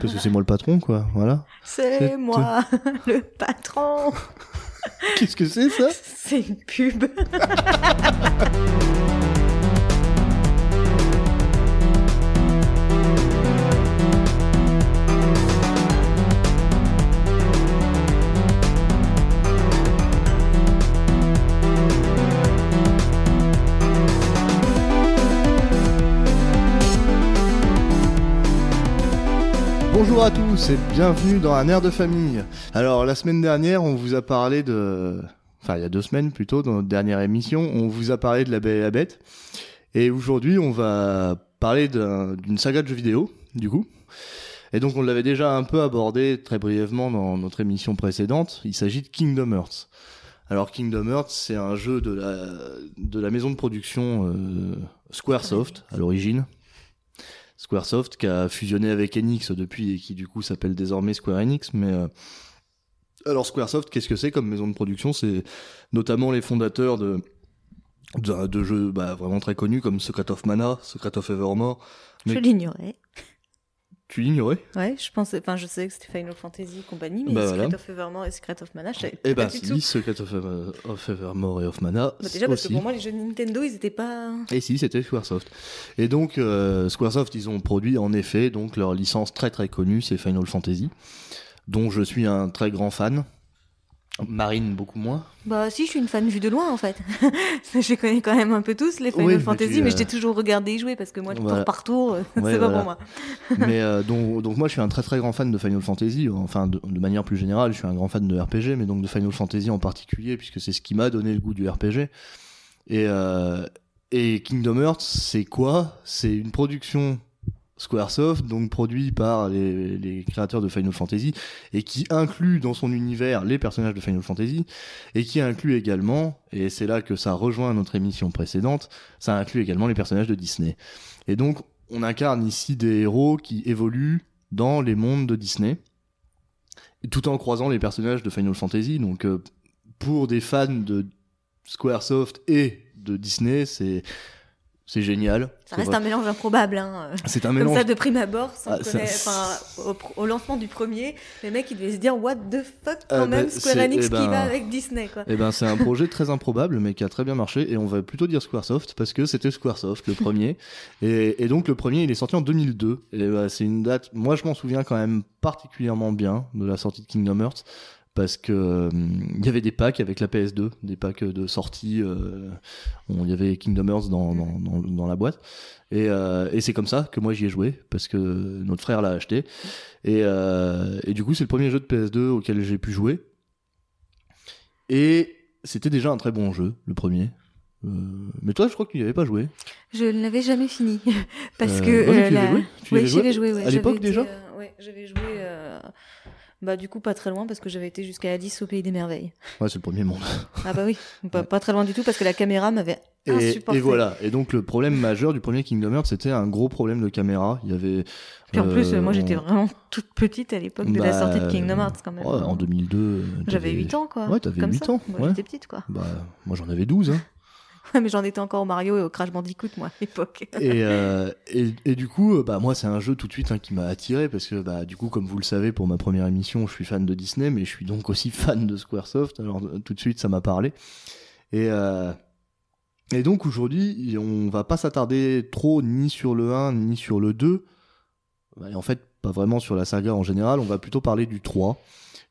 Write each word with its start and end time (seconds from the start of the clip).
Parce 0.00 0.14
que 0.14 0.18
c'est 0.18 0.30
moi 0.30 0.40
le 0.40 0.46
patron, 0.46 0.78
quoi. 0.80 1.06
Voilà. 1.14 1.44
C'est 1.62 1.98
C'est 1.98 2.16
moi, 2.16 2.64
le 3.06 3.20
patron. 3.20 4.12
Qu'est-ce 5.16 5.36
que 5.36 5.44
c'est 5.44 5.68
ça? 5.68 5.88
C'est 5.92 6.40
une 6.40 6.56
pub. 6.56 7.04
Bonjour 30.20 30.34
à 30.34 30.48
tous 30.52 30.68
et 30.68 30.76
bienvenue 30.92 31.38
dans 31.38 31.54
un 31.54 31.66
air 31.66 31.80
de 31.80 31.88
famille. 31.88 32.44
Alors 32.74 33.06
la 33.06 33.14
semaine 33.14 33.40
dernière, 33.40 33.82
on 33.82 33.94
vous 33.94 34.14
a 34.14 34.20
parlé 34.20 34.62
de, 34.62 35.22
enfin 35.62 35.78
il 35.78 35.80
y 35.80 35.84
a 35.84 35.88
deux 35.88 36.02
semaines 36.02 36.30
plutôt, 36.30 36.62
dans 36.62 36.74
notre 36.74 36.88
dernière 36.88 37.20
émission, 37.22 37.70
on 37.72 37.88
vous 37.88 38.10
a 38.10 38.18
parlé 38.18 38.44
de 38.44 38.50
La 38.50 38.60
Belle 38.60 38.76
et 38.76 38.80
la 38.82 38.90
Bête. 38.90 39.18
Et 39.94 40.10
aujourd'hui, 40.10 40.58
on 40.58 40.72
va 40.72 41.36
parler 41.58 41.88
d'un- 41.88 42.34
d'une 42.34 42.58
saga 42.58 42.82
de 42.82 42.88
jeux 42.88 42.96
vidéo, 42.96 43.32
du 43.54 43.70
coup. 43.70 43.86
Et 44.74 44.80
donc 44.80 44.94
on 44.94 45.00
l'avait 45.00 45.22
déjà 45.22 45.56
un 45.56 45.62
peu 45.62 45.80
abordé 45.80 46.38
très 46.44 46.58
brièvement 46.58 47.10
dans 47.10 47.38
notre 47.38 47.60
émission 47.60 47.96
précédente. 47.96 48.60
Il 48.66 48.74
s'agit 48.74 49.00
de 49.00 49.08
Kingdom 49.08 49.52
Hearts. 49.52 49.88
Alors 50.50 50.70
Kingdom 50.70 51.08
Hearts, 51.08 51.30
c'est 51.30 51.56
un 51.56 51.76
jeu 51.76 52.02
de 52.02 52.12
la 52.12 52.44
de 52.98 53.20
la 53.20 53.30
maison 53.30 53.48
de 53.48 53.56
production 53.56 54.26
euh, 54.26 54.74
SquareSoft 55.12 55.86
à 55.90 55.96
l'origine. 55.96 56.44
Squaresoft 57.60 58.16
qui 58.16 58.26
a 58.26 58.48
fusionné 58.48 58.88
avec 58.90 59.18
Enix 59.18 59.52
depuis 59.52 59.92
et 59.92 59.98
qui 59.98 60.14
du 60.14 60.26
coup 60.26 60.40
s'appelle 60.40 60.74
désormais 60.74 61.12
Square 61.12 61.36
Enix. 61.40 61.74
Mais 61.74 61.92
euh, 61.92 62.08
alors 63.26 63.44
Squaresoft, 63.44 63.90
qu'est-ce 63.90 64.08
que 64.08 64.16
c'est 64.16 64.30
comme 64.30 64.48
maison 64.48 64.66
de 64.66 64.72
production? 64.72 65.12
C'est 65.12 65.44
notamment 65.92 66.32
les 66.32 66.40
fondateurs 66.40 66.96
de 66.96 67.20
de, 68.16 68.62
jeux 68.64 68.90
bah, 68.90 69.14
vraiment 69.14 69.40
très 69.40 69.54
connus 69.54 69.82
comme 69.82 70.00
Secret 70.00 70.30
of 70.30 70.46
Mana, 70.46 70.78
Secret 70.82 71.16
of 71.18 71.28
Evermore. 71.28 71.78
Je 72.24 72.38
l'ignorais. 72.38 72.96
Tu 74.10 74.22
l'ignorais 74.22 74.58
Ouais, 74.74 74.96
je 74.98 75.08
pensais, 75.12 75.38
enfin, 75.38 75.56
je 75.56 75.68
sais 75.68 75.86
que 75.86 75.92
c'était 75.92 76.08
Final 76.18 76.34
Fantasy 76.34 76.80
et 76.80 76.82
compagnie, 76.82 77.22
mais 77.24 77.32
Bah, 77.32 77.42
Secret 77.46 77.58
voilà. 77.58 77.74
of 77.76 77.88
Evermore 77.88 78.26
et 78.26 78.30
Secret 78.32 78.56
of 78.60 78.74
Mana, 78.74 78.92
je 78.92 78.98
savais 78.98 79.14
Eh 79.22 79.34
ben 79.34 79.46
du 79.46 79.60
tout. 79.60 79.66
si, 79.76 79.80
Secret 79.80 80.20
of, 80.20 80.32
Ever- 80.34 80.72
of 80.84 81.08
Evermore 81.08 81.62
et 81.62 81.66
of 81.66 81.80
Mana 81.80 82.14
Bah, 82.20 82.28
déjà 82.32 82.48
parce 82.48 82.66
que 82.66 82.72
pour 82.72 82.82
moi, 82.82 82.90
les 82.92 82.98
jeux 82.98 83.12
Nintendo, 83.12 83.62
ils 83.62 83.76
étaient 83.76 83.88
pas. 83.88 84.32
Et 84.50 84.60
si, 84.60 84.78
c'était 84.78 85.02
Squaresoft. 85.04 85.48
Et 85.96 86.08
donc, 86.08 86.38
euh, 86.38 86.88
Squaresoft, 86.88 87.36
ils 87.36 87.48
ont 87.48 87.60
produit 87.60 87.98
en 87.98 88.12
effet 88.12 88.50
donc 88.50 88.76
leur 88.76 88.94
licence 88.94 89.32
très 89.32 89.50
très 89.50 89.68
connue, 89.68 90.02
c'est 90.02 90.18
Final 90.18 90.44
Fantasy, 90.46 90.90
dont 91.68 91.88
je 91.90 92.02
suis 92.02 92.26
un 92.26 92.48
très 92.48 92.72
grand 92.72 92.90
fan. 92.90 93.24
Marine 94.28 94.74
beaucoup 94.74 94.98
moins. 94.98 95.24
Bah, 95.46 95.70
si, 95.70 95.86
je 95.86 95.90
suis 95.90 95.98
une 95.98 96.08
fan 96.08 96.28
vue 96.28 96.40
de 96.40 96.48
loin 96.48 96.70
en 96.70 96.76
fait. 96.76 96.96
je 97.74 97.88
les 97.88 97.96
connais 97.96 98.20
quand 98.20 98.34
même 98.36 98.52
un 98.52 98.60
peu 98.60 98.74
tous, 98.74 99.00
les 99.00 99.10
Final 99.12 99.26
Oui, 99.26 99.40
Fantasy, 99.40 99.74
tu, 99.74 99.80
mais 99.82 99.86
euh, 99.88 99.90
je 99.92 99.96
t'ai 99.96 100.04
toujours 100.04 100.36
regardé 100.36 100.72
y 100.74 100.78
jouer 100.78 100.94
parce 100.96 101.10
que 101.12 101.20
moi, 101.20 101.32
Voilà. 101.40 101.56
tour 101.58 101.64
par 101.64 101.84
tour, 101.84 102.12
euh, 102.36 102.40
Ouais, 102.40 102.52
c'est 102.52 102.58
pas 102.58 102.68
voilà. 102.68 102.76
pour 102.76 102.84
moi. 102.84 102.98
mais 103.66 103.80
euh, 103.80 104.02
donc, 104.02 104.42
donc 104.42 104.56
moi, 104.58 104.68
je 104.68 104.72
suis 104.72 104.80
un 104.82 104.88
très 104.88 105.02
très 105.02 105.18
grand 105.18 105.32
fan 105.32 105.50
de 105.50 105.56
Final 105.58 105.80
Fantasy. 105.80 106.28
Enfin, 106.28 106.66
de, 106.66 106.80
de 106.84 107.00
manière 107.00 107.24
plus 107.24 107.36
générale, 107.38 107.72
je 107.72 107.78
suis 107.78 107.86
un 107.86 107.94
grand 107.94 108.08
fan 108.08 108.26
de 108.28 108.38
RPG, 108.38 108.76
mais 108.76 108.84
donc 108.84 109.00
de 109.00 109.06
Final 109.06 109.32
Fantasy 109.32 109.70
en 109.70 109.78
particulier, 109.78 110.36
puisque 110.36 110.60
c'est 110.60 110.72
ce 110.72 110.82
qui 110.82 110.94
m'a 110.94 111.08
donné 111.08 111.32
le 111.32 111.40
goût 111.40 111.54
du 111.54 111.66
RPG. 111.68 112.08
Et, 112.88 113.06
euh, 113.06 113.64
et 114.10 114.42
Kingdom 114.42 114.80
Hearts, 114.82 115.00
c'est 115.02 115.44
quoi? 115.44 115.98
C'est 116.04 116.34
une 116.34 116.50
production 116.50 117.18
Squaresoft, 117.80 118.44
donc 118.44 118.68
produit 118.68 119.10
par 119.10 119.48
les, 119.48 120.24
créateurs 120.30 120.60
de 120.60 120.68
Final 120.68 120.92
Fantasy, 120.92 121.32
et 121.72 121.82
qui 121.82 122.04
inclut 122.10 122.60
dans 122.60 122.74
son 122.74 122.92
univers 122.92 123.42
les 123.42 123.58
personnages 123.58 123.94
de 123.94 124.00
Final 124.00 124.20
Fantasy, 124.20 124.66
et 125.14 125.24
qui 125.24 125.40
inclut 125.40 125.76
également, 125.76 126.38
et 126.52 126.68
c'est 126.68 126.86
là 126.86 127.00
que 127.00 127.16
ça 127.16 127.32
rejoint 127.32 127.72
notre 127.72 127.94
émission 127.94 128.30
précédente, 128.30 128.90
ça 129.18 129.34
inclut 129.38 129.62
également 129.62 129.86
les 129.86 129.94
personnages 129.94 130.26
de 130.26 130.34
Disney. 130.34 130.76
Et 131.26 131.36
donc, 131.36 131.62
on 131.90 132.02
incarne 132.02 132.46
ici 132.46 132.76
des 132.76 133.00
héros 133.00 133.38
qui 133.38 133.62
évoluent 133.64 134.26
dans 134.52 134.82
les 134.82 134.94
mondes 134.94 135.26
de 135.26 135.34
Disney, 135.34 135.78
tout 137.10 137.28
en 137.28 137.38
croisant 137.38 137.70
les 137.70 137.78
personnages 137.78 138.22
de 138.22 138.28
Final 138.28 138.54
Fantasy. 138.54 138.98
Donc, 138.98 139.24
euh, 139.24 139.42
pour 139.98 140.26
des 140.26 140.42
fans 140.42 140.66
de 140.66 141.06
Squaresoft 141.64 142.42
et 142.46 142.82
de 142.94 143.16
Disney, 143.16 143.64
c'est 143.64 144.02
c'est 144.92 145.02
génial. 145.02 145.50
Ça 145.66 145.76
reste 145.76 145.94
un 145.94 146.00
mélange 146.00 146.26
improbable. 146.26 146.76
Hein. 146.76 147.10
C'est 147.24 147.46
un 147.46 147.50
Comme 147.50 147.58
mélange. 147.58 147.78
ça, 147.78 147.84
de 147.84 147.94
prime 147.94 148.16
abord, 148.16 148.50
sans 148.56 148.72
Ah, 148.72 148.78
enfin, 148.82 149.94
au, 150.16 150.26
lancement 150.26 150.56
du 150.56 150.66
premier, 150.66 151.14
les 151.44 151.52
mecs 151.52 151.70
ils 151.70 151.76
devaient 151.76 151.92
se 151.92 151.98
dire 151.98 152.20
What 152.20 152.34
the 152.34 152.64
fuck, 152.84 152.98
quand 153.08 153.22
Ah, 153.22 153.26
même, 153.28 153.44
bah, 153.44 153.50
Square 153.52 153.84
Enix 153.84 154.06
eh 154.06 154.08
ben, 154.08 154.20
qui 154.20 154.28
va 154.28 154.40
avec 154.40 154.68
Disney 154.68 155.06
quoi. 155.06 155.22
Eh 155.28 155.36
ben, 155.36 155.52
c'est 155.52 155.64
un 155.68 155.76
projet 155.76 156.08
très 156.08 156.28
improbable, 156.28 156.80
mais 156.80 156.94
qui 156.94 157.04
a 157.04 157.08
très 157.08 157.22
bien 157.22 157.36
marché. 157.36 157.70
Et 157.70 157.76
on 157.76 157.86
va 157.86 158.02
plutôt 158.02 158.26
dire 158.26 158.42
Squaresoft 158.42 158.94
parce 158.94 159.12
que 159.12 159.26
c'était 159.26 159.52
Squaresoft 159.52 160.08
le 160.08 160.14
premier. 160.14 160.56
et, 161.02 161.40
et 161.40 161.46
donc 161.46 161.68
le 161.68 161.76
premier, 161.76 162.02
il 162.02 162.10
est 162.10 162.14
sorti 162.16 162.34
en 162.34 162.40
2002. 162.40 163.04
Et 163.12 163.28
bah, 163.28 163.48
c'est 163.48 163.62
une 163.62 163.84
date. 163.84 164.10
Moi, 164.12 164.34
je 164.34 164.42
m'en 164.42 164.54
souviens 164.54 164.82
quand 164.82 164.96
même 164.96 165.22
particulièrement 165.40 166.10
bien 166.10 166.46
de 166.52 166.66
la 166.66 166.76
sortie 166.76 167.02
de 167.02 167.06
Kingdom 167.06 167.38
Hearts 167.38 167.64
parce 168.20 168.36
que 168.36 168.88
hum, 168.92 169.34
il 169.38 169.46
y 169.46 169.48
avait 169.48 169.62
des 169.62 169.72
packs 169.72 169.98
avec 170.00 170.20
la 170.20 170.26
PS2, 170.26 170.70
des 170.82 170.96
packs 170.96 171.24
de 171.24 171.46
sortie. 171.46 172.02
euh, 172.02 172.50
Il 173.08 173.28
y 173.28 173.32
avait 173.32 173.56
Kingdom 173.56 173.88
Hearts 173.88 174.10
dans, 174.10 174.34
dans, 174.34 174.58
dans, 174.58 174.82
dans 174.82 175.06
la 175.06 175.16
boîte. 175.16 175.38
Et, 175.90 176.10
euh, 176.10 176.50
et 176.52 176.60
c'est 176.60 176.74
comme 176.74 176.86
ça 176.86 177.08
que 177.10 177.18
moi 177.18 177.32
j'y 177.32 177.46
ai 177.46 177.48
joué 177.48 177.80
parce 177.88 178.08
que 178.08 178.18
notre 178.18 178.82
frère 178.82 179.00
l'a 179.00 179.08
acheté. 179.10 179.44
Et, 180.04 180.20
euh, 180.22 181.00
et 181.04 181.14
du 181.14 181.24
coup, 181.24 181.32
c'est 181.32 181.44
le 181.44 181.48
premier 181.48 181.70
jeu 181.70 181.80
de 181.80 181.86
PS2 181.86 182.28
auquel 182.28 182.60
j'ai 182.60 182.76
pu 182.76 182.92
jouer. 182.92 183.20
Et 184.88 185.34
c'était 185.64 185.90
déjà 185.90 186.10
un 186.10 186.16
très 186.16 186.32
bon 186.32 186.52
jeu, 186.52 186.74
le 186.86 186.94
premier. 186.94 187.30
Euh, 187.84 187.88
mais 188.42 188.52
toi, 188.52 188.68
je 188.68 188.74
crois 188.74 188.84
que 188.84 188.90
tu 188.92 188.98
n'y 188.98 189.04
avais 189.04 189.14
pas 189.14 189.24
joué. 189.24 189.48
Je 189.94 190.04
ne 190.04 190.20
l'avais 190.20 190.42
jamais 190.42 190.68
fini. 190.68 191.00
Parce 191.58 191.80
Euh, 191.80 191.84
que. 191.84 192.10
ouais, 192.10 192.22
euh, 192.24 192.28
tu 192.28 192.32
y 192.32 192.34
la- 192.34 192.42
avais 192.42 192.50
joué 192.50 192.64
Tu 192.84 192.94
avais 192.94 193.06
joué 193.06 193.32
joué, 193.32 193.52
ouais. 193.54 193.64
À 193.64 193.70
l'époque 193.70 194.00
déjà 194.00 194.20
euh, 194.20 194.58
Ouais, 194.58 194.74
j'avais 194.78 195.06
joué. 195.06 195.16
Bah, 196.62 196.76
du 196.76 196.88
coup, 196.90 197.00
pas 197.00 197.14
très 197.14 197.30
loin 197.30 197.46
parce 197.46 197.58
que 197.58 197.70
j'avais 197.70 197.86
été 197.86 198.04
jusqu'à 198.04 198.32
Alice 198.32 198.60
au 198.60 198.66
Pays 198.66 198.82
des 198.82 198.90
Merveilles. 198.90 199.32
Ouais, 199.62 199.68
c'est 199.70 199.76
le 199.76 199.80
premier 199.80 200.04
monde. 200.04 200.20
Ah, 200.66 200.74
bah 200.74 200.82
oui, 200.84 200.98
pas, 201.32 201.42
pas 201.42 201.58
très 201.58 201.72
loin 201.72 201.84
du 201.84 201.94
tout 201.94 202.02
parce 202.02 202.18
que 202.18 202.24
la 202.24 202.34
caméra 202.34 202.70
m'avait 202.70 202.98
Et, 203.24 203.30
insupporté. 203.30 203.78
et 203.78 203.80
voilà. 203.80 204.14
Et 204.20 204.30
donc, 204.30 204.52
le 204.52 204.60
problème 204.62 204.94
majeur 204.94 205.32
du 205.32 205.40
premier 205.40 205.64
Kingdom 205.64 205.94
Hearts, 205.94 206.06
c'était 206.06 206.30
un 206.30 206.46
gros 206.46 206.68
problème 206.68 207.00
de 207.00 207.08
caméra. 207.08 207.58
Il 207.64 207.70
y 207.70 207.74
avait. 207.74 208.04
Puis 208.52 208.60
en 208.60 208.68
plus, 208.68 208.92
euh, 208.92 209.00
moi 209.00 209.14
j'étais 209.14 209.36
vraiment 209.36 209.68
toute 209.88 210.12
petite 210.14 210.52
à 210.52 210.58
l'époque 210.58 210.92
de 210.92 210.98
la 210.98 211.12
Bah, 211.12 211.18
sortie 211.18 211.40
de 211.40 211.46
Kingdom 211.50 211.78
Hearts 211.78 212.02
quand 212.04 212.12
même. 212.12 212.26
ouais, 212.26 212.42
en 212.42 212.56
2002. 212.56 212.98
euh, 212.98 213.22
J'avais 213.46 213.70
t'avais- 213.70 213.72
8 213.82 213.94
ans 213.94 214.06
quoi. 214.06 214.28
Ouais, 214.28 214.38
t'avais 214.40 214.60
comme 214.60 214.72
8 214.72 214.84
ça. 214.84 214.92
ans, 214.92 215.00
Moi 215.08 215.20
ouais. 215.20 215.28
j'étais 215.30 215.42
petite 215.44 215.66
quoi. 215.66 215.82
Bah, 215.88 216.02
moi, 216.44 216.56
j'en 216.56 216.68
avais 216.68 216.84
12. 216.84 217.10
Hein. 217.10 217.20
Mais 218.00 218.08
j'en 218.08 218.22
étais 218.22 218.40
encore 218.40 218.62
au 218.62 218.66
Mario 218.66 218.96
et 218.98 219.02
au 219.02 219.10
Crash 219.10 219.30
Bandicoot 219.30 219.68
moi 219.76 219.88
à 219.88 219.92
l'époque. 220.00 220.48
et, 220.60 220.84
euh, 220.84 221.30
et, 221.48 221.94
du 221.94 222.08
coup, 222.08 222.36
euh, 222.36 222.42
bah 222.42 222.58
moi 222.58 222.74
c'est 222.74 222.86
un 222.86 223.00
jeu 223.00 223.14
tout 223.14 223.26
de 223.26 223.32
suite 223.32 223.52
hein, 223.52 223.58
qui 223.58 223.74
m'a 223.74 223.86
attiré 223.86 224.28
parce 224.28 224.46
que 224.46 224.60
bah 224.60 224.84
du 224.84 224.96
coup 224.96 225.08
comme 225.08 225.26
vous 225.26 225.38
le 225.38 225.44
savez 225.44 225.72
pour 225.72 225.86
ma 225.86 225.96
première 225.96 226.26
émission, 226.26 226.66
je 226.66 226.72
suis 226.72 226.84
fan 226.84 227.04
de 227.04 227.14
Disney, 227.14 227.50
mais 227.50 227.64
je 227.64 227.70
suis 227.70 227.84
donc 227.84 228.10
aussi 228.10 228.30
fan 228.30 228.66
de 228.66 228.76
SquareSoft. 228.76 229.40
Alors 229.40 229.60
euh, 229.64 229.78
tout 229.78 229.94
de 229.94 230.00
suite 230.00 230.18
ça 230.18 230.28
m'a 230.28 230.40
parlé. 230.40 230.72
Et 231.52 231.68
et 233.12 233.24
donc 233.24 233.44
aujourd'hui, 233.44 234.16
on 234.16 234.50
va 234.50 234.62
pas 234.62 234.76
s'attarder 234.76 235.48
trop 235.50 235.82
ni 235.82 236.08
sur 236.10 236.36
le 236.36 236.54
1 236.54 236.74
ni 236.74 236.96
sur 236.96 237.18
le 237.18 237.34
2. 237.34 237.64
Et 238.70 238.74
en 238.74 238.82
fait, 238.82 239.00
pas 239.20 239.32
vraiment 239.32 239.58
sur 239.58 239.74
la 239.74 239.84
saga 239.84 240.14
en 240.14 240.22
général. 240.22 240.60
On 240.60 240.64
va 240.64 240.78
plutôt 240.78 241.00
parler 241.00 241.26
du 241.26 241.40
3 241.40 241.76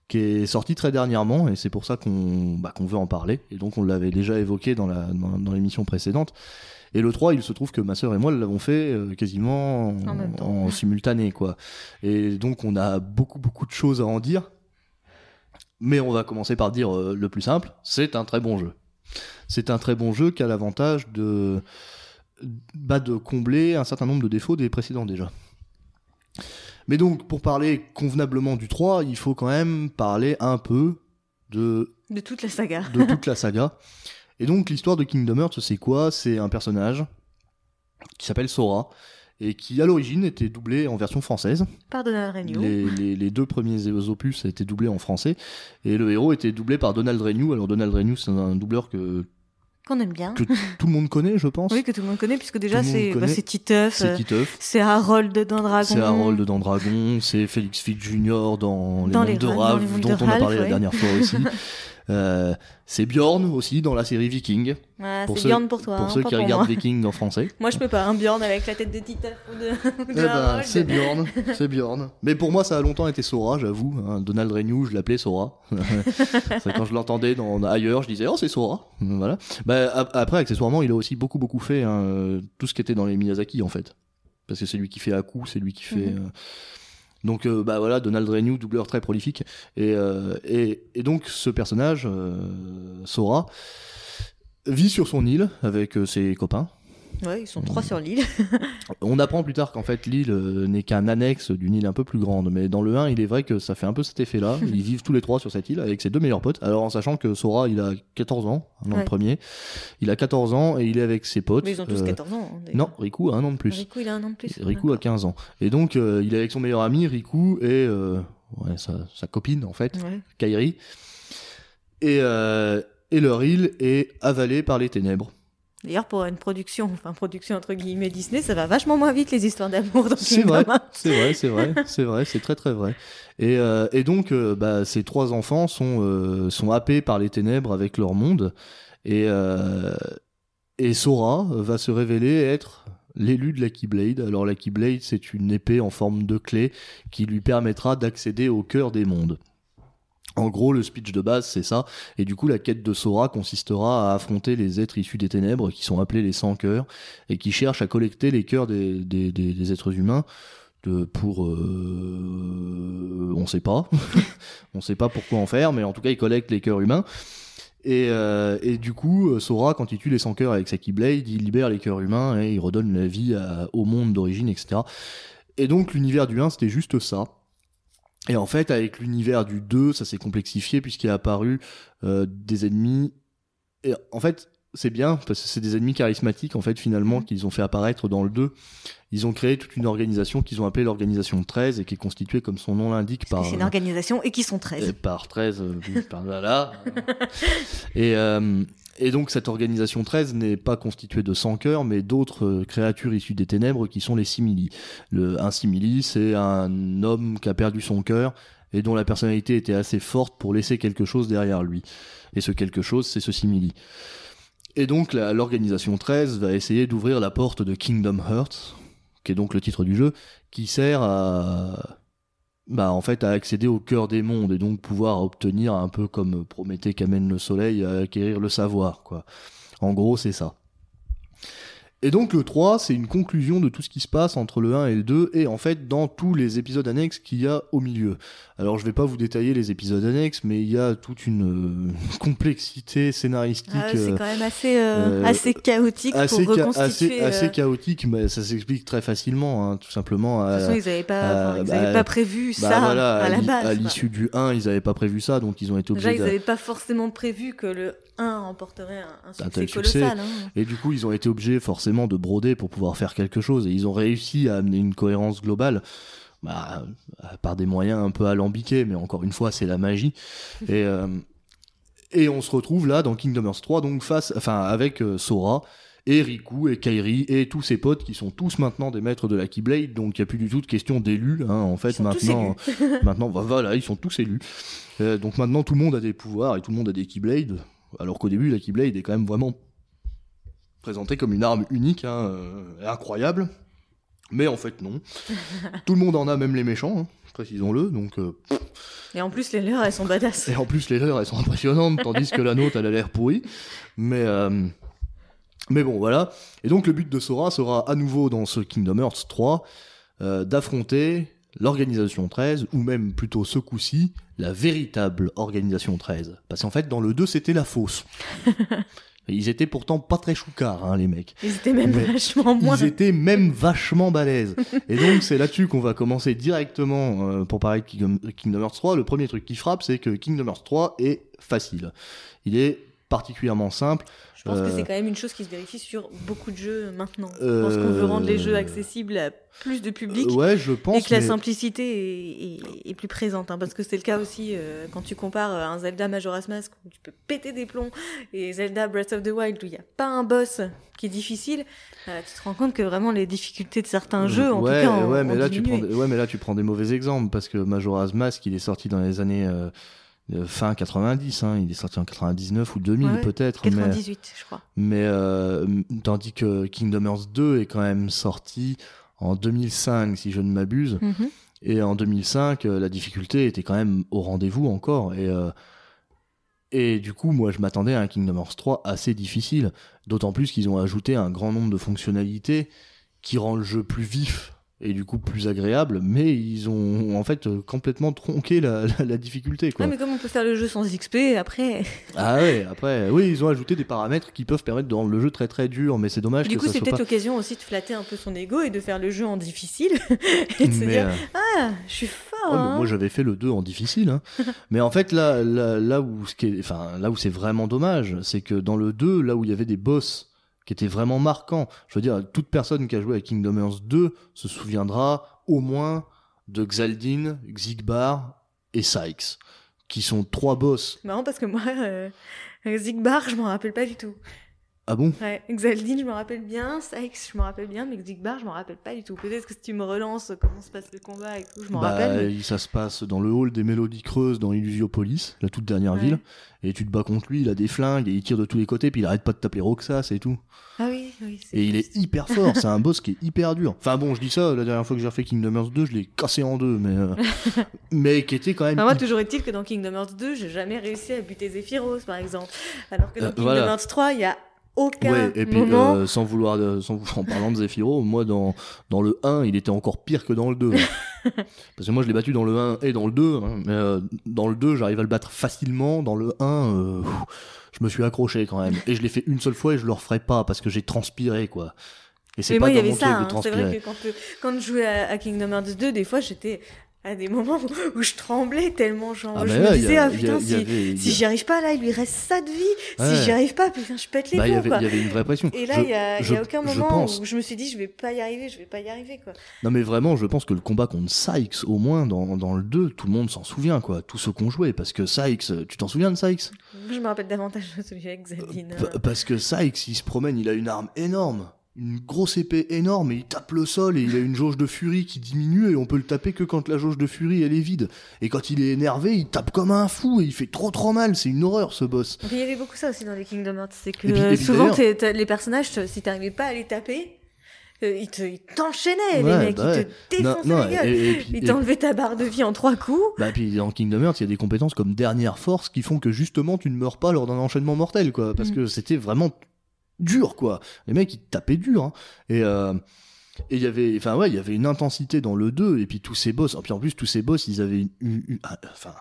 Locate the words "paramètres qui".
393.83-394.45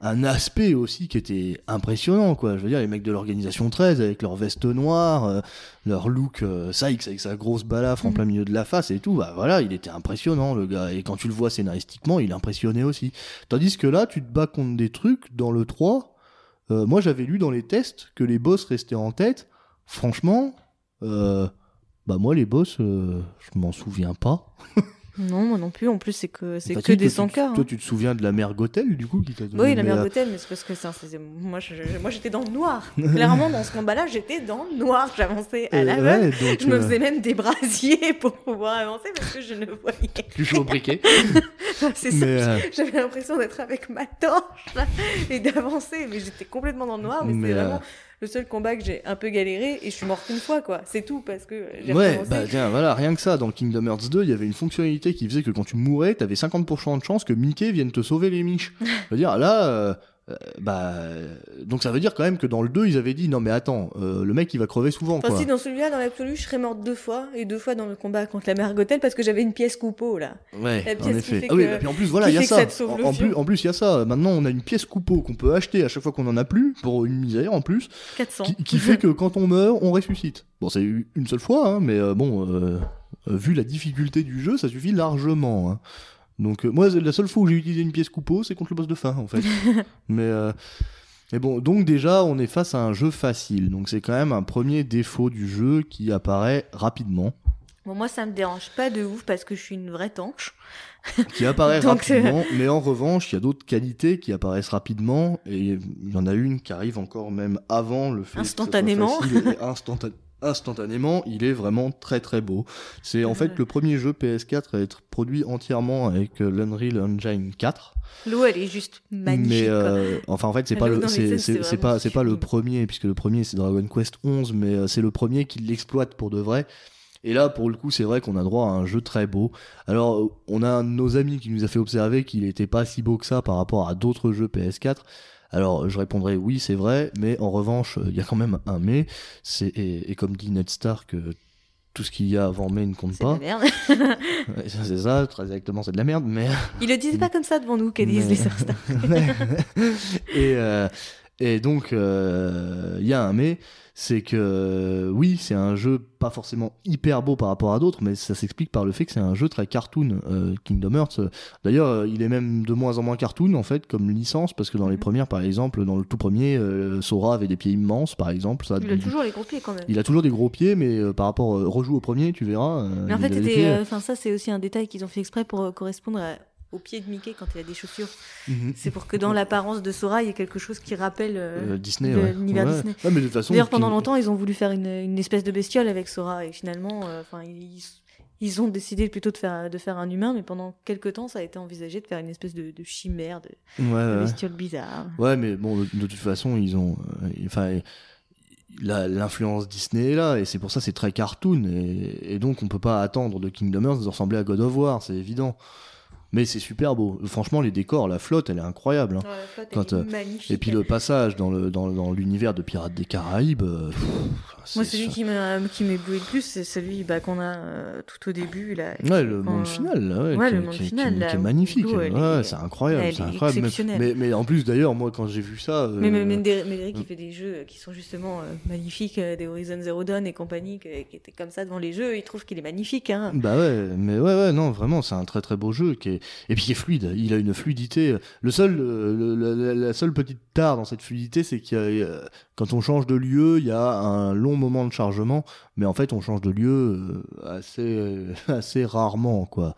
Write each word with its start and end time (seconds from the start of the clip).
un 0.00 0.22
aspect 0.22 0.74
aussi 0.74 1.08
qui 1.08 1.18
était 1.18 1.60
impressionnant 1.66 2.36
quoi. 2.36 2.56
Je 2.56 2.62
veux 2.62 2.68
dire 2.68 2.78
les 2.78 2.86
mecs 2.86 3.02
de 3.02 3.10
l'organisation 3.10 3.68
13 3.68 4.00
avec 4.00 4.22
leur 4.22 4.36
veste 4.36 4.64
noire, 4.64 5.24
euh, 5.24 5.40
leur 5.86 6.08
look 6.08 6.44
euh, 6.44 6.70
Sykes 6.70 7.08
avec 7.08 7.18
sa 7.18 7.34
grosse 7.34 7.64
balafre 7.64 8.06
en 8.06 8.10
Mhm. 8.10 8.14
plein 8.14 8.24
milieu 8.26 8.44
de 8.44 8.52
la 8.52 8.64
face 8.64 8.92
et 8.92 9.00
tout, 9.00 9.14
bah 9.14 9.32
voilà, 9.34 9.60
il 9.60 9.72
était 9.72 9.90
impressionnant 9.90 10.54
le 10.54 10.66
gars 10.66 10.92
et 10.92 11.02
quand 11.02 11.16
tu 11.16 11.26
le 11.26 11.34
vois 11.34 11.50
scénaristiquement, 11.50 12.20
il 12.20 12.32
impressionnait 12.32 12.84
aussi. 12.84 13.10
Tandis 13.48 13.76
que 13.76 13.88
là, 13.88 14.06
tu 14.06 14.22
te 14.22 14.30
bats 14.32 14.46
contre 14.46 14.76
des 14.76 14.90
trucs 14.90 15.34
dans 15.34 15.50
le 15.50 15.64
3. 15.64 16.14
euh, 16.70 16.86
moi, 16.86 17.00
j'avais 17.00 17.24
lu 17.24 17.38
dans 17.38 17.50
les 17.50 17.64
tests 17.64 18.08
que 18.14 18.22
les 18.22 18.38
boss 18.38 18.66
restaient 18.66 18.94
en 18.94 19.10
tête. 19.10 19.48
Franchement, 19.90 20.54
euh, 21.02 21.48
bah 22.06 22.16
moi, 22.18 22.34
les 22.34 22.44
boss, 22.44 22.76
euh, 22.78 23.22
je 23.40 23.58
m'en 23.58 23.72
souviens 23.72 24.12
pas. 24.14 24.44
Non, 25.16 25.42
moi 25.42 25.58
non 25.58 25.70
plus. 25.70 25.88
En 25.88 25.98
plus, 25.98 26.12
c'est 26.12 26.28
que 26.28 26.60
c'est 26.60 26.74
que 26.76 26.80
si, 26.92 26.96
des 26.96 27.06
toi, 27.06 27.08
tu- 27.08 27.14
sans 27.16 27.26
cœur. 27.28 27.52
Toi, 27.54 27.64
tu 27.64 27.76
te 27.76 27.82
souviens 27.82 28.14
de 28.14 28.22
la 28.22 28.30
mère 28.30 28.54
Gothel, 28.54 28.96
du 28.96 29.06
coup, 29.08 29.20
qui 29.22 29.32
t'a 29.34 29.46
donné 29.46 29.60
Oui, 29.60 29.74
la 29.74 29.82
mère 29.82 29.96
euh, 29.98 30.02
d'hôtel, 30.04 30.28
mais 30.30 30.38
c'est 30.38 30.46
parce 30.48 30.62
que 30.62 30.74
ça, 30.76 30.92
c'est- 30.92 31.18
moi, 31.18 31.58
je- 31.58 31.74
je- 31.74 31.98
moi, 31.98 32.10
j'étais 32.10 32.30
dans 32.30 32.42
le 32.44 32.50
noir. 32.50 32.84
Clairement, 32.94 33.50
dans 33.50 33.64
ce 33.64 33.72
combat-là, 33.72 34.06
j'étais 34.06 34.40
dans 34.40 34.64
le 34.70 34.76
noir. 34.76 35.10
J'avançais 35.16 35.68
à 35.72 35.78
euh, 35.78 35.82
l'aveugle. 35.84 36.26
ouais, 36.26 36.50
donc, 36.50 36.60
Je 36.60 36.66
me 36.68 36.74
euh, 36.74 36.82
faisais 36.82 36.98
même 37.00 37.20
des 37.20 37.34
brasiers 37.34 38.12
pour 38.12 38.32
pouvoir 38.34 38.76
avancer 38.76 39.08
parce 39.16 39.32
que 39.32 39.40
je 39.40 39.54
ne 39.54 39.66
voyais. 39.66 39.98
Tu 40.36 40.44
joues 40.44 40.58
au 40.58 40.64
briquet. 40.64 41.00
C'est 41.94 42.12
ça. 42.12 42.24
euh, 42.24 42.58
J'avais 42.76 42.92
l'impression 43.00 43.38
d'être 43.38 43.58
avec 43.58 43.88
ma 43.88 44.06
torche 44.06 44.74
là, 44.76 44.86
et 45.30 45.40
d'avancer, 45.40 46.06
mais 46.08 46.20
j'étais 46.20 46.44
complètement 46.44 46.86
dans 46.86 46.96
le 46.96 47.02
noir. 47.04 47.24
Mais, 47.24 47.32
Mais, 47.34 47.48
c'est 47.48 47.54
euh, 47.54 47.64
vraiment 47.64 47.80
le 48.20 48.26
seul 48.26 48.46
combat 48.46 48.74
que 48.76 48.84
j'ai 48.84 49.04
un 49.04 49.14
peu 49.16 49.28
galéré 49.28 49.78
et 49.82 49.90
je 49.90 49.94
suis 49.94 50.06
morte 50.06 50.24
une 50.28 50.38
fois, 50.38 50.60
quoi. 50.60 50.80
C'est 50.84 51.02
tout 51.04 51.20
parce 51.20 51.44
que 51.44 51.66
j'ai 51.84 51.92
Ouais, 51.92 52.12
recommencé. 52.16 52.30
bah 52.30 52.42
tiens, 52.48 52.68
voilà, 52.68 52.94
rien 52.94 53.14
que 53.14 53.20
ça, 53.20 53.36
dans 53.36 53.50
Kingdom 53.50 53.86
Hearts 53.86 54.08
2, 54.10 54.24
il 54.24 54.30
y 54.30 54.32
avait 54.32 54.46
une 54.46 54.52
fonctionnalité 54.52 55.14
qui 55.14 55.28
faisait 55.28 55.42
que 55.42 55.50
quand 55.52 55.64
tu 55.64 55.76
mourais, 55.76 56.14
t'avais 56.14 56.34
50% 56.34 56.98
de 56.98 57.04
chance 57.04 57.24
que 57.24 57.32
Mickey 57.32 57.70
vienne 57.72 57.92
te 57.92 58.02
sauver 58.02 58.30
les 58.30 58.42
miches. 58.42 58.72
Je 58.80 58.86
veux 59.12 59.16
dire, 59.16 59.38
là, 59.38 59.64
euh, 59.68 59.94
euh, 60.30 60.34
bah, 60.60 60.94
donc 61.64 61.82
ça 61.82 61.90
veut 61.90 62.00
dire 62.00 62.14
quand 62.14 62.22
même 62.22 62.38
que 62.38 62.46
dans 62.46 62.62
le 62.62 62.68
2, 62.68 62.86
ils 62.86 62.96
avaient 62.96 63.14
dit, 63.14 63.28
non 63.28 63.40
mais 63.40 63.50
attends, 63.50 63.90
euh, 63.96 64.24
le 64.24 64.34
mec 64.34 64.52
il 64.54 64.58
va 64.58 64.66
crever 64.66 64.90
souvent, 64.90 65.16
Enfin, 65.18 65.28
quoi. 65.28 65.38
si, 65.38 65.46
dans 65.46 65.58
celui-là, 65.58 65.90
dans 65.90 65.98
l'absolu, 65.98 66.36
je 66.36 66.42
serais 66.42 66.58
morte 66.58 66.82
deux 66.84 66.94
fois, 66.94 67.26
et 67.34 67.44
deux 67.44 67.58
fois 67.58 67.74
dans 67.74 67.86
le 67.86 67.96
combat 67.96 68.26
contre 68.26 68.44
la 68.48 68.54
mère 68.54 68.74
Gothel 68.74 69.00
parce 69.00 69.14
que 69.14 69.22
j'avais 69.22 69.42
une 69.42 69.52
pièce 69.52 69.76
coupeau, 69.76 70.18
là. 70.18 70.34
Ouais, 70.60 70.84
La 70.84 70.92
en 70.92 70.96
qui 70.96 71.08
effet. 71.10 71.40
fait 71.40 71.46
Ah 71.50 71.54
oui, 71.54 71.64
bah, 71.66 71.78
puis 71.78 71.86
en 71.88 71.94
plus, 71.94 72.06
voilà, 72.06 72.28
il 72.28 72.34
y 72.34 72.38
a 72.38 72.42
ça. 72.42 72.58
En, 73.04 73.12
plus, 73.14 73.34
en 73.34 73.44
plus, 73.44 73.62
il 73.62 73.66
y 73.66 73.70
a 73.70 73.72
ça. 73.72 74.04
Maintenant, 74.04 74.30
on 74.30 74.44
a 74.44 74.50
une 74.50 74.62
pièce 74.62 74.84
coupeau 74.84 75.22
qu'on 75.22 75.34
peut 75.34 75.54
acheter 75.54 75.82
à 75.84 75.88
chaque 75.88 76.02
fois 76.02 76.12
qu'on 76.12 76.26
en 76.26 76.36
a 76.36 76.44
plus, 76.44 76.74
pour 76.82 77.04
une 77.06 77.18
misère 77.20 77.52
en 77.52 77.60
plus, 77.60 77.88
400. 78.16 78.44
qui, 78.44 78.54
qui 78.64 78.78
fait 78.78 78.96
que 78.98 79.08
quand 79.08 79.36
on 79.36 79.46
meurt, 79.46 79.78
on 79.82 79.92
ressuscite. 79.92 80.44
Bon, 80.60 80.68
c'est 80.68 80.82
une 80.82 81.26
seule 81.26 81.38
fois, 81.40 81.68
hein, 81.68 81.80
mais 81.80 81.98
euh, 81.98 82.14
bon, 82.14 82.46
vu 83.26 83.54
la 83.54 83.64
difficulté 83.64 84.22
du 84.22 84.40
jeu, 84.42 84.56
ça 84.58 84.68
suffit 84.68 84.92
largement. 84.92 85.70
hein. 85.70 85.80
Donc, 86.38 86.64
euh, 86.64 86.70
moi, 86.70 86.88
la 86.88 87.12
seule 87.12 87.28
fois 87.28 87.42
où 87.42 87.46
j'ai 87.48 87.54
utilisé 87.56 87.80
une 87.82 87.92
pièce 87.92 88.08
coupeau, 88.08 88.42
c'est 88.42 88.54
contre 88.54 88.72
le 88.72 88.76
boss 88.76 88.86
de 88.86 88.94
fin, 88.94 89.16
en 89.16 89.26
fait. 89.26 89.42
mais, 90.08 90.22
euh, 90.22 90.52
Mais 91.32 91.38
bon, 91.38 91.58
donc 91.58 91.84
déjà, 91.84 92.22
on 92.24 92.38
est 92.38 92.46
face 92.46 92.74
à 92.74 92.78
un 92.82 92.92
jeu 92.92 93.10
facile. 93.10 93.70
Donc 93.70 93.88
c'est 93.88 94.00
quand 94.00 94.12
même 94.12 94.32
un 94.32 94.42
premier 94.42 94.84
défaut 94.84 95.30
du 95.30 95.48
jeu 95.48 95.82
qui 95.82 96.10
apparaît 96.12 96.66
rapidement. 96.72 97.32
Bon, 97.84 97.94
moi, 97.94 98.08
ça 98.08 98.24
me 98.26 98.32
dérange 98.32 98.70
pas 98.76 98.90
de 98.90 99.02
ouf 99.04 99.24
parce 99.24 99.44
que 99.44 99.54
je 99.54 99.62
suis 99.62 99.74
une 99.74 99.90
vraie 99.90 100.10
tanche. 100.10 100.54
Qui 101.34 101.46
apparaît 101.46 101.80
Donc, 101.82 102.02
rapidement. 102.02 102.44
Mais 102.54 102.68
en 102.68 102.80
revanche, 102.80 103.32
il 103.32 103.36
y 103.36 103.38
a 103.38 103.40
d'autres 103.40 103.64
qualités 103.64 104.20
qui 104.20 104.32
apparaissent 104.32 104.68
rapidement. 104.68 105.40
Et 105.46 105.78
il 106.02 106.12
y 106.12 106.16
en 106.16 106.26
a 106.26 106.34
une 106.34 106.60
qui 106.60 106.72
arrive 106.72 106.98
encore 106.98 107.30
même 107.30 107.58
avant 107.70 108.10
le 108.10 108.22
fait. 108.24 108.28
que 108.28 108.32
soit 108.34 108.40
Instantanément. 108.42 109.20
facile 109.20 109.56
et 109.58 109.62
instanta- 109.64 110.10
Instantanément, 110.40 111.24
il 111.26 111.42
est 111.42 111.52
vraiment 111.52 111.90
très 111.90 112.20
très 112.20 112.40
beau. 112.40 112.64
C'est 113.02 113.24
en 113.24 113.34
fait 113.34 113.58
le 113.58 113.66
premier 113.66 113.98
jeu 113.98 114.12
PS4 114.12 114.76
à 114.76 114.78
être 114.78 115.02
produit 115.02 115.42
entièrement 115.42 116.06
avec 116.06 116.40
euh, 116.40 116.48
l'Unreal 116.48 117.00
Engine 117.00 117.52
4. 117.56 117.94
L'eau, 118.26 118.44
elle 118.44 118.56
est 118.56 118.68
juste 118.68 119.02
magnifique. 119.10 119.48
Mais 119.48 119.68
euh, 119.68 120.18
enfin 120.28 120.46
en 120.46 120.52
fait 120.52 120.68
c'est 120.68 120.76
pas 120.76 120.88
le 120.88 121.06
c'est 121.08 121.76
pas 121.80 121.98
c'est 121.98 122.10
pas 122.10 122.22
le 122.22 122.36
premier 122.38 122.86
puisque 122.86 123.04
le 123.04 123.14
premier 123.14 123.42
c'est 123.42 123.56
Dragon 123.56 123.84
Quest 123.86 124.14
11 124.22 124.52
mais 124.52 124.74
euh, 124.74 124.86
c'est 124.86 125.02
le 125.02 125.10
premier 125.10 125.44
qui 125.44 125.58
l'exploite 125.58 126.14
pour 126.14 126.30
de 126.30 126.38
vrai. 126.38 126.66
Et 127.24 127.32
là 127.34 127.48
pour 127.48 127.68
le 127.68 127.76
coup 127.76 127.90
c'est 127.90 128.04
vrai 128.04 128.20
qu'on 128.20 128.36
a 128.36 128.44
droit 128.44 128.68
à 128.68 128.70
un 128.70 128.86
jeu 128.86 129.00
très 129.00 129.26
beau. 129.26 129.50
Alors 129.88 130.30
on 130.46 130.62
a 130.62 130.68
un 130.68 130.84
de 130.84 130.90
nos 130.90 131.16
amis 131.16 131.40
qui 131.40 131.50
nous 131.50 131.64
a 131.64 131.68
fait 131.68 131.80
observer 131.80 132.22
qu'il 132.22 132.44
était 132.44 132.68
pas 132.68 132.84
si 132.84 133.02
beau 133.02 133.18
que 133.18 133.26
ça 133.26 133.42
par 133.42 133.56
rapport 133.56 133.88
à 133.88 133.96
d'autres 133.96 134.30
jeux 134.30 134.46
PS4. 134.46 134.98
Alors 135.50 135.88
je 135.88 135.98
répondrai 135.98 136.36
oui 136.36 136.58
c'est 136.58 136.74
vrai 136.74 137.10
mais 137.18 137.38
en 137.40 137.50
revanche 137.50 137.98
euh, 137.98 138.04
il 138.08 138.14
y 138.16 138.20
a 138.20 138.24
quand 138.24 138.36
même 138.36 138.58
un 138.66 138.78
mais 138.78 139.06
c'est 139.42 139.68
et, 139.68 140.10
et 140.10 140.14
comme 140.14 140.36
dit 140.36 140.50
Ned 140.50 140.68
Stark 140.68 141.14
euh, 141.14 141.32
tout 141.94 142.04
ce 142.04 142.10
qu'il 142.10 142.26
y 142.26 142.36
a 142.36 142.44
avant 142.44 142.68
mais 142.70 142.84
ne 142.86 142.94
compte 142.94 143.14
C'est 143.14 143.24
de 143.24 143.28
la 143.30 143.34
pas. 143.34 143.40
merde. 143.40 143.62
C'est 144.68 144.98
ça, 144.98 145.26
très 145.26 145.44
exactement, 145.44 145.82
c'est 145.82 145.90
de 145.92 145.96
la 145.96 146.04
merde, 146.04 146.24
mais 146.26 146.48
Ils 146.80 146.88
le 146.88 146.96
disent 146.96 147.18
pas 147.18 147.28
comme 147.32 147.42
ça 147.42 147.58
devant 147.58 147.76
nous, 147.76 147.90
qu'elles 147.90 148.08
disent 148.08 148.28
les 148.28 148.36
Star 148.36 148.52
et, 150.34 150.54
euh, 150.54 150.88
et 151.40 151.60
donc, 151.60 151.92
euh, 151.92 152.98
il 153.00 153.06
y 153.06 153.12
a 153.14 153.22
un 153.24 153.32
mais, 153.32 153.58
c'est 153.94 154.22
que 154.22 155.10
oui, 155.12 155.36
c'est 155.40 155.54
un 155.54 155.74
jeu 155.74 155.98
pas 156.20 156.30
forcément 156.30 156.72
hyper 156.84 157.20
beau 157.22 157.34
par 157.34 157.48
rapport 157.48 157.72
à 157.74 157.78
d'autres, 157.80 157.98
mais 158.02 158.14
ça 158.14 158.34
s'explique 158.36 158.70
par 158.70 158.84
le 158.84 158.92
fait 158.92 159.06
que 159.06 159.12
c'est 159.12 159.18
un 159.20 159.34
jeu 159.34 159.48
très 159.48 159.66
cartoon, 159.66 160.20
euh, 160.30 160.54
Kingdom 160.64 160.94
Hearts. 160.94 161.20
D'ailleurs, 161.64 161.86
euh, 161.88 162.08
il 162.08 162.22
est 162.22 162.28
même 162.28 162.64
de 162.64 162.72
moins 162.74 162.98
en 162.98 163.02
moins 163.02 163.16
cartoon, 163.16 163.54
en 163.54 163.62
fait, 163.64 163.86
comme 163.88 164.10
licence, 164.10 164.52
parce 164.52 164.70
que 164.70 164.78
dans 164.78 164.88
les 164.88 164.94
Mhm. 164.96 165.00
premières, 165.00 165.26
par 165.26 165.40
exemple, 165.40 165.84
dans 165.84 165.96
le 165.96 166.04
tout 166.04 166.16
premier, 166.16 166.56
euh, 166.56 167.00
Sora 167.02 167.34
avait 167.34 167.48
des 167.48 167.56
pieds 167.56 167.72
immenses, 167.72 168.14
par 168.14 168.30
exemple. 168.30 168.66
Ça, 168.66 168.78
Il 168.82 168.90
a 168.92 168.96
toujours 168.98 169.22
les 169.24 169.30
gros 169.30 169.44
pieds 169.44 169.60
quand 169.60 169.74
même. 169.74 169.84
il 169.88 169.98
a 169.98 170.02
toujours 170.04 170.22
des 170.22 170.30
gros 170.30 170.48
pieds, 170.48 170.74
mais 170.76 171.12
par 171.12 171.26
rapport, 171.26 171.48
rejoue 171.72 171.96
au 171.96 172.00
premier, 172.00 172.32
tu 172.32 172.44
verras. 172.44 172.84
Mais 173.06 173.14
en 173.14 173.18
fait, 173.18 173.84
ça, 174.00 174.14
c'est 174.14 174.32
aussi 174.32 174.50
un 174.52 174.58
détail 174.60 174.86
qu'ils 174.88 175.04
ont 175.04 175.08
fait 175.08 175.20
exprès 175.20 175.44
pour 175.44 175.72
correspondre 175.74 176.18
à- 176.18 176.36
au 176.72 176.78
pied 176.78 177.00
de 177.00 177.08
Mickey 177.10 177.34
quand 177.38 177.46
il 177.54 177.60
a 177.60 177.62
des 177.62 177.74
chaussures. 177.74 178.08
Mhm. 178.46 178.72
C'est 178.76 178.90
pour 178.90 179.06
que 179.06 179.16
dans 179.16 179.32
l'apparence 179.32 179.82
de 179.82 179.90
Sora, 179.92 180.22
il 180.22 180.26
y 180.26 180.30
ait 180.30 180.34
quelque 180.34 180.58
chose 180.58 180.78
qui 180.78 180.94
rappelle. 180.94 181.36
euh, 181.36 181.74
Euh, 181.74 181.78
Disney, 181.78 182.14
ouais. 182.14 182.32
l'univers 182.34 182.66
Ouais. 182.66 182.72
Disney. 182.74 182.94
Ouais, 183.04 183.10
mais 183.10 183.20
de 183.20 183.26
toute 183.26 183.32
façon, 183.34 183.54
D'ailleurs, 183.54 183.70
pendant 183.70 183.88
longtemps, 183.90 184.16
ils 184.16 184.28
ont 184.28 184.34
voulu 184.34 184.52
faire 184.54 184.70
une, 184.70 184.86
une 184.86 185.18
espèce 185.18 185.44
de 185.44 185.50
bestiole 185.50 185.88
avec 185.88 186.08
Sora 186.08 186.44
et 186.44 186.52
finalement, 186.52 187.00
euh, 187.06 187.22
enfin, 187.22 187.42
ils, 187.42 187.82
ils 188.40 188.60
ont 188.62 188.68
décidé 188.68 189.08
plutôt 189.08 189.30
de 189.30 189.36
faire 189.38 189.68
de 189.70 189.78
faire 189.78 189.96
un 189.98 190.10
humain, 190.10 190.32
mais 190.34 190.42
pendant 190.42 190.76
quelques 190.84 191.14
temps, 191.14 191.26
ça 191.26 191.38
a 191.38 191.42
été 191.42 191.58
envisagé 191.58 192.00
de 192.02 192.06
faire 192.06 192.18
une 192.18 192.28
espèce 192.28 192.54
de, 192.54 192.70
de 192.70 192.84
chimère, 192.84 193.40
de, 193.40 194.20
bestiole 194.20 194.52
bizarre. 194.52 195.06
Ouais, 195.18 195.36
mais 195.36 195.56
bon, 195.56 195.78
de, 195.78 195.84
de 195.94 196.06
toute 196.06 196.12
façon, 196.18 196.56
ils 196.56 196.76
ont. 196.76 196.96
Enfin. 197.46 197.80
L'influence 198.80 199.66
Disney 199.68 200.12
est 200.12 200.14
là, 200.14 200.36
et 200.38 200.44
c'est 200.44 200.58
pour 200.60 200.70
ça 200.70 200.80
c'est 200.80 200.92
très 200.92 201.10
cartoon, 201.10 201.64
et, 201.64 202.34
et 202.34 202.38
donc 202.38 202.62
on 202.62 202.68
peut 202.68 202.78
pas 202.78 203.02
attendre 203.02 203.40
de 203.40 203.48
Kingdom 203.48 203.82
Hearts 203.84 204.02
de 204.02 204.08
ressembler 204.08 204.38
à 204.38 204.44
God 204.44 204.60
of 204.60 204.76
War, 204.76 205.02
c'est 205.02 205.14
évident. 205.16 205.56
Mais 206.32 206.44
c'est 206.44 206.58
super 206.58 206.94
beau. 206.94 207.18
Franchement, 207.24 207.60
les 207.62 207.70
décors, 207.70 208.06
la 208.06 208.18
flotte, 208.18 208.50
elle 208.50 208.58
est 208.58 208.60
incroyable. 208.60 209.16
hein. 209.16 209.64
Quand, 209.72 209.94
euh, 209.94 210.04
magnifique. 210.04 210.50
Et 210.50 210.58
puis 210.58 210.70
le 210.70 210.84
passage 210.84 211.36
dans 211.36 211.50
le 211.50 211.70
dans, 211.70 211.88
dans 211.88 212.12
l'univers 212.12 212.52
de 212.52 212.60
Pirates 212.62 212.92
des 212.94 213.06
Caraïbes. 213.06 213.62
euh, 213.62 213.88
pff, 213.90 214.56
Moi, 214.76 214.84
celui 214.84 215.08
qui 215.08 215.24
m'a 215.24 215.58
qui 215.72 215.84
m'éblouit 215.84 216.18
le 216.18 216.24
plus, 216.24 216.42
c'est 216.42 216.64
celui 216.64 217.04
bah, 217.04 217.20
qu'on 217.20 217.38
a 217.40 217.56
euh, 217.56 218.02
tout 218.06 218.28
au 218.30 218.32
début. 218.32 218.74
Là, 218.74 218.94
Ouais, 219.08 219.22
le 219.22 219.42
monde 219.42 219.62
euh, 219.62 219.64
final, 219.64 220.08
là, 220.08 220.22
ouais, 220.22 220.36
ouais, 220.36 220.48
qui, 220.48 220.54
le 220.54 220.60
monde 220.62 220.74
qui- 220.74 220.84
final, 220.88 221.14
qui 221.14 221.20
là, 221.20 221.32
est 221.34 221.38
magnifique. 221.38 221.86
ouais, 221.86 222.08
est- 222.08 222.42
c'est 222.42 222.54
incroyable, 222.56 223.04
c'est 223.14 223.22
est 223.22 223.26
incroyable. 223.26 223.68
Mais-. 223.86 223.98
Mais, 223.98 224.14
mais 224.16 224.32
en 224.32 224.44
plus, 224.44 224.64
d'ailleurs, 224.64 224.94
moi, 224.94 225.10
quand 225.10 225.26
j'ai 225.26 225.40
vu 225.40 225.58
ça, 225.58 225.84
euh, 225.84 225.96
Mais 226.00 226.10
même 226.10 226.28
Médé- 226.28 226.64
Médéric, 226.64 226.96
qui 226.96 227.04
fait 227.04 227.16
des 227.16 227.32
jeux 227.32 227.64
qui 227.66 227.78
sont 227.78 227.92
justement 227.92 228.40
euh, 228.40 228.42
magnifiques, 228.68 229.18
euh, 229.18 229.36
des 229.36 229.46
Horizon 229.46 229.78
Zero 229.80 230.04
Dawn 230.04 230.26
et 230.26 230.32
compagnie, 230.32 230.78
qui 230.78 230.88
étaient 231.16 231.32
comme 231.32 231.50
ça 231.50 231.64
devant 231.64 231.78
les 231.78 231.92
jeux, 231.92 232.16
il 232.16 232.22
trouve 232.22 232.44
qu'il 232.44 232.58
est 232.58 232.62
magnifique. 232.62 233.10
Hein. 233.10 233.32
Bah 233.34 233.56
ouais, 233.56 233.88
mais 233.96 234.18
ouais, 234.18 234.34
ouais, 234.34 234.52
non, 234.52 234.70
vraiment, 234.70 235.02
c'est 235.02 235.14
un 235.14 235.24
très 235.24 235.40
très 235.40 235.56
beau 235.56 235.72
jeu 235.72 235.94
qui 235.94 236.10
est 236.10 236.20
et 236.48 236.54
puis 236.54 236.64
qui 236.64 236.72
est 236.72 236.74
fluide. 236.74 237.12
Il 237.16 237.32
a 237.32 237.36
une 237.36 237.54
fluidité. 237.54 238.16
Le 238.42 238.50
seul, 238.50 238.76
euh, 238.78 239.34
le- 239.36 239.54
la, 239.54 239.74
la 239.74 239.92
seule 239.92 240.12
petite 240.12 240.38
tare 240.54 240.76
dans 240.76 240.84
cette 240.84 241.02
fluidité, 241.02 241.42
c'est 241.42 241.60
qu'il 241.60 241.78
y 241.78 241.80
a, 241.80 241.84
euh, 241.84 242.20
quand 242.56 242.72
on 242.72 242.80
change 242.80 243.06
de 243.06 243.14
lieu, 243.14 243.58
il 243.58 243.66
y 243.66 243.70
a 243.70 243.92
un 243.92 244.34
long 244.34 244.56
moment 244.58 244.86
de 244.86 244.92
chargement, 244.92 245.44
mais 245.76 245.86
en 245.86 245.94
fait, 245.94 246.12
on 246.12 246.20
change 246.20 246.40
de 246.42 246.50
lieu 246.50 246.68
euh, 246.68 247.48
assez 247.48 248.26
assez 248.48 248.84
rarement, 248.84 249.46
quoi. 249.46 249.74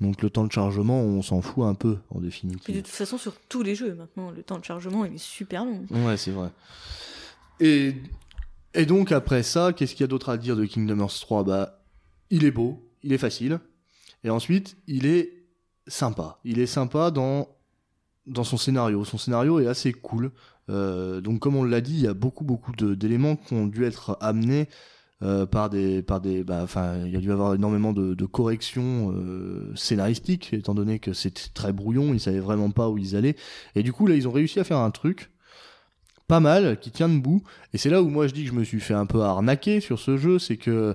Donc 0.00 0.20
le 0.22 0.30
temps 0.30 0.44
de 0.44 0.50
chargement, 0.52 1.00
on 1.00 1.22
s'en 1.22 1.40
fout 1.42 1.64
un 1.64 1.74
peu 1.74 1.98
en 2.10 2.16
Et 2.16 2.20
de 2.20 2.24
définitive. 2.26 2.76
toute 2.76 2.88
façon, 2.88 3.18
sur 3.18 3.34
tous 3.48 3.62
les 3.62 3.74
jeux 3.74 3.94
maintenant, 3.94 4.30
le 4.30 4.42
temps 4.42 4.58
de 4.58 4.64
chargement 4.64 5.04
il 5.04 5.14
est 5.14 5.18
super 5.18 5.64
long. 5.64 5.84
Ouais, 5.90 6.16
c'est 6.16 6.32
vrai. 6.32 6.48
Et, 7.60 7.94
et 8.74 8.86
donc 8.86 9.12
après 9.12 9.42
ça, 9.42 9.72
qu'est-ce 9.72 9.92
qu'il 9.92 10.00
y 10.02 10.04
a 10.04 10.08
d'autre 10.08 10.28
à 10.30 10.36
dire 10.36 10.56
de 10.56 10.64
Kingdom 10.64 10.98
Hearts 11.00 11.20
3 11.20 11.44
Bah, 11.44 11.84
il 12.30 12.44
est 12.44 12.50
beau, 12.50 12.90
il 13.02 13.12
est 13.12 13.18
facile, 13.18 13.60
et 14.24 14.30
ensuite 14.30 14.76
il 14.86 15.06
est 15.06 15.44
sympa. 15.86 16.38
Il 16.44 16.58
est 16.58 16.66
sympa 16.66 17.10
dans 17.10 17.48
dans 18.26 18.44
son 18.44 18.56
scénario. 18.56 19.04
Son 19.04 19.18
scénario 19.18 19.58
est 19.60 19.66
assez 19.66 19.92
cool. 19.92 20.30
Euh, 20.72 21.20
donc 21.20 21.40
comme 21.40 21.56
on 21.56 21.64
l'a 21.64 21.80
dit, 21.80 21.94
il 21.94 22.00
y 22.00 22.08
a 22.08 22.14
beaucoup 22.14 22.44
beaucoup 22.44 22.72
d'éléments 22.72 23.36
qui 23.36 23.54
ont 23.54 23.66
dû 23.66 23.84
être 23.84 24.16
amenés 24.20 24.68
euh, 25.22 25.46
par 25.46 25.70
des 25.70 26.02
par 26.02 26.20
des 26.20 26.42
bah 26.42 26.60
enfin 26.62 26.96
il 27.04 27.12
y 27.12 27.16
a 27.16 27.20
dû 27.20 27.30
avoir 27.30 27.54
énormément 27.54 27.92
de, 27.92 28.26
corrections 28.26 29.12
euh, 29.14 29.72
scénaristiques 29.76 30.52
étant 30.52 30.74
donné 30.74 30.98
que 30.98 31.12
c'était 31.12 31.50
très 31.54 31.72
brouillon 31.72 32.12
ils 32.12 32.20
savaient 32.20 32.40
vraiment 32.40 32.70
pas 32.70 32.88
où 32.88 32.98
ils 32.98 33.14
allaient. 33.16 33.36
Et 33.76 33.82
du 33.82 33.92
coup 33.92 34.06
là 34.06 34.16
ils 34.16 34.26
ont 34.26 34.32
réussi 34.32 34.58
à 34.60 34.64
faire 34.64 34.78
un 34.78 34.90
truc 34.90 35.30
pas 36.26 36.40
mal 36.40 36.78
qui 36.80 36.90
tient 36.90 37.08
debout. 37.08 37.42
Et 37.74 37.78
c'est 37.78 37.90
là 37.90 38.02
où 38.02 38.08
moi 38.08 38.26
je 38.26 38.32
dis 38.32 38.44
que 38.44 38.50
je 38.50 38.54
me 38.54 38.64
suis 38.64 38.80
fait 38.80 38.94
un 38.94 39.06
peu 39.06 39.20
arnaquer 39.22 39.80
sur 39.80 39.98
ce 39.98 40.16
jeu 40.16 40.38
c'est 40.38 40.56
que 40.56 40.94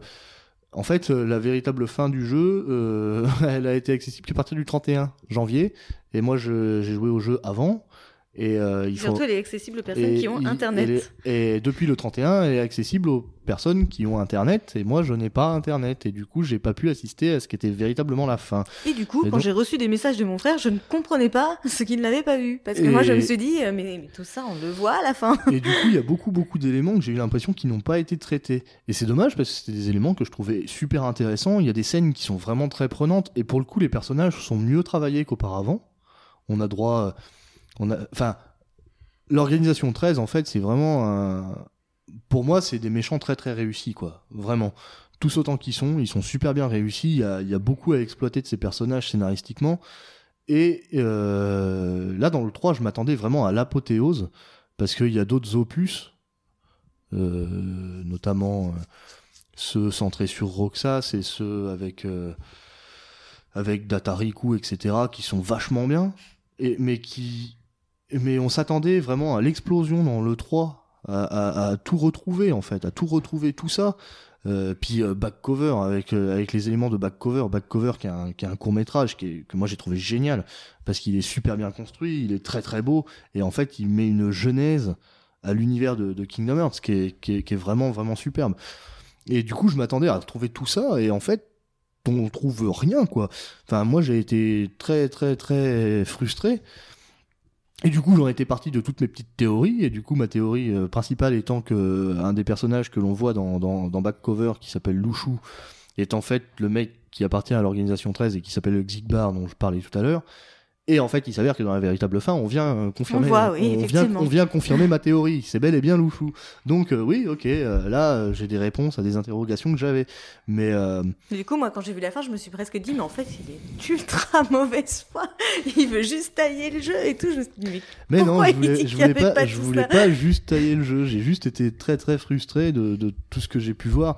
en 0.74 0.84
fait 0.84 1.10
la 1.10 1.40
véritable 1.40 1.88
fin 1.88 2.10
du 2.10 2.26
jeu 2.26 3.26
elle 3.48 3.68
a 3.68 3.76
été 3.76 3.94
accessible 3.94 4.28
qu'à 4.28 4.34
partir 4.34 4.58
du 4.58 4.66
31 4.66 5.14
janvier. 5.30 5.74
Et 6.14 6.22
moi 6.22 6.38
j'ai 6.38 6.84
joué 6.84 7.10
au 7.10 7.20
jeu 7.20 7.40
avant 7.44 7.87
et 8.38 8.58
euh, 8.60 8.88
il 8.90 8.98
faut 8.98 9.06
Surtout, 9.08 9.24
elle 9.24 9.32
est 9.32 9.38
accessible 9.40 9.80
aux 9.80 9.84
personnes 9.84 10.06
et 10.06 10.20
qui 10.20 10.28
ont 10.28 10.46
Internet. 10.46 11.12
est- 11.26 11.56
Et, 11.56 11.60
depuis 11.60 11.86
le 11.88 11.96
31, 11.96 12.44
elle 12.44 12.54
est 12.54 12.60
accessible 12.60 13.10
aux 13.10 13.26
personnes 13.48 13.88
qui 13.88 14.06
ont 14.06 14.20
Internet. 14.20 14.74
Et 14.76 14.84
moi, 14.84 15.02
je 15.04 15.14
n'ai 15.14 15.30
pas 15.30 15.48
Internet. 15.48 16.06
Et 16.06 16.12
du 16.12 16.26
coup, 16.26 16.44
j'ai 16.44 16.60
pas 16.60 16.74
pu 16.74 16.90
assister 16.90 17.34
à 17.34 17.40
ce 17.40 17.48
qui 17.48 17.56
était 17.56 17.70
véritablement 17.70 18.26
la 18.28 18.38
fin. 18.38 18.64
Et 18.86 18.94
du 18.94 19.06
coup, 19.08 19.22
Et 19.26 19.30
quand 19.30 19.38
donc- 19.38 19.44
j'ai 19.44 19.52
reçu 19.52 19.78
des 19.80 19.88
messages 19.88 20.18
de 20.18 20.24
mon 20.26 20.38
frère, 20.38 20.58
je 20.60 20.70
ne 20.70 20.78
comprenais 20.90 21.30
pas 21.30 21.58
ce 21.66 21.84
qu'il 21.84 22.00
n'avait 22.02 22.22
pas 22.24 22.38
vu. 22.38 22.62
Parce 22.64 22.78
que 22.78 22.84
Et- 22.86 22.90
moi, 22.90 23.02
je 23.04 23.14
me 23.14 23.22
suis 23.22 23.38
dit, 23.38 23.64
euh, 23.64 23.72
mais, 23.74 23.84
mais 24.02 24.10
tout 24.14 24.24
ça, 24.24 24.46
on 24.48 24.54
le 24.64 24.70
voit 24.72 25.00
à 25.00 25.02
la 25.02 25.14
fin. 25.16 25.36
Et 25.52 25.60
du 25.60 25.70
coup, 25.70 25.88
il 25.88 25.94
y 25.94 25.98
a 25.98 26.02
beaucoup, 26.04 26.32
beaucoup 26.32 26.60
d'éléments 26.60 26.94
que 26.96 27.02
j'ai 27.02 27.14
eu 27.14 27.18
l'impression 27.18 27.54
qui 27.54 27.66
n'ont 27.68 27.82
pas 27.82 27.98
été 27.98 28.18
traités. 28.18 28.64
Et 28.88 28.94
c'est 28.94 29.06
dommage 29.08 29.36
parce 29.36 29.50
que 29.50 29.56
c'était 29.56 29.72
des 29.72 29.90
éléments 29.90 30.14
que 30.14 30.26
je 30.26 30.30
trouvais 30.32 30.64
super 30.68 31.04
intéressants. 31.06 31.60
Il 31.60 31.66
y 31.66 31.70
a 31.70 31.74
des 31.74 31.84
scènes 31.84 32.14
qui 32.14 32.24
sont 32.24 32.36
vraiment 32.36 32.68
très 32.70 32.88
prenantes. 32.90 33.32
Et 33.36 33.44
pour 33.44 33.60
le 33.60 33.66
coup, 33.66 33.80
les 33.80 33.90
personnages 33.90 34.40
sont 34.44 34.58
mieux 34.58 34.84
travaillés 34.84 35.26
qu'auparavant. 35.26 35.90
On 36.50 36.60
a 36.62 36.68
droit. 36.68 37.00
euh, 37.18 37.22
Enfin, 37.80 38.38
l'organisation 39.30 39.92
13, 39.94 40.20
en 40.20 40.28
fait, 40.28 40.48
c'est 40.48 40.60
vraiment. 40.60 41.56
Pour 42.30 42.44
moi, 42.44 42.62
c'est 42.62 42.80
des 42.80 42.90
méchants 42.90 43.20
très, 43.20 43.36
très 43.36 43.54
réussis, 43.54 43.94
quoi. 43.94 44.26
Vraiment. 44.32 44.74
Tous 45.20 45.38
autant 45.38 45.58
qu'ils 45.58 45.74
sont, 45.74 45.98
ils 46.00 46.08
sont 46.08 46.22
super 46.22 46.54
bien 46.54 46.68
réussis. 46.68 47.24
Il 47.42 47.50
y 47.50 47.54
a, 47.54 47.60
beaucoup 47.60 47.94
à 47.94 48.00
exploiter 48.00 48.42
de 48.42 48.48
ces 48.48 48.58
personnages 48.58 49.10
scénaristiquement. 49.10 49.80
Et 50.48 50.84
euh, 50.94 52.18
là, 52.18 52.30
dans 52.30 52.46
le 52.46 52.52
3, 52.52 52.74
je 52.74 52.82
m'attendais 52.82 53.16
vraiment 53.16 53.46
à 53.46 53.52
l'apothéose 53.52 54.30
parce 54.78 54.96
qu'il 54.96 55.12
y 55.12 55.20
a 55.20 55.26
d'autres 55.26 55.56
opus, 55.56 56.14
euh, 57.14 57.48
notamment 58.06 58.68
euh, 58.68 58.72
ceux 59.56 59.92
centrés 59.92 60.28
sur 60.28 60.48
Roxas 60.48 61.12
et 61.14 61.22
ceux 61.22 61.70
avec 61.70 62.06
avec 63.54 63.88
Datariku, 63.88 64.56
etc., 64.56 64.96
qui 65.12 65.24
sont 65.24 65.40
vachement 65.40 65.88
bien, 65.88 66.14
mais 66.60 67.02
qui 67.02 67.58
mais 68.12 68.40
on 68.40 68.50
s'attendait 68.50 69.00
vraiment 69.00 69.36
à 69.38 69.42
l'explosion 69.42 70.04
dans 70.04 70.22
le 70.22 70.36
3, 70.36 70.86
à, 71.08 71.24
à- 71.24 71.70
à 71.72 71.78
tout 71.78 71.98
retrouver 71.98 72.52
en 72.52 72.62
fait, 72.62 72.86
à 72.86 72.92
tout 72.92 73.06
retrouver 73.06 73.54
tout 73.54 73.70
ça. 73.70 73.98
Euh, 74.46 74.74
puis 74.80 75.02
euh, 75.04 75.14
back 75.14 75.42
cover 75.42 75.76
avec 75.84 76.14
euh, 76.14 76.34
avec 76.34 76.54
les 76.54 76.68
éléments 76.70 76.90
de 76.90 76.96
back 76.98 77.18
cover, 77.18 77.48
back 77.50 77.68
cover 77.68 77.94
qui 78.00 78.08
est 78.08 78.10
un, 78.12 78.32
qui 78.34 78.46
est 78.46 78.48
un 78.48 78.56
court 78.56 78.72
métrage 78.72 79.18
qui 79.18 79.26
est, 79.28 79.48
que 79.48 79.58
moi 79.58 79.68
j'ai 79.68 79.76
trouvé 79.78 79.98
génial 79.98 80.46
parce 80.86 81.00
qu'il 81.00 81.18
est 81.18 81.22
super 81.22 81.58
bien 81.58 81.72
construit, 81.72 82.24
il 82.24 82.32
est 82.32 82.46
très 82.46 82.62
très 82.62 82.82
beau 82.82 83.06
et 83.34 83.42
en 83.42 83.52
fait 83.52 83.80
il 83.80 83.90
met 83.90 84.08
une 84.08 84.32
genèse 84.32 84.96
à 85.44 85.54
l'univers 85.54 85.98
de, 85.98 86.14
de 86.14 86.24
Kingdom 86.26 86.58
Hearts 86.60 86.80
qui 86.82 86.92
est, 86.94 87.20
qui, 87.20 87.36
est, 87.38 87.44
qui 87.44 87.56
est 87.56 87.58
vraiment 87.58 87.92
vraiment 87.92 88.16
superbe. 88.16 88.54
Et 89.28 89.44
du 89.44 89.54
coup 89.54 89.70
je 89.70 89.78
m'attendais 89.78 90.08
à 90.08 90.18
retrouver 90.18 90.50
tout 90.50 90.66
ça 90.68 91.02
et 91.02 91.12
en 91.12 91.20
fait 91.20 91.48
on 92.08 92.30
trouve 92.30 92.72
rien 92.72 93.06
quoi. 93.06 93.30
Enfin 93.68 93.84
moi 93.84 94.02
j'ai 94.02 94.20
été 94.20 94.70
très 94.78 95.10
très 95.10 95.36
très 95.36 96.06
frustré 96.06 96.62
Et 97.84 97.90
du 97.90 98.02
coup, 98.02 98.16
j'en 98.16 98.28
étais 98.28 98.46
parti 98.46 98.72
de 98.72 98.82
toutes 98.82 99.02
mes 99.02 99.08
petites 99.08 99.36
théories. 99.38 99.84
Et 99.84 99.90
du 99.90 100.02
coup, 100.02 100.16
ma 100.16 100.28
théorie 100.28 100.74
euh, 100.74 100.88
principale 100.88 101.34
étant 101.34 101.62
que 101.62 101.74
euh, 101.76 102.24
un 102.24 102.34
des 102.34 102.44
personnages 102.44 102.90
que 102.90 103.00
l'on 103.00 103.14
voit 103.14 103.34
dans, 103.34 103.60
dans, 103.60 103.88
dans 103.88 104.02
Back 104.02 104.22
Cover, 104.22 104.54
qui 104.60 104.72
s'appelle 104.72 104.98
Louchou, 104.98 105.40
est 105.98 106.14
en 106.14 106.22
fait 106.22 106.44
le 106.60 106.70
mec 106.70 106.92
qui 107.12 107.24
appartient 107.24 107.54
à 107.54 107.62
l'organisation 107.62 108.14
13 108.14 108.36
et 108.36 108.42
qui 108.42 108.52
s'appelle 108.52 108.74
le 108.74 108.84
Xigbar 108.84 109.34
dont 109.34 109.48
je 109.48 109.56
parlais 109.56 109.80
tout 109.80 109.98
à 109.98 110.02
l'heure. 110.02 110.24
Et 110.90 111.02
en 111.02 111.10
fait, 111.10 111.28
il 111.28 111.34
s'avère 111.34 111.58
que 111.58 111.64
dans 111.64 111.74
la 111.74 111.82
véritable 111.82 112.22
fin, 112.22 112.32
on 112.32 112.48
vient 112.48 112.76
euh, 112.76 112.92
confirmer, 112.92 113.26
On 113.26 113.30
voit, 113.30 113.52
oui, 113.52 113.60
on 113.60 113.64
vient, 113.64 113.78
effectivement. 113.80 114.22
on 114.22 114.26
vient 114.26 114.46
confirmer 114.46 114.88
ma 114.88 115.00
théorie. 115.00 115.42
C'est 115.46 115.60
bel 115.60 115.76
et 115.76 115.82
bien 115.82 115.98
Louchou. 115.98 116.32
Donc 116.66 116.94
euh, 116.94 117.02
oui, 117.02 117.26
ok, 117.28 117.46
euh, 117.46 117.90
là 117.90 118.14
euh, 118.14 118.34
j'ai 118.34 118.48
des 118.48 118.58
réponses 118.58 118.98
à 118.98 119.02
des 119.02 119.18
interrogations 119.18 119.74
que 119.74 119.78
j'avais. 119.78 120.06
Mais 120.48 120.72
Du 121.30 121.44
coup, 121.44 121.58
moi, 121.58 121.72
quand 121.72 121.82
j'ai 121.82 121.92
vu 121.92 122.00
la 122.00 122.10
fin, 122.10 122.22
je 122.22 122.30
me 122.30 122.38
suis 122.38 122.52
presque 122.52 122.78
dit, 122.78 122.94
mais 122.94 123.02
en 123.02 123.10
fait, 123.10 123.28
il 123.42 123.54
est 123.54 123.90
ultra 123.90 124.44
mauvaise 124.50 125.06
foi. 125.12 125.24
Il 125.76 125.90
veut 125.90 126.04
juste 126.04 126.36
tailler 126.36 126.70
le 126.70 126.80
jeu 126.80 126.96
et 127.06 127.18
tout. 127.18 127.28
Je 127.32 127.40
me 127.40 127.44
suis 127.44 127.52
dit, 127.58 127.82
mais 128.10 128.24
non, 128.24 128.42
je 128.46 128.54
voulais, 128.54 128.88
je 128.88 128.96
voulais 128.96 129.14
pas, 129.14 129.32
pas 129.32 129.46
je 129.46 129.58
voulais 129.58 129.88
pas 129.88 130.10
juste 130.10 130.46
tailler 130.46 130.76
le 130.76 130.84
jeu. 130.84 131.04
J'ai 131.04 131.20
juste 131.20 131.48
été 131.48 131.70
très 131.74 131.98
très 131.98 132.18
frustré 132.18 132.72
de, 132.72 132.96
de 132.96 133.14
tout 133.30 133.42
ce 133.42 133.50
que 133.50 133.60
j'ai 133.60 133.74
pu 133.74 133.90
voir. 133.90 134.16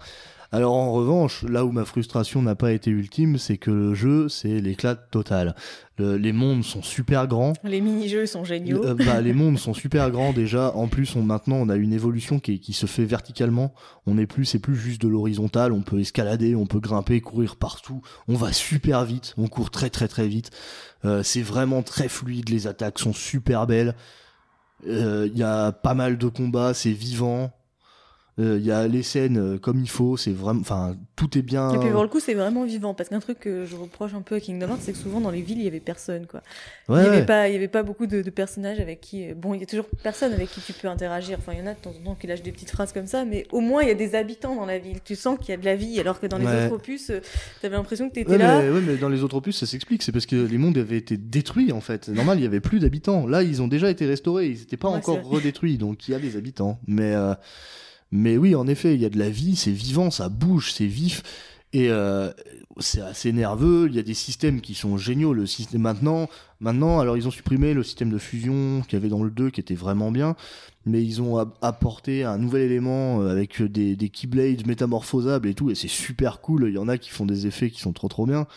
Alors 0.51 0.73
en 0.73 0.91
revanche, 0.91 1.43
là 1.43 1.63
où 1.63 1.71
ma 1.71 1.85
frustration 1.85 2.41
n'a 2.41 2.55
pas 2.55 2.71
été 2.71 2.89
ultime, 2.89 3.37
c'est 3.37 3.57
que 3.57 3.69
le 3.69 3.93
jeu, 3.93 4.29
c'est 4.29 4.59
l'éclat 4.59 4.95
total. 4.95 5.53
Le- 5.99 6.17
les 6.17 6.33
mondes 6.33 6.63
sont 6.63 6.81
super 6.81 7.27
grands. 7.27 7.53
les 7.63 7.81
mini-jeux 7.81 8.25
sont 8.25 8.43
géniaux. 8.43 8.83
Euh, 8.83 8.95
bah, 8.95 9.21
les 9.21 9.33
mondes 9.33 9.59
sont 9.59 9.75
super 9.75 10.09
grands 10.09 10.33
déjà. 10.33 10.75
En 10.75 10.87
plus, 10.87 11.15
on 11.15 11.21
maintenant 11.21 11.57
on 11.57 11.69
a 11.69 11.75
une 11.75 11.93
évolution 11.93 12.39
qui, 12.39 12.73
se 12.73 12.87
fait 12.87 13.05
verticalement. 13.05 13.75
On 14.07 14.15
n'est 14.15 14.25
plus, 14.25 14.45
c'est 14.45 14.57
plus 14.59 14.75
juste 14.75 15.01
de 15.01 15.07
l'horizontal. 15.07 15.71
On 15.71 15.81
peut 15.81 15.99
escalader, 15.99 16.55
on 16.55 16.65
peut 16.65 16.79
grimper, 16.79 17.21
courir 17.21 17.55
partout. 17.55 18.01
On 18.27 18.33
va 18.33 18.51
super 18.51 19.05
vite. 19.05 19.35
On 19.37 19.47
court 19.47 19.69
très 19.69 19.91
très 19.91 20.07
très 20.07 20.27
vite. 20.27 20.49
Euh, 21.05 21.21
c'est 21.21 21.43
vraiment 21.43 21.83
très 21.83 22.07
fluide. 22.09 22.49
Les 22.49 22.65
attaques 22.65 22.97
sont 22.97 23.13
super 23.13 23.67
belles. 23.67 23.93
Euh, 24.87 25.29
Il 25.31 25.37
y 25.37 25.43
a 25.43 25.71
pas 25.73 25.93
mal 25.93 26.17
de 26.17 26.27
combats. 26.27 26.73
C'est 26.73 26.91
vivant. 26.91 27.51
Euh, 28.39 28.57
Il 28.59 28.65
y 28.65 28.71
a 28.71 28.87
les 28.87 29.03
scènes 29.03 29.37
euh, 29.37 29.57
comme 29.57 29.79
il 29.79 29.89
faut. 29.89 30.15
C'est 30.17 30.31
vraiment, 30.31 30.61
enfin, 30.61 30.95
tout 31.15 31.37
est 31.37 31.41
bien. 31.41 31.73
Et 31.73 31.79
puis 31.79 31.89
pour 31.89 32.03
le 32.03 32.07
coup, 32.09 32.19
c'est 32.19 32.33
vraiment 32.33 32.63
vivant. 32.63 32.93
Parce 32.93 33.09
qu'un 33.09 33.19
truc 33.19 33.39
que 33.39 33.65
je 33.65 33.75
reproche 33.75 34.13
un 34.13 34.21
peu 34.21 34.35
à 34.35 34.39
Kingdom 34.39 34.67
Hearts, 34.69 34.79
c'est 34.81 34.93
que 34.93 34.97
souvent 34.97 35.19
dans 35.19 35.31
les 35.31 35.41
villes, 35.41 35.57
il 35.59 35.65
y 35.65 35.67
avait 35.67 35.79
personne. 35.79 36.25
Quoi. 36.25 36.41
Ouais, 36.87 37.01
il 37.01 37.03
y 37.03 37.07
avait 37.07 37.17
ouais. 37.17 37.25
pas, 37.25 37.47
il 37.49 37.53
y 37.53 37.57
avait 37.57 37.67
pas 37.67 37.83
beaucoup 37.83 38.07
de, 38.07 38.21
de 38.21 38.29
personnages 38.29 38.79
avec 38.79 39.01
qui. 39.01 39.29
euh, 39.29 39.33
Bon, 39.35 39.53
il 39.53 39.59
y 39.59 39.63
a 39.63 39.65
toujours 39.65 39.85
personne 40.03 40.31
avec 40.33 40.49
qui 40.49 40.61
tu 40.61 40.73
peux 40.73 40.87
interagir. 40.87 41.37
Enfin, 41.39 41.53
il 41.53 41.59
y 41.59 41.61
en 41.61 41.67
a 41.67 41.73
de 41.73 41.79
temps 41.79 41.93
en 42.01 42.03
temps 42.05 42.15
qui 42.15 42.27
lâchent 42.27 42.41
des 42.43 42.51
petites 42.51 42.71
phrases 42.71 42.93
comme 42.93 43.07
ça, 43.07 43.25
mais 43.25 43.45
au 43.51 43.59
moins 43.59 43.81
il 43.81 43.89
y 43.89 43.91
a 43.91 43.95
des 43.95 44.15
habitants 44.15 44.55
dans 44.55 44.65
la 44.65 44.79
ville. 44.79 44.97
Tu 45.03 45.15
sens 45.15 45.37
qu'il 45.39 45.49
y 45.49 45.53
a 45.53 45.57
de 45.57 45.65
la 45.65 45.75
vie, 45.75 45.99
alors 45.99 46.19
que 46.19 46.27
dans 46.27 46.37
les 46.37 46.45
Ouais. 46.45 46.65
autres 46.65 46.75
opus, 46.75 47.11
t'avais 47.61 47.75
l'impression 47.75 48.09
que 48.09 48.13
t'étais 48.15 48.37
là. 48.37 48.61
mais, 48.61 48.69
ouais, 48.69 48.81
mais 48.81 48.95
dans 48.97 49.09
les 49.09 49.21
autres 49.23 49.35
opus, 49.37 49.57
ça 49.57 49.65
s'explique. 49.65 50.01
C'est 50.03 50.11
parce 50.11 50.25
que 50.25 50.35
les 50.37 50.57
mondes 50.57 50.77
avaient 50.77 50.97
été 50.97 51.17
détruits, 51.17 51.71
en 51.71 51.81
fait. 51.81 52.07
Normal, 52.07 52.39
il 52.39 52.43
y 52.43 52.47
avait 52.47 52.59
plus 52.61 52.79
d'habitants. 52.79 53.27
Là, 53.27 53.43
ils 53.43 53.61
ont 53.61 53.67
déjà 53.67 53.89
été 53.89 54.05
restaurés. 54.05 54.47
Ils 54.47 54.59
n'étaient 54.59 54.77
pas 54.77 54.87
encore 54.87 55.21
redétruits. 55.23 55.77
Donc, 55.77 56.07
il 56.07 56.11
y 56.11 56.15
a 56.15 56.19
des 56.19 56.37
habitants. 56.37 56.79
Mais, 56.87 57.13
euh, 57.13 57.33
mais 58.11 58.37
oui, 58.37 58.55
en 58.55 58.67
effet, 58.67 58.95
il 58.95 59.01
y 59.01 59.05
a 59.05 59.09
de 59.09 59.19
la 59.19 59.29
vie. 59.29 59.55
C'est 59.55 59.71
vivant, 59.71 60.11
ça 60.11 60.29
bouge, 60.29 60.73
c'est 60.73 60.87
vif. 60.87 61.23
Et 61.71 61.89
euh, 61.91 62.31
c'est 62.79 63.01
assez 63.01 63.31
nerveux. 63.31 63.87
Il 63.89 63.95
y 63.95 63.99
a 63.99 64.03
des 64.03 64.15
systèmes 64.15 64.61
qui 64.61 64.73
sont 64.73 64.97
géniaux. 64.97 65.33
Le 65.33 65.45
système 65.45 65.81
maintenant, 65.81 66.27
maintenant, 66.59 66.99
alors 66.99 67.17
ils 67.17 67.27
ont 67.27 67.31
supprimé 67.31 67.73
le 67.73 67.83
système 67.83 68.09
de 68.09 68.17
fusion 68.17 68.81
qu'il 68.81 68.93
y 68.93 68.95
avait 68.95 69.09
dans 69.09 69.23
le 69.23 69.29
2 69.29 69.51
qui 69.51 69.59
était 69.59 69.75
vraiment 69.75 70.11
bien. 70.11 70.35
Mais 70.85 71.03
ils 71.03 71.21
ont 71.21 71.37
apporté 71.61 72.23
un 72.23 72.37
nouvel 72.39 72.63
élément 72.63 73.21
euh, 73.21 73.29
avec 73.29 73.61
des, 73.61 73.95
des 73.95 74.09
keyblades 74.09 74.65
métamorphosables 74.65 75.47
et 75.47 75.53
tout. 75.53 75.69
Et 75.69 75.75
c'est 75.75 75.87
super 75.87 76.41
cool. 76.41 76.65
Il 76.67 76.73
y 76.73 76.79
en 76.79 76.87
a 76.87 76.97
qui 76.97 77.11
font 77.11 77.25
des 77.25 77.45
effets 77.45 77.69
qui 77.69 77.79
sont 77.79 77.93
trop 77.93 78.07
trop 78.07 78.25
bien. 78.25 78.47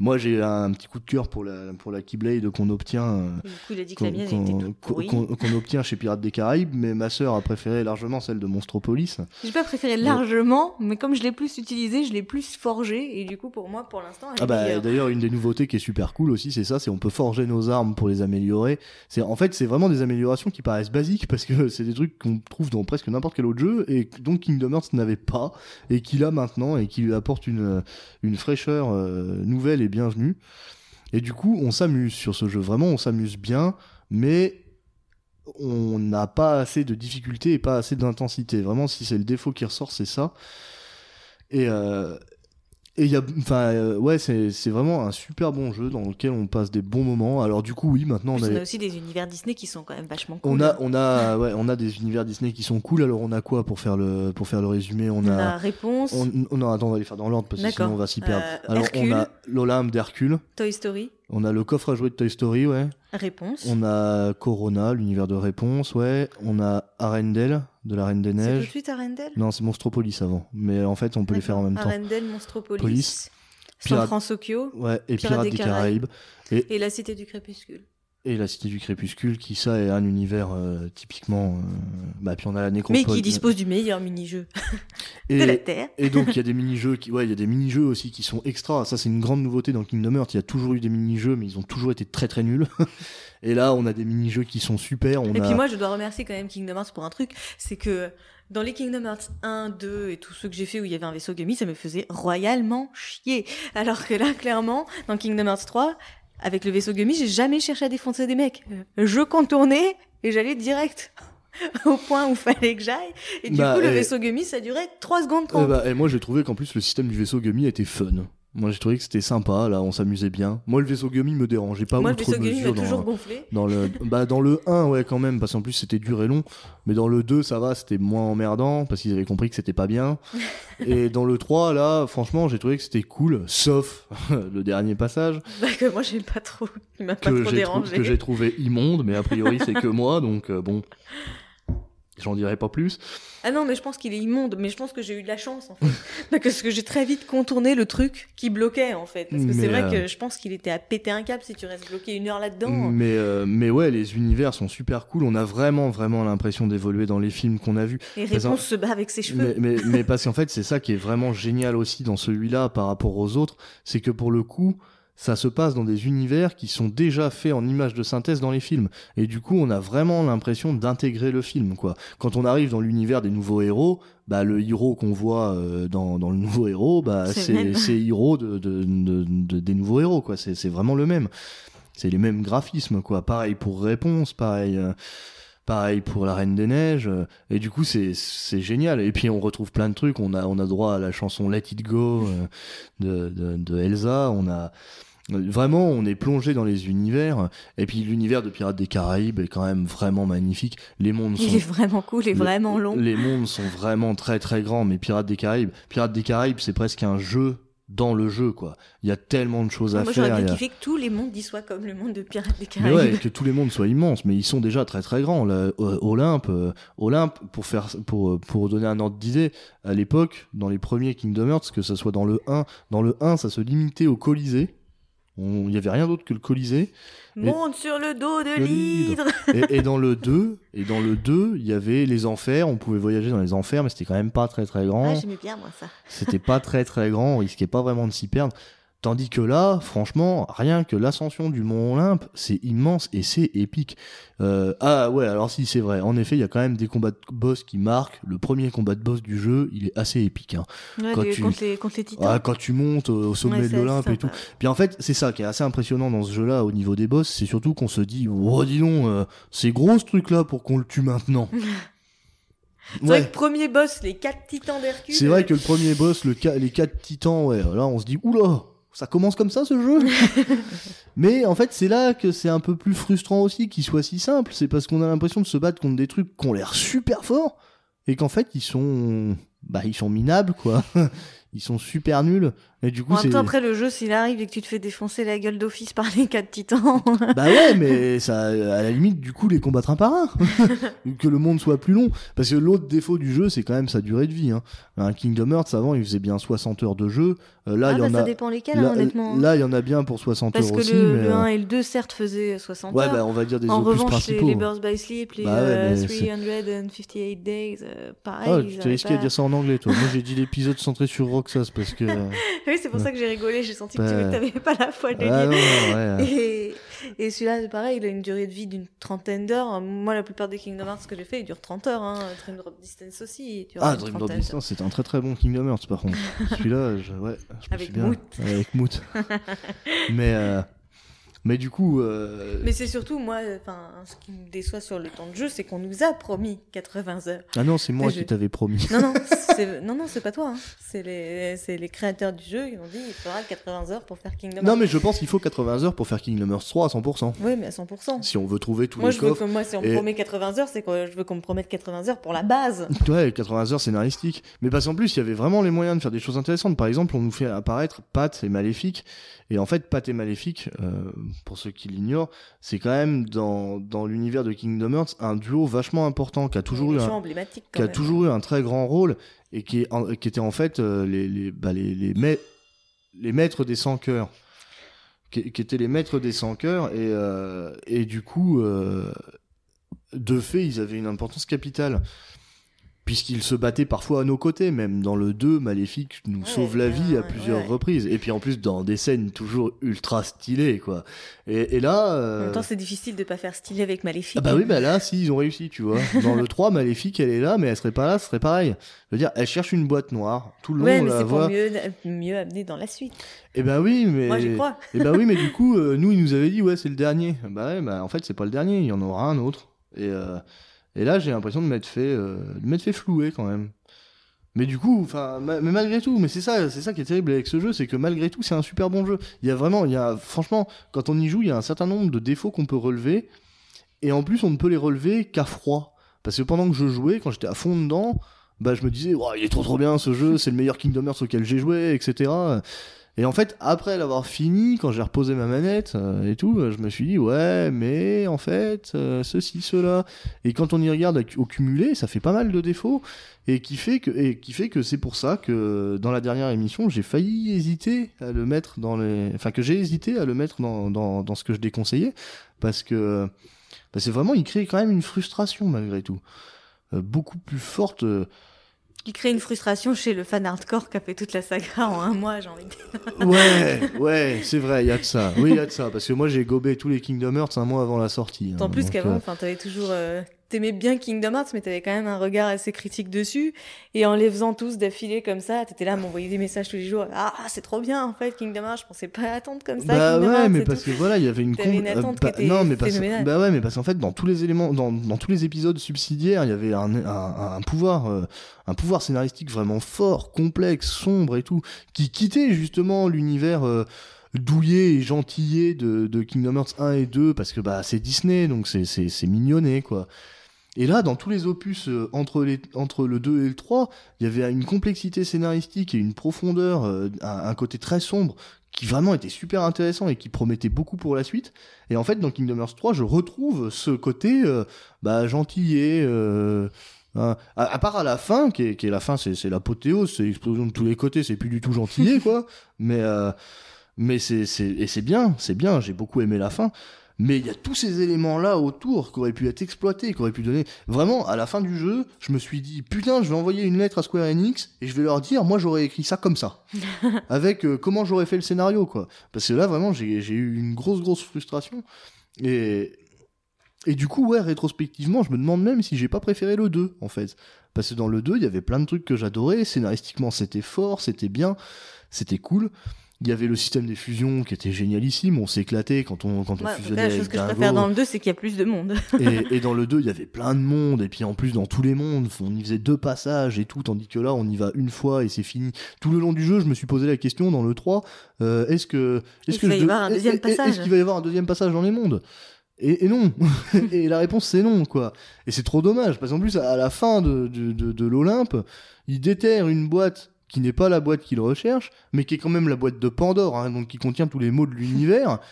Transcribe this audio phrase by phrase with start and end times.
[0.00, 3.30] Moi, j'ai un petit coup de cœur pour la, pour la Keyblade qu'on obtient,
[3.70, 8.46] euh, qu'on, obtient chez Pirates des Caraïbes, mais ma sœur a préféré largement celle de
[8.46, 9.18] Monstropolis.
[9.44, 13.24] J'ai pas préféré largement, mais comme je l'ai plus utilisé, je l'ai plus forgé, et
[13.24, 16.14] du coup, pour moi, pour l'instant, Ah bah d'ailleurs une des nouveautés qui est super
[16.14, 18.78] cool aussi c'est ça c'est on peut forger nos armes pour les améliorer.
[19.08, 22.18] C'est en fait c'est vraiment des améliorations qui paraissent basiques parce que c'est des trucs
[22.18, 25.52] qu'on trouve dans presque n'importe quel autre jeu et donc Kingdom Hearts n'avait pas
[25.90, 27.82] et qu'il a maintenant et qui lui apporte une
[28.22, 30.38] une fraîcheur euh, nouvelle et bienvenue
[31.12, 32.60] et du coup on s'amuse sur ce jeu.
[32.60, 33.74] Vraiment on s'amuse bien
[34.10, 34.64] mais
[35.58, 38.62] on n'a pas assez de difficulté et pas assez d'intensité.
[38.62, 40.32] Vraiment si c'est le défaut qui ressort c'est ça.
[41.50, 42.16] Et euh,
[43.00, 46.00] et il y a, enfin, euh, ouais, c'est c'est vraiment un super bon jeu dans
[46.02, 47.42] lequel on passe des bons moments.
[47.42, 49.66] Alors du coup, oui, maintenant En on a, on a aussi des univers Disney qui
[49.66, 50.52] sont quand même vachement cool.
[50.52, 53.02] on a, on a, ouais, on a des univers Disney qui sont cool.
[53.02, 55.08] Alors on a quoi pour faire le, pour faire le résumé?
[55.10, 57.48] On On a, a Réponse, on, on- non, attends, on va les faire dans l'ordre
[57.48, 58.44] parce que sinon on va s'y perdre.
[58.46, 59.12] Euh, Alors Hercule.
[59.12, 62.66] on a l'Olympe d'Hercule, Toy Story, on a le coffre à jouer de Toy Story,
[62.66, 62.88] ouais.
[63.12, 63.66] Réponse.
[63.68, 66.28] On a Corona, l'univers de réponse, ouais.
[66.44, 68.70] On a Arendelle de la Reine des C'est tout de Neiges.
[68.70, 71.74] suite Arendelle Non, c'est Monstropolis avant, mais en fait on peut les faire en même
[71.74, 71.88] temps.
[71.88, 73.30] Arendelle, Monstropolis, Police,
[73.80, 76.06] San Pirate- Francisco Ouais, et Pirates Pirates des des Caraïbes.
[76.52, 77.82] et la Cité du Crépuscule.
[78.26, 81.54] Et la Cité du Crépuscule, qui ça est un univers euh, typiquement.
[81.56, 81.60] euh,
[82.20, 83.02] Bah, puis on a la Mais nécropole.
[83.16, 84.46] qui dispose du meilleur mini-jeu
[85.30, 85.88] de la Terre.
[85.96, 88.10] et donc il y a des mini-jeux qui, ouais, il y a des mini-jeux aussi
[88.10, 88.84] qui sont extra.
[88.84, 90.34] Ça c'est une grande nouveauté dans Kingdom Hearts.
[90.34, 92.66] Il y a toujours eu des mini-jeux, mais ils ont toujours été très très nuls.
[93.42, 95.22] et là, on a des mini-jeux qui sont super.
[95.22, 95.42] On Et a...
[95.42, 98.10] puis moi, je dois remercier quand même Kingdom Hearts pour un truc, c'est que
[98.50, 100.94] dans les Kingdom Hearts 1, 2 et tous ceux que j'ai fait où il y
[100.96, 103.46] avait un vaisseau Gummy, ça me faisait royalement chier.
[103.74, 105.96] Alors que là, clairement, dans Kingdom Hearts 3,
[106.42, 108.62] avec le vaisseau Gummy, j'ai jamais cherché à défoncer des mecs.
[108.96, 111.12] Je contournais et j'allais direct
[111.84, 113.10] au point où fallait que j'aille.
[113.42, 115.68] Et du Bah, coup, le vaisseau Gummy, ça durait 3 secondes Eh 30.
[115.68, 118.26] bah, et moi j'ai trouvé qu'en plus le système du vaisseau Gummy était fun.
[118.52, 120.60] Moi j'ai trouvé que c'était sympa, là on s'amusait bien.
[120.66, 123.02] Moi le vaisseau Gummy me dérangeait pas Moi, le outre vaisseau Gummy mesure dans, toujours
[123.04, 123.44] gonflé.
[123.52, 126.26] dans le bah dans le 1 ouais quand même parce qu'en plus c'était dur et
[126.26, 126.42] long
[126.84, 129.72] mais dans le 2 ça va c'était moins emmerdant parce qu'ils avaient compris que c'était
[129.72, 130.18] pas bien
[130.84, 135.38] et dans le 3 là franchement j'ai trouvé que c'était cool sauf le dernier passage
[135.60, 136.68] Bah, que moi, j'aime pas trop.
[136.98, 137.96] Il m'a pas que trop j'ai dérangé.
[137.96, 140.82] que j'ai trouvé immonde mais a priori c'est que moi donc euh, bon
[142.22, 142.98] j'en dirai pas plus
[143.44, 145.28] Ah non, mais je pense qu'il est immonde, mais je pense que j'ai eu de
[145.28, 146.40] la chance en fait.
[146.42, 149.28] Parce que j'ai très vite contourné le truc qui bloquait en fait.
[149.30, 151.54] Parce que c'est vrai euh, que je pense qu'il était à péter un câble si
[151.54, 152.70] tu restes bloqué une heure là-dedans.
[152.70, 157.06] mais euh, mais ouais les univers sont super cool on a vraiment vraiment l'impression d'évoluer
[157.06, 159.54] dans les films qu'on a vus Et Réponse se bat avec ses cheveux.
[159.58, 162.68] Mais, mais, mais parce qu'en fait, c'est ça qui est vraiment génial aussi dans celui-là
[162.68, 164.76] par rapport aux autres, c'est que pour le coup,
[165.22, 168.50] ça se passe dans des univers qui sont déjà faits en images de synthèse dans
[168.50, 168.88] les films.
[169.18, 171.94] Et du coup, on a vraiment l'impression d'intégrer le film, quoi.
[172.18, 176.18] Quand on arrive dans l'univers des nouveaux héros, bah, le héros qu'on voit euh, dans,
[176.18, 180.22] dans le nouveau héros, bah, C'est c'est héros de, de, de- de- des nouveaux héros,
[180.22, 180.38] quoi.
[180.38, 181.28] C'est c'est vraiment le même.
[181.92, 183.20] c'est les mêmes graphismes, quoi.
[183.26, 184.78] Pareil pour Réponse, pareil.
[184.78, 184.94] euh,
[185.66, 189.00] Pareil pour la Reine des Neiges, euh, et du coup c'est c'est génial.
[189.00, 190.18] Et puis on retrouve plein de trucs.
[190.18, 192.26] On a on a droit à la chanson Let It Go
[192.98, 194.32] de, de de Elsa.
[194.32, 194.72] On a
[195.30, 197.48] vraiment on est plongé dans les univers.
[197.78, 200.76] Et puis l'univers de Pirates des Caraïbes est quand même vraiment magnifique.
[200.98, 202.96] Les mondes sont Il est vraiment cool et vraiment long.
[202.96, 206.72] Les mondes sont vraiment très très grands, mais Pirates des Caraïbes, Pirates des Caraïbes, c'est
[206.72, 207.56] presque un jeu
[207.88, 208.76] dans le jeu, quoi.
[209.02, 210.26] Il y a tellement de choses à Moi, faire.
[210.26, 212.22] j'aurais bien y a- kiffé que tous les mondes y soient comme le monde de
[212.22, 213.12] Pirates des Mais Caraïbes.
[213.14, 215.44] ouais, que tous les mondes soient immenses, mais ils sont déjà très très grands.
[215.44, 219.50] Là, euh, Olympe, euh, Olympe, pour faire, pour pour donner un ordre d'idée,
[219.82, 223.16] à l'époque, dans les premiers Kingdom Hearts, que ça soit dans le 1, dans le
[223.20, 224.76] 1, ça se limitait au Colisée.
[225.40, 226.92] Il y avait rien d'autre que le Colisée.
[227.36, 229.24] Monte sur le dos de l'hydre.
[229.54, 232.68] Et, et dans le 2, et dans le 2, il y avait les enfers.
[232.68, 235.10] On pouvait voyager dans les enfers, mais c'était quand même pas très très grand.
[235.10, 235.86] Ah, j'aimais bien, moi, ça.
[236.08, 238.54] C'était pas très très grand, on risquait pas vraiment de s'y perdre.
[239.02, 243.96] Tandis que là, franchement, rien que l'ascension du mont Olympe, c'est immense et c'est épique.
[244.42, 246.86] Euh, ah ouais, alors si c'est vrai, en effet, il y a quand même des
[246.86, 248.20] combats de boss qui marquent.
[248.26, 250.54] Le premier combat de boss du jeu, il est assez épique.
[250.54, 250.64] Hein.
[251.02, 252.26] Ouais, Quand les- tu- contre, les, contre les titans.
[252.30, 254.28] Ah, quand tu montes au au sommet Ouais, de l'Olympe et tout.
[254.58, 257.06] Puis en fait, c'est ça qui est assez impressionnant dans ce jeu-là au niveau des
[257.06, 260.62] boss, c'est surtout qu'on se dit, oh dis donc, euh, c'est gros ce truc-là pour
[260.62, 261.48] qu'on le tue maintenant.
[263.00, 265.14] C'est vrai que premier boss, les quatre titans d'Hercule.
[265.14, 268.04] C'est vrai que le premier boss, le ca- les quatre titans, ouais, là on se
[268.04, 268.62] dit oula,
[269.00, 270.06] ça commence comme ça ce jeu?
[271.16, 274.18] Mais en fait, c'est là que c'est un peu plus frustrant aussi qu'il soit si
[274.18, 274.52] simple.
[274.52, 277.24] C'est parce qu'on a l'impression de se battre contre des trucs qui ont l'air super
[277.24, 277.56] forts
[278.06, 280.84] et qu'en fait ils sont, bah ils sont minables quoi.
[281.52, 282.52] Ils sont super nuls.
[282.82, 283.24] Et du coup, En c'est.
[283.24, 285.58] même temps, après le jeu, s'il arrive et que tu te fais défoncer la gueule
[285.58, 286.80] d'office par les quatre titans.
[287.36, 290.28] Bah ouais, mais ça, à la limite, du coup, les combattre un par un.
[291.18, 292.08] que le monde soit plus long.
[292.36, 294.50] Parce que l'autre défaut du jeu, c'est quand même sa durée de vie.
[294.50, 294.62] Hein.
[294.96, 297.36] Un Kingdom Hearts, avant, il faisait bien 60 heures de jeu.
[297.68, 298.22] Euh, là, ah, il y bah, en ça a.
[298.22, 299.36] dépend lesquels, hein, Là, honnêtement.
[299.36, 300.94] là, il y en a bien pour 60 Parce heures que aussi.
[300.94, 303.12] le, mais, le euh, 1 et le 2, certes, faisaient 60 Ouais, heures.
[303.12, 304.48] bah, on va dire des en opus revanche, les, principaux.
[304.48, 308.48] les Birth by Sleep, les Bah ouais, euh, mais c'est- 358 Days, euh, pareil.
[308.50, 309.92] Ah, tu t'es risqué pas- à dire ça en anglais, toi.
[309.92, 312.04] Moi, j'ai dit l'épisode centré sur Roxas parce que.
[312.70, 314.92] Oui, c'est pour ça que j'ai rigolé, j'ai senti que tu Bah, n'avais pas la
[314.92, 315.46] foi de ah,
[316.18, 316.24] ouais.
[316.26, 316.74] Et,
[317.18, 319.80] et celui-là, c'est pareil, il a une durée de vie d'une trentaine d'heures.
[319.80, 322.02] Moi, la plupart des Kingdom Hearts que j'ai fait, ils durent 30 heures.
[322.02, 322.18] Hein.
[322.44, 325.68] Dream Drop Distance aussi, dure Ah, Dream Drop Distance, c'était un très très bon Kingdom
[325.68, 326.18] Hearts par contre.
[326.56, 328.04] Celui-là, je, ouais, je me Avec suis bien.
[328.06, 328.18] Moot.
[328.40, 329.02] Avec Moot.
[330.12, 330.62] mais, euh,
[331.44, 332.00] mais du coup.
[332.00, 333.38] euh, Mais c'est surtout, moi,
[334.04, 337.26] ce qui me déçoit sur le temps de jeu, c'est qu'on nous a promis 80
[337.28, 337.40] heures.
[337.56, 338.86] Ah non, c'est moi qui t'avais promis.
[338.90, 339.14] Non, non,
[339.56, 340.52] c'est, non, non, c'est pas toi.
[340.54, 340.58] Hein.
[340.80, 344.18] C'est les, c'est les créateurs du jeu qui ont dit il faudra 80 heures pour
[344.18, 344.64] faire Kingdom Hearts.
[344.66, 347.32] Non, mais je pense qu'il faut 80 heures pour faire Kingdom Hearts 3 à 100%.
[347.40, 348.22] Oui, mais à 100%.
[348.22, 349.46] Si on veut trouver tous Moi, les je veux coffres.
[349.46, 351.40] que, moi, si on me et- promet 80 heures, c'est que je veux qu'on me
[351.40, 352.88] promette 80 heures pour la base.
[353.08, 354.44] Ouais, 80 heures scénaristiques.
[354.62, 356.76] Mais parce qu'en plus, il y avait vraiment les moyens de faire des choses intéressantes.
[356.76, 359.04] Par exemple, on nous fait apparaître Pat et Maléfique.
[359.52, 361.10] Et en fait, Pat et Maléfique, euh,
[361.44, 365.66] pour ceux qui l'ignorent, c'est quand même dans, dans l'univers de Kingdom Hearts un duo
[365.66, 367.06] vachement important qui a toujours eu un,
[367.72, 369.16] qui a toujours eu un très grand rôle
[369.52, 372.38] et qui, est en- qui était en fait euh, les, les, bah, les, les,
[373.14, 374.28] les maîtres des sans cœurs.
[375.30, 379.12] Qui, qui étaient les maîtres des sans cœurs et, euh, et du coup, euh,
[380.12, 382.02] de fait, ils avaient une importance capitale.
[383.10, 386.88] Puisqu'ils se battaient parfois à nos côtés, même dans le 2, Maléfique nous sauve la
[386.88, 388.06] vie à plusieurs reprises.
[388.06, 391.02] Et puis en plus, dans des scènes toujours ultra stylées, quoi.
[391.48, 392.06] Et, et là.
[392.06, 394.36] En euh, même temps, c'est difficile de pas faire stylé avec Maléfique.
[394.38, 395.98] ah bah oui, bah là, si, ils ont réussi, tu vois.
[396.22, 398.76] Dans le 3, Maléfique, elle est là, mais elle serait pas là, ce serait pareil.
[399.10, 400.52] Je veux dire, elle cherche une boîte noire.
[400.62, 401.70] Tout le long, Ouais, on mais la c'est pour mieux,
[402.04, 403.14] mieux amener dans la suite.
[403.56, 404.28] Eh ben oui, mais.
[404.28, 404.78] Moi, j'y crois.
[404.94, 406.94] Eh ben oui, mais du coup, euh, nous, ils nous avaient dit, ouais, c'est le
[406.94, 407.34] dernier.
[407.50, 409.66] Bah ouais, bah en fait, c'est pas le dernier, il y en aura un autre.
[409.96, 410.38] Et, euh,
[410.96, 413.70] et là, j'ai l'impression de m'être fait, euh, de fait flouer quand même.
[414.56, 417.04] Mais du coup, enfin, ma- mais malgré tout, mais c'est ça, c'est ça qui est
[417.04, 419.18] terrible avec ce jeu, c'est que malgré tout, c'est un super bon jeu.
[419.42, 421.56] Il y a vraiment, il y a, franchement, quand on y joue, il y a
[421.56, 423.28] un certain nombre de défauts qu'on peut relever,
[424.02, 425.94] et en plus, on ne peut les relever qu'à froid.
[426.22, 428.18] Parce que pendant que je jouais, quand j'étais à fond dedans,
[428.60, 430.76] bah, je me disais, Ouah, il est trop trop bien ce jeu, c'est le meilleur
[430.78, 432.30] Kingdom Hearts auquel j'ai joué, etc.
[433.16, 436.70] Et en fait, après l'avoir fini, quand j'ai reposé ma manette euh, et tout, euh,
[436.70, 440.06] je me suis dit, ouais, mais en fait, euh, ceci, cela.
[440.44, 443.02] Et quand on y regarde au cumulé, ça fait pas mal de défauts.
[443.48, 446.50] Et qui fait que, et qui fait que c'est pour ça que dans la dernière
[446.50, 449.32] émission, j'ai failli hésiter à le mettre dans les.
[449.34, 452.14] Enfin, que j'ai hésité à le mettre dans, dans, dans ce que je déconseillais.
[452.60, 453.28] Parce que
[453.96, 456.20] c'est vraiment, il crée quand même une frustration malgré tout.
[456.92, 458.04] Beaucoup plus forte.
[459.04, 462.00] Qui crée une frustration chez le fan hardcore qui a fait toute la saga en
[462.02, 463.16] un mois, j'ai envie de dire.
[463.26, 465.32] Ouais, ouais, c'est vrai, il y a de ça.
[465.38, 465.88] Oui, il y a de ça.
[465.90, 468.50] Parce que moi, j'ai gobé tous les Kingdom Hearts un mois avant la sortie.
[468.52, 468.56] hein.
[468.58, 471.92] Tant plus qu'avant, euh, enfin, t'avais toujours euh, t'aimais bien Kingdom Hearts, mais t'avais quand
[471.92, 473.54] même un regard assez critique dessus.
[473.94, 476.76] Et en les faisant tous d'affilée comme ça, t'étais là à m'envoyer des messages tous
[476.76, 477.06] les jours.
[477.14, 478.80] Ah, c'est trop bien, en fait, Kingdom Hearts.
[478.82, 479.86] Je pensais pas attendre comme ça.
[479.86, 480.90] bah Kingdom ouais, Hearts mais parce tout.
[480.90, 482.76] que voilà, il y avait une, T'avais une euh, attente bah, qui était non, mais
[482.76, 485.44] parce, bah ouais, mais parce qu'en fait, dans tous les éléments, dans, dans tous les
[485.46, 488.26] épisodes subsidiaires, il y avait un, un, un pouvoir, euh,
[488.66, 491.62] un pouvoir scénaristique vraiment fort, complexe, sombre et tout,
[491.94, 493.64] qui quittait justement l'univers.
[493.64, 493.84] euh,
[494.34, 498.46] douillet et gentillé de, de Kingdom Hearts 1 et 2 parce que bah c'est Disney
[498.46, 500.06] donc c'est c'est c'est mignonné quoi.
[500.76, 504.26] Et là, dans tous les opus euh, entre, le 2 et le 3, il y
[504.26, 508.36] avait une complexité scénaristique et une profondeur, euh, un, côté très sombre
[508.70, 511.52] qui vraiment était super intéressant et qui promettait beaucoup pour la suite.
[511.90, 514.64] Et en fait, dans Kingdom Hearts 3, je retrouve ce côté euh,
[515.02, 516.02] bah, gentillé.
[516.04, 516.68] euh,
[517.16, 517.36] hein.
[517.56, 520.84] à, part à la fin, qui est, la fin, c'est l'apothéose, c'est l'explosion de tous
[520.84, 522.46] les côtés, c'est plus du tout gentillé, quoi.
[522.78, 523.02] Mais,
[523.96, 526.70] mais et c'est bien, c'est bien, j'ai beaucoup aimé la fin.
[527.22, 530.32] Mais il y a tous ces éléments-là autour qui auraient pu être exploités, qui auraient
[530.32, 530.64] pu donner.
[530.86, 533.76] Vraiment, à la fin du jeu, je me suis dit, putain, je vais envoyer une
[533.76, 536.64] lettre à Square Enix et je vais leur dire, moi j'aurais écrit ça comme ça.
[537.28, 539.06] Avec euh, comment j'aurais fait le scénario, quoi.
[539.32, 541.84] Parce que là, vraiment, j'ai j'ai eu une grosse, grosse frustration.
[542.42, 542.92] Et,
[543.84, 546.96] et du coup, ouais, rétrospectivement, je me demande même si j'ai pas préféré le 2,
[547.02, 547.36] en fait.
[547.74, 549.66] Parce que dans le 2, il y avait plein de trucs que j'adorais.
[549.66, 551.54] Scénaristiquement, c'était fort, c'était bien,
[552.08, 552.70] c'était cool.
[553.22, 555.38] Il y avait le système des fusions qui était génialissime.
[555.38, 558.04] On s'éclatait quand on, quand Ouais, fusionnait la chose que je préfère dans le 2,
[558.06, 558.94] c'est qu'il y a plus de monde.
[559.18, 561.52] Et, et dans le 2, il y avait plein de monde, et puis en plus,
[561.52, 564.48] dans tous les mondes, on y faisait deux passages et tout, tandis que là, on
[564.48, 565.72] y va une fois et c'est fini.
[566.00, 568.02] Tout le long du jeu, je me suis posé la question dans le 3,
[568.40, 569.20] euh, est-ce que.
[569.46, 571.46] Est-ce qu'il va y avoir un deuxième passage Est-ce qu'il va y avoir un deuxième
[571.46, 572.22] passage dans les mondes?
[572.78, 573.32] Et, et non.
[573.92, 575.12] et la réponse, c'est non, quoi.
[575.46, 578.56] Et c'est trop dommage, parce qu'en plus, à la fin de, de, de, de l'Olympe,
[579.06, 582.48] il déterre une boîte qui n'est pas la boîte qu'il recherche, mais qui est quand
[582.48, 585.38] même la boîte de Pandore, hein, donc qui contient tous les mots de l'univers.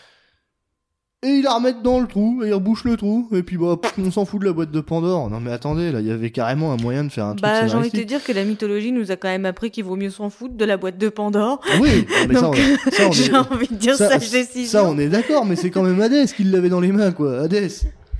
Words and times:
Et 1.24 1.30
ils 1.30 1.42
la 1.42 1.54
remettent 1.54 1.82
dans 1.82 1.98
le 1.98 2.06
trou, 2.06 2.44
et 2.44 2.48
ils 2.50 2.54
rebouchent 2.54 2.84
le 2.84 2.96
trou, 2.96 3.28
et 3.32 3.42
puis 3.42 3.56
bah, 3.56 3.76
pff, 3.82 3.94
on 3.98 4.08
s'en 4.12 4.24
fout 4.24 4.40
de 4.40 4.46
la 4.46 4.52
boîte 4.52 4.70
de 4.70 4.80
Pandore. 4.80 5.28
Non 5.28 5.40
mais 5.40 5.50
attendez, 5.50 5.90
là, 5.90 5.98
il 5.98 6.06
y 6.06 6.12
avait 6.12 6.30
carrément 6.30 6.72
un 6.72 6.76
moyen 6.76 7.02
de 7.02 7.08
faire 7.08 7.24
un 7.24 7.30
truc 7.30 7.42
Bah, 7.42 7.66
j'ai 7.66 7.74
envie 7.74 7.90
de 7.90 7.96
te 7.96 8.04
dire 8.04 8.22
que 8.22 8.30
la 8.30 8.44
mythologie 8.44 8.92
nous 8.92 9.10
a 9.10 9.16
quand 9.16 9.26
même 9.26 9.44
appris 9.44 9.72
qu'il 9.72 9.82
vaut 9.82 9.96
mieux 9.96 10.10
s'en 10.10 10.30
foutre 10.30 10.54
de 10.54 10.64
la 10.64 10.76
boîte 10.76 10.96
de 10.96 11.08
Pandore. 11.08 11.60
Ah 11.68 11.78
Oui, 11.80 12.06
mais 12.28 12.34
ça, 12.36 12.50
on, 12.50 12.52
Donc, 12.52 12.56
ça, 12.92 13.08
on 13.08 13.10
J'ai 13.10 13.34
envie 13.34 13.66
de 13.66 13.74
dire 13.74 13.96
ça, 13.96 14.10
sage 14.10 14.30
décision. 14.30 14.70
ça, 14.70 14.88
on 14.88 14.96
est 14.96 15.08
d'accord, 15.08 15.44
mais 15.44 15.56
c'est 15.56 15.70
quand 15.70 15.82
même 15.82 16.00
Hadès 16.00 16.26
qui 16.26 16.44
l'avait 16.44 16.68
dans 16.68 16.78
les 16.78 16.92
mains, 16.92 17.10
quoi. 17.10 17.40
Hadès. 17.40 17.68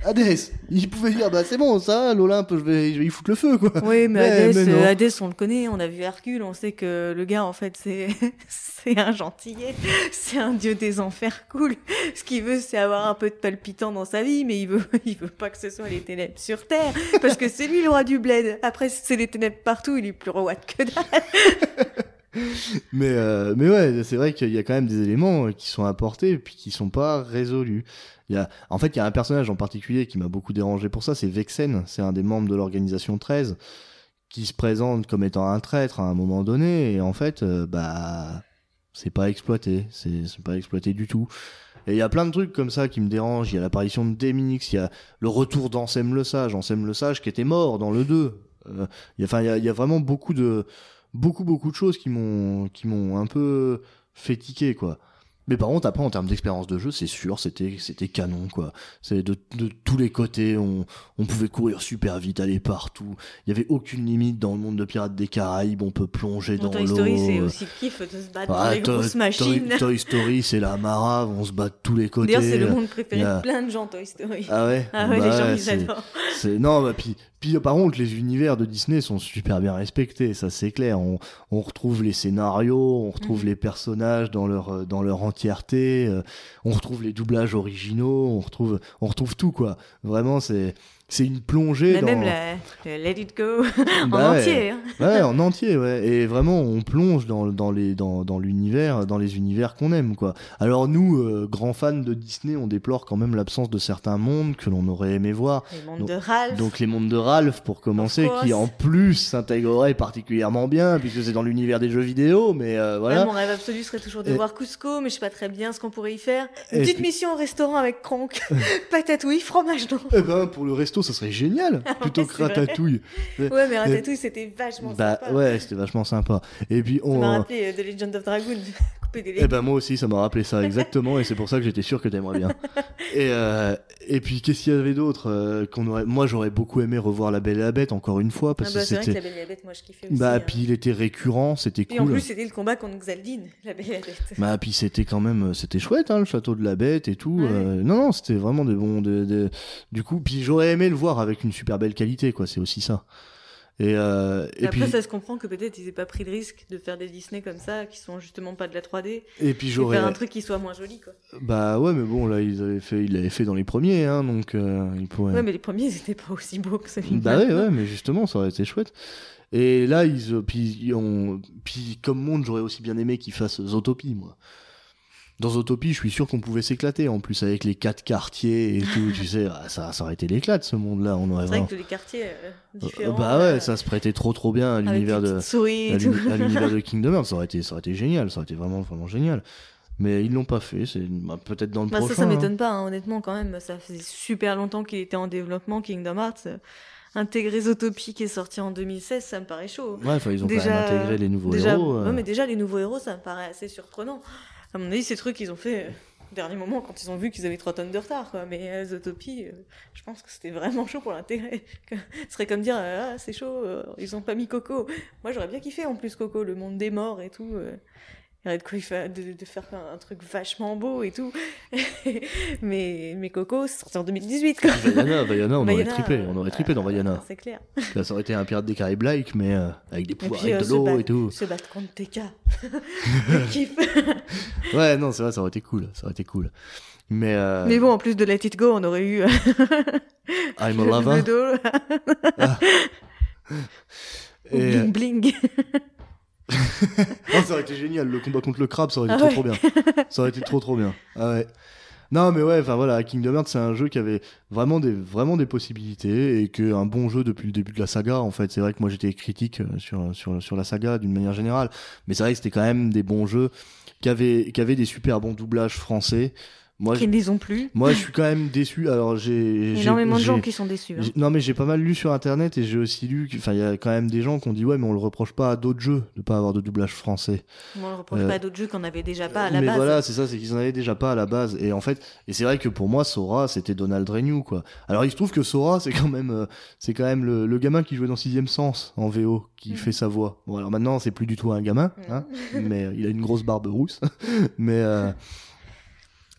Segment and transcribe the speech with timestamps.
[0.03, 0.51] Hadès.
[0.69, 3.35] Il pouvait dire, bah c'est bon, ça, l'Olympe, je vais, je vais y foutre le
[3.35, 3.71] feu, quoi.
[3.83, 7.13] Oui, mais Hadès, mais Hadès, on le connaît, on a vu Hercule, on sait que
[7.15, 8.07] le gars, en fait, c'est
[8.47, 9.75] c'est un gentillet,
[10.11, 11.75] c'est un dieu des enfers cool.
[12.15, 14.85] Ce qu'il veut, c'est avoir un peu de palpitant dans sa vie, mais il veut,
[15.05, 17.89] il veut pas que ce soit les ténèbres sur Terre, parce que c'est lui le
[17.89, 18.59] roi du bled.
[18.61, 21.23] Après, c'est les ténèbres partout, il est plus roi que dalle.
[22.93, 25.85] Mais, euh, mais ouais, c'est vrai qu'il y a quand même des éléments qui sont
[25.85, 27.85] apportés et puis qui sont pas résolus.
[28.29, 30.53] Il y a, en fait, il y a un personnage en particulier qui m'a beaucoup
[30.53, 31.83] dérangé pour ça, c'est Vexen.
[31.87, 33.57] C'est un des membres de l'organisation 13
[34.29, 37.65] qui se présente comme étant un traître à un moment donné et en fait, euh,
[37.65, 38.43] bah,
[38.93, 39.87] c'est pas exploité.
[39.89, 41.27] C'est pas exploité du tout.
[41.87, 43.51] Et il y a plein de trucs comme ça qui me dérangent.
[43.51, 46.85] Il y a l'apparition de Demix, il y a le retour d'Ansem le Sage, Ansem
[46.85, 48.39] le Sage qui était mort dans le 2.
[48.67, 48.87] Euh,
[49.17, 50.67] il enfin, y a, il y a vraiment beaucoup de,
[51.13, 53.81] beaucoup beaucoup de choses qui m'ont qui m'ont un peu
[54.13, 54.99] fait tiquer quoi
[55.49, 58.71] mais par contre après en termes d'expérience de jeu c'est sûr c'était c'était canon quoi
[59.01, 60.85] c'est de, de tous les côtés on,
[61.17, 64.75] on pouvait courir super vite aller partout il y avait aucune limite dans le monde
[64.77, 67.99] de Pirates des Caraïbes on peut plonger Dans dans Toy l'eau Story, c'est aussi kiff
[68.01, 69.69] de se battre Ah, dans les Toy- grosses Toy- machines.
[69.79, 72.69] Toy, Story c'est la marave on se bat de tous les côtés D'ailleurs, c'est le
[72.69, 74.45] monde préféré a- de plein de gens, Toy Story.
[74.49, 76.03] ah ouais Ah ouais, Bah les gens, ouais, ils c'est- adorent.
[76.59, 80.49] non bah puis puis par contre les univers de Disney sont super bien respectés ça
[80.49, 81.19] c'est clair on,
[81.51, 83.45] on retrouve les scénarios on retrouve Mhm.
[83.49, 86.21] les personnages dans leur euh, dans leur entièreté euh,
[86.65, 90.73] on retrouve les doublages originaux on retrouve on retrouve tout quoi vraiment c'est
[91.09, 92.53] c'est une plongée Mais dans même la,
[92.85, 93.63] le Let It Go
[94.03, 94.39] en Bah ouais.
[94.39, 94.69] entier.
[94.71, 94.79] hein.
[94.99, 99.17] ouais en entier ouais et vraiment on plonge dans dans les dans dans l'univers dans
[99.17, 103.17] les univers qu'on aime quoi alors nous euh, grands fans de Disney on déplore quand
[103.17, 106.55] même l'absence de certains mondes que l'on aurait aimé voir Les mondes Donc- de Ralph.
[106.57, 111.31] donc les mondes de Ralph pour commencer, qui en plus s'intégreraient particulièrement bien puisque c'est
[111.31, 113.25] dans l'univers des jeux vidéo, mais euh, Ouais, voilà.
[113.25, 115.71] mon rêve absolu serait toujours de Et- voir Cusco, mais je sais pas très bien
[115.73, 116.47] ce qu'on pourrait y faire.
[116.71, 118.39] Une Et petite puis- mission au restaurant avec Kronk.
[118.91, 119.97] Patatouille, fromage non.
[120.13, 123.01] Eh ben pour le resto, ça serait génial plutôt que ratatouille.
[123.39, 125.33] Ouais, mais Ratatouille, c'était vachement Bah sympa.
[125.33, 126.41] ouais, c'était vachement sympa.
[126.69, 127.19] Et puis Ça m'a on.
[127.39, 128.55] rappelé euh, The Legend of Dragoon.
[129.15, 131.81] Eh ben moi aussi, ça m'a rappelé ça exactement, et c'est pour ça que j'étais
[131.81, 132.49] sûr que t'aimerais bien.
[133.15, 133.75] Et euh,
[134.07, 136.05] et puis qu'est-ce qu'il y avait d'autre euh, qu'on aurait.
[136.05, 138.71] Moi, j'aurais beaucoup aimé revoir La Belle et la Bête encore une fois Ah parce
[138.75, 139.27] bah, que c'est vrai que la c'était.
[139.29, 140.15] Belle et la Bête, moi je kiffais aussi.
[140.19, 140.39] Bah hein.
[140.45, 142.11] puis il était récurrent, c'était Et en cool.
[142.13, 144.21] plus, c'était le combat contre Xaldine, la Belle et la Bête.
[144.37, 147.39] Bah puis c'était quand même c'était chouette hein, le château de la bête et tout.
[147.39, 147.47] Ouais.
[147.49, 149.47] euh, non non c'était vraiment des bons des- des-
[149.91, 152.81] du coup puis j'aurais aimé le voir avec une super belle qualité quoi c'est aussi
[152.81, 153.05] ça.
[153.81, 156.31] Et, euh, et, Après, puis, ça se comprend que peut-être ils aient pas pris le
[156.31, 159.53] risque de faire des Disney comme ça, qui sont justement pas de la 3D, et
[159.53, 159.97] puis j'aurais.
[159.97, 161.13] faire un truc qui soit moins joli, quoi.
[161.41, 164.25] Bah ouais, mais bon, là, ils avaient fait, ils l'avaient fait dans les premiers, hein,
[164.25, 165.33] donc euh, ils pourraient.
[165.33, 167.85] Ouais, mais les premiers, ils étaient pas aussi beaux que celui Bah ouais, ouais, mais
[167.85, 168.91] justement, ça aurait été chouette.
[169.53, 173.33] Et là, ils, euh, puis, ils ont, puis comme monde, j'aurais aussi bien aimé qu'ils
[173.33, 174.37] fassent Zootopie, moi.
[175.39, 178.81] Dans Zootopie, je suis sûr qu'on pouvait s'éclater, en plus, avec les quatre quartiers et
[178.81, 181.57] tout, tu sais, ah, ça, ça aurait été l'éclat de ce monde-là, on aurait C'est
[181.59, 183.17] vrai que les quartiers euh, Euh, différents.
[183.17, 186.79] bah ouais, euh, ça se prêtait trop trop bien à l'univers de, à l'univers de
[186.81, 189.41] Kingdom Hearts, ça aurait été, ça aurait été génial, ça aurait été vraiment, vraiment génial.
[189.97, 192.15] Mais ils l'ont pas fait, c'est bah, peut-être dans le Bah, ça, prochain.
[192.15, 192.25] ça hein.
[192.27, 193.57] m'étonne pas, hein, honnêtement, quand même.
[193.59, 196.43] Ça faisait super longtemps qu'il était en développement, Kingdom Hearts.
[196.47, 196.57] Euh,
[197.15, 199.97] Intégrer Zootopie qui est sorti en 2016, ça me paraît chaud.
[200.05, 201.95] Ouais, enfin, ils ont Déjà- quand même intégré les nouveaux déjà, héros.
[201.97, 202.05] euh.
[202.05, 204.21] ouais, mais déjà, les nouveaux héros, ça me paraît assez surprenant.
[204.73, 205.89] À mon avis, ces trucs qu'ils ont fait euh,
[206.31, 208.31] dernier moment quand ils ont vu qu'ils avaient 3 tonnes de retard.
[208.31, 208.45] Quoi.
[208.45, 209.51] Mais euh, euh,
[209.93, 211.65] je pense que c'était vraiment chaud pour l'intégrer.
[211.91, 213.65] Ce serait comme dire euh, Ah, c'est chaud,
[213.97, 214.87] ils ont pas mis Coco.
[215.23, 217.55] Moi, j'aurais bien kiffé en plus Coco, le monde des morts et tout.
[218.45, 218.45] Euh.
[218.45, 221.11] Il y aurait de quoi y fa- de, de faire un truc vachement beau et
[221.11, 221.31] tout.
[222.61, 224.61] mais, mais Coco, c'est sorti en 2018.
[224.61, 224.71] Quoi.
[224.71, 227.21] Vaiana, Vaiana, on aurait trippé, euh, on aurait trippé dans Vaiana.
[227.27, 227.59] C'est clair.
[227.95, 230.53] Là, ça aurait été un pirate des Caraïbes-like, mais euh, avec des Et pouvoirs, avec
[230.55, 231.31] euh, de l'eau et tout.
[231.31, 232.21] Se battre contre TK.
[233.51, 233.71] Kiff.
[234.73, 236.51] Ouais, non, c'est vrai, ça aurait été cool, ça aurait été cool.
[237.09, 239.27] Mais, euh, Mais bon, en plus de Let It Go, on aurait eu euh,
[240.59, 242.59] I'm a
[244.51, 245.33] Et, euh, Bling Bling.
[247.45, 249.43] ça aurait été génial, le combat contre le crabe, ça aurait été Ah trop trop
[249.43, 249.53] bien.
[250.09, 250.93] Ça aurait été trop trop bien.
[251.15, 251.47] Ah ouais.
[252.11, 255.37] Non, mais ouais, enfin voilà, Kingdom Hearts, c'est un jeu qui avait vraiment des, vraiment
[255.37, 258.19] des possibilités et que un bon jeu depuis le début de la saga.
[258.19, 261.13] En fait, c'est vrai que moi j'étais critique euh, sur, sur, sur la saga d'une
[261.13, 261.69] manière générale,
[262.07, 263.51] mais c'est vrai que c'était quand même des bons jeux
[264.01, 266.33] qui avaient, qui avaient des super bons doublages français.
[266.81, 267.69] Moi, qui je, ne les ont plus.
[267.73, 268.87] moi, je suis quand même déçu.
[268.89, 269.79] Alors, j'ai.
[269.81, 270.95] Énormément de gens qui sont déçus.
[270.97, 271.03] hein.
[271.15, 273.63] Non mais j'ai pas mal lu sur internet et j'ai aussi lu, enfin il y
[273.63, 275.55] a quand même des gens qui ont dit ouais mais on le reproche pas à
[275.57, 277.43] d'autres jeux de pas avoir de doublage français.
[277.75, 279.59] Moi, on ne reproche Euh, pas à d'autres jeux qu'on n'avait déjà pas à la
[279.59, 279.75] mais base.
[279.75, 282.01] voilà c'est ça c'est qu'ils en avaient déjà pas à la base et en fait
[282.27, 284.63] et c'est vrai que pour moi Sora c'était Donald Renew quoi.
[284.87, 286.45] Alors il se trouve que Sora c'est quand même euh,
[286.79, 289.75] c'est quand même le, le gamin qui jouait dans Sixième Sens en VO qui Mhm.
[289.75, 290.41] fait sa voix.
[290.47, 292.23] Bon alors maintenant c'est plus du tout un gamin hein,
[292.53, 293.99] mais euh, il a une grosse barbe rousse
[294.57, 295.11] mais euh,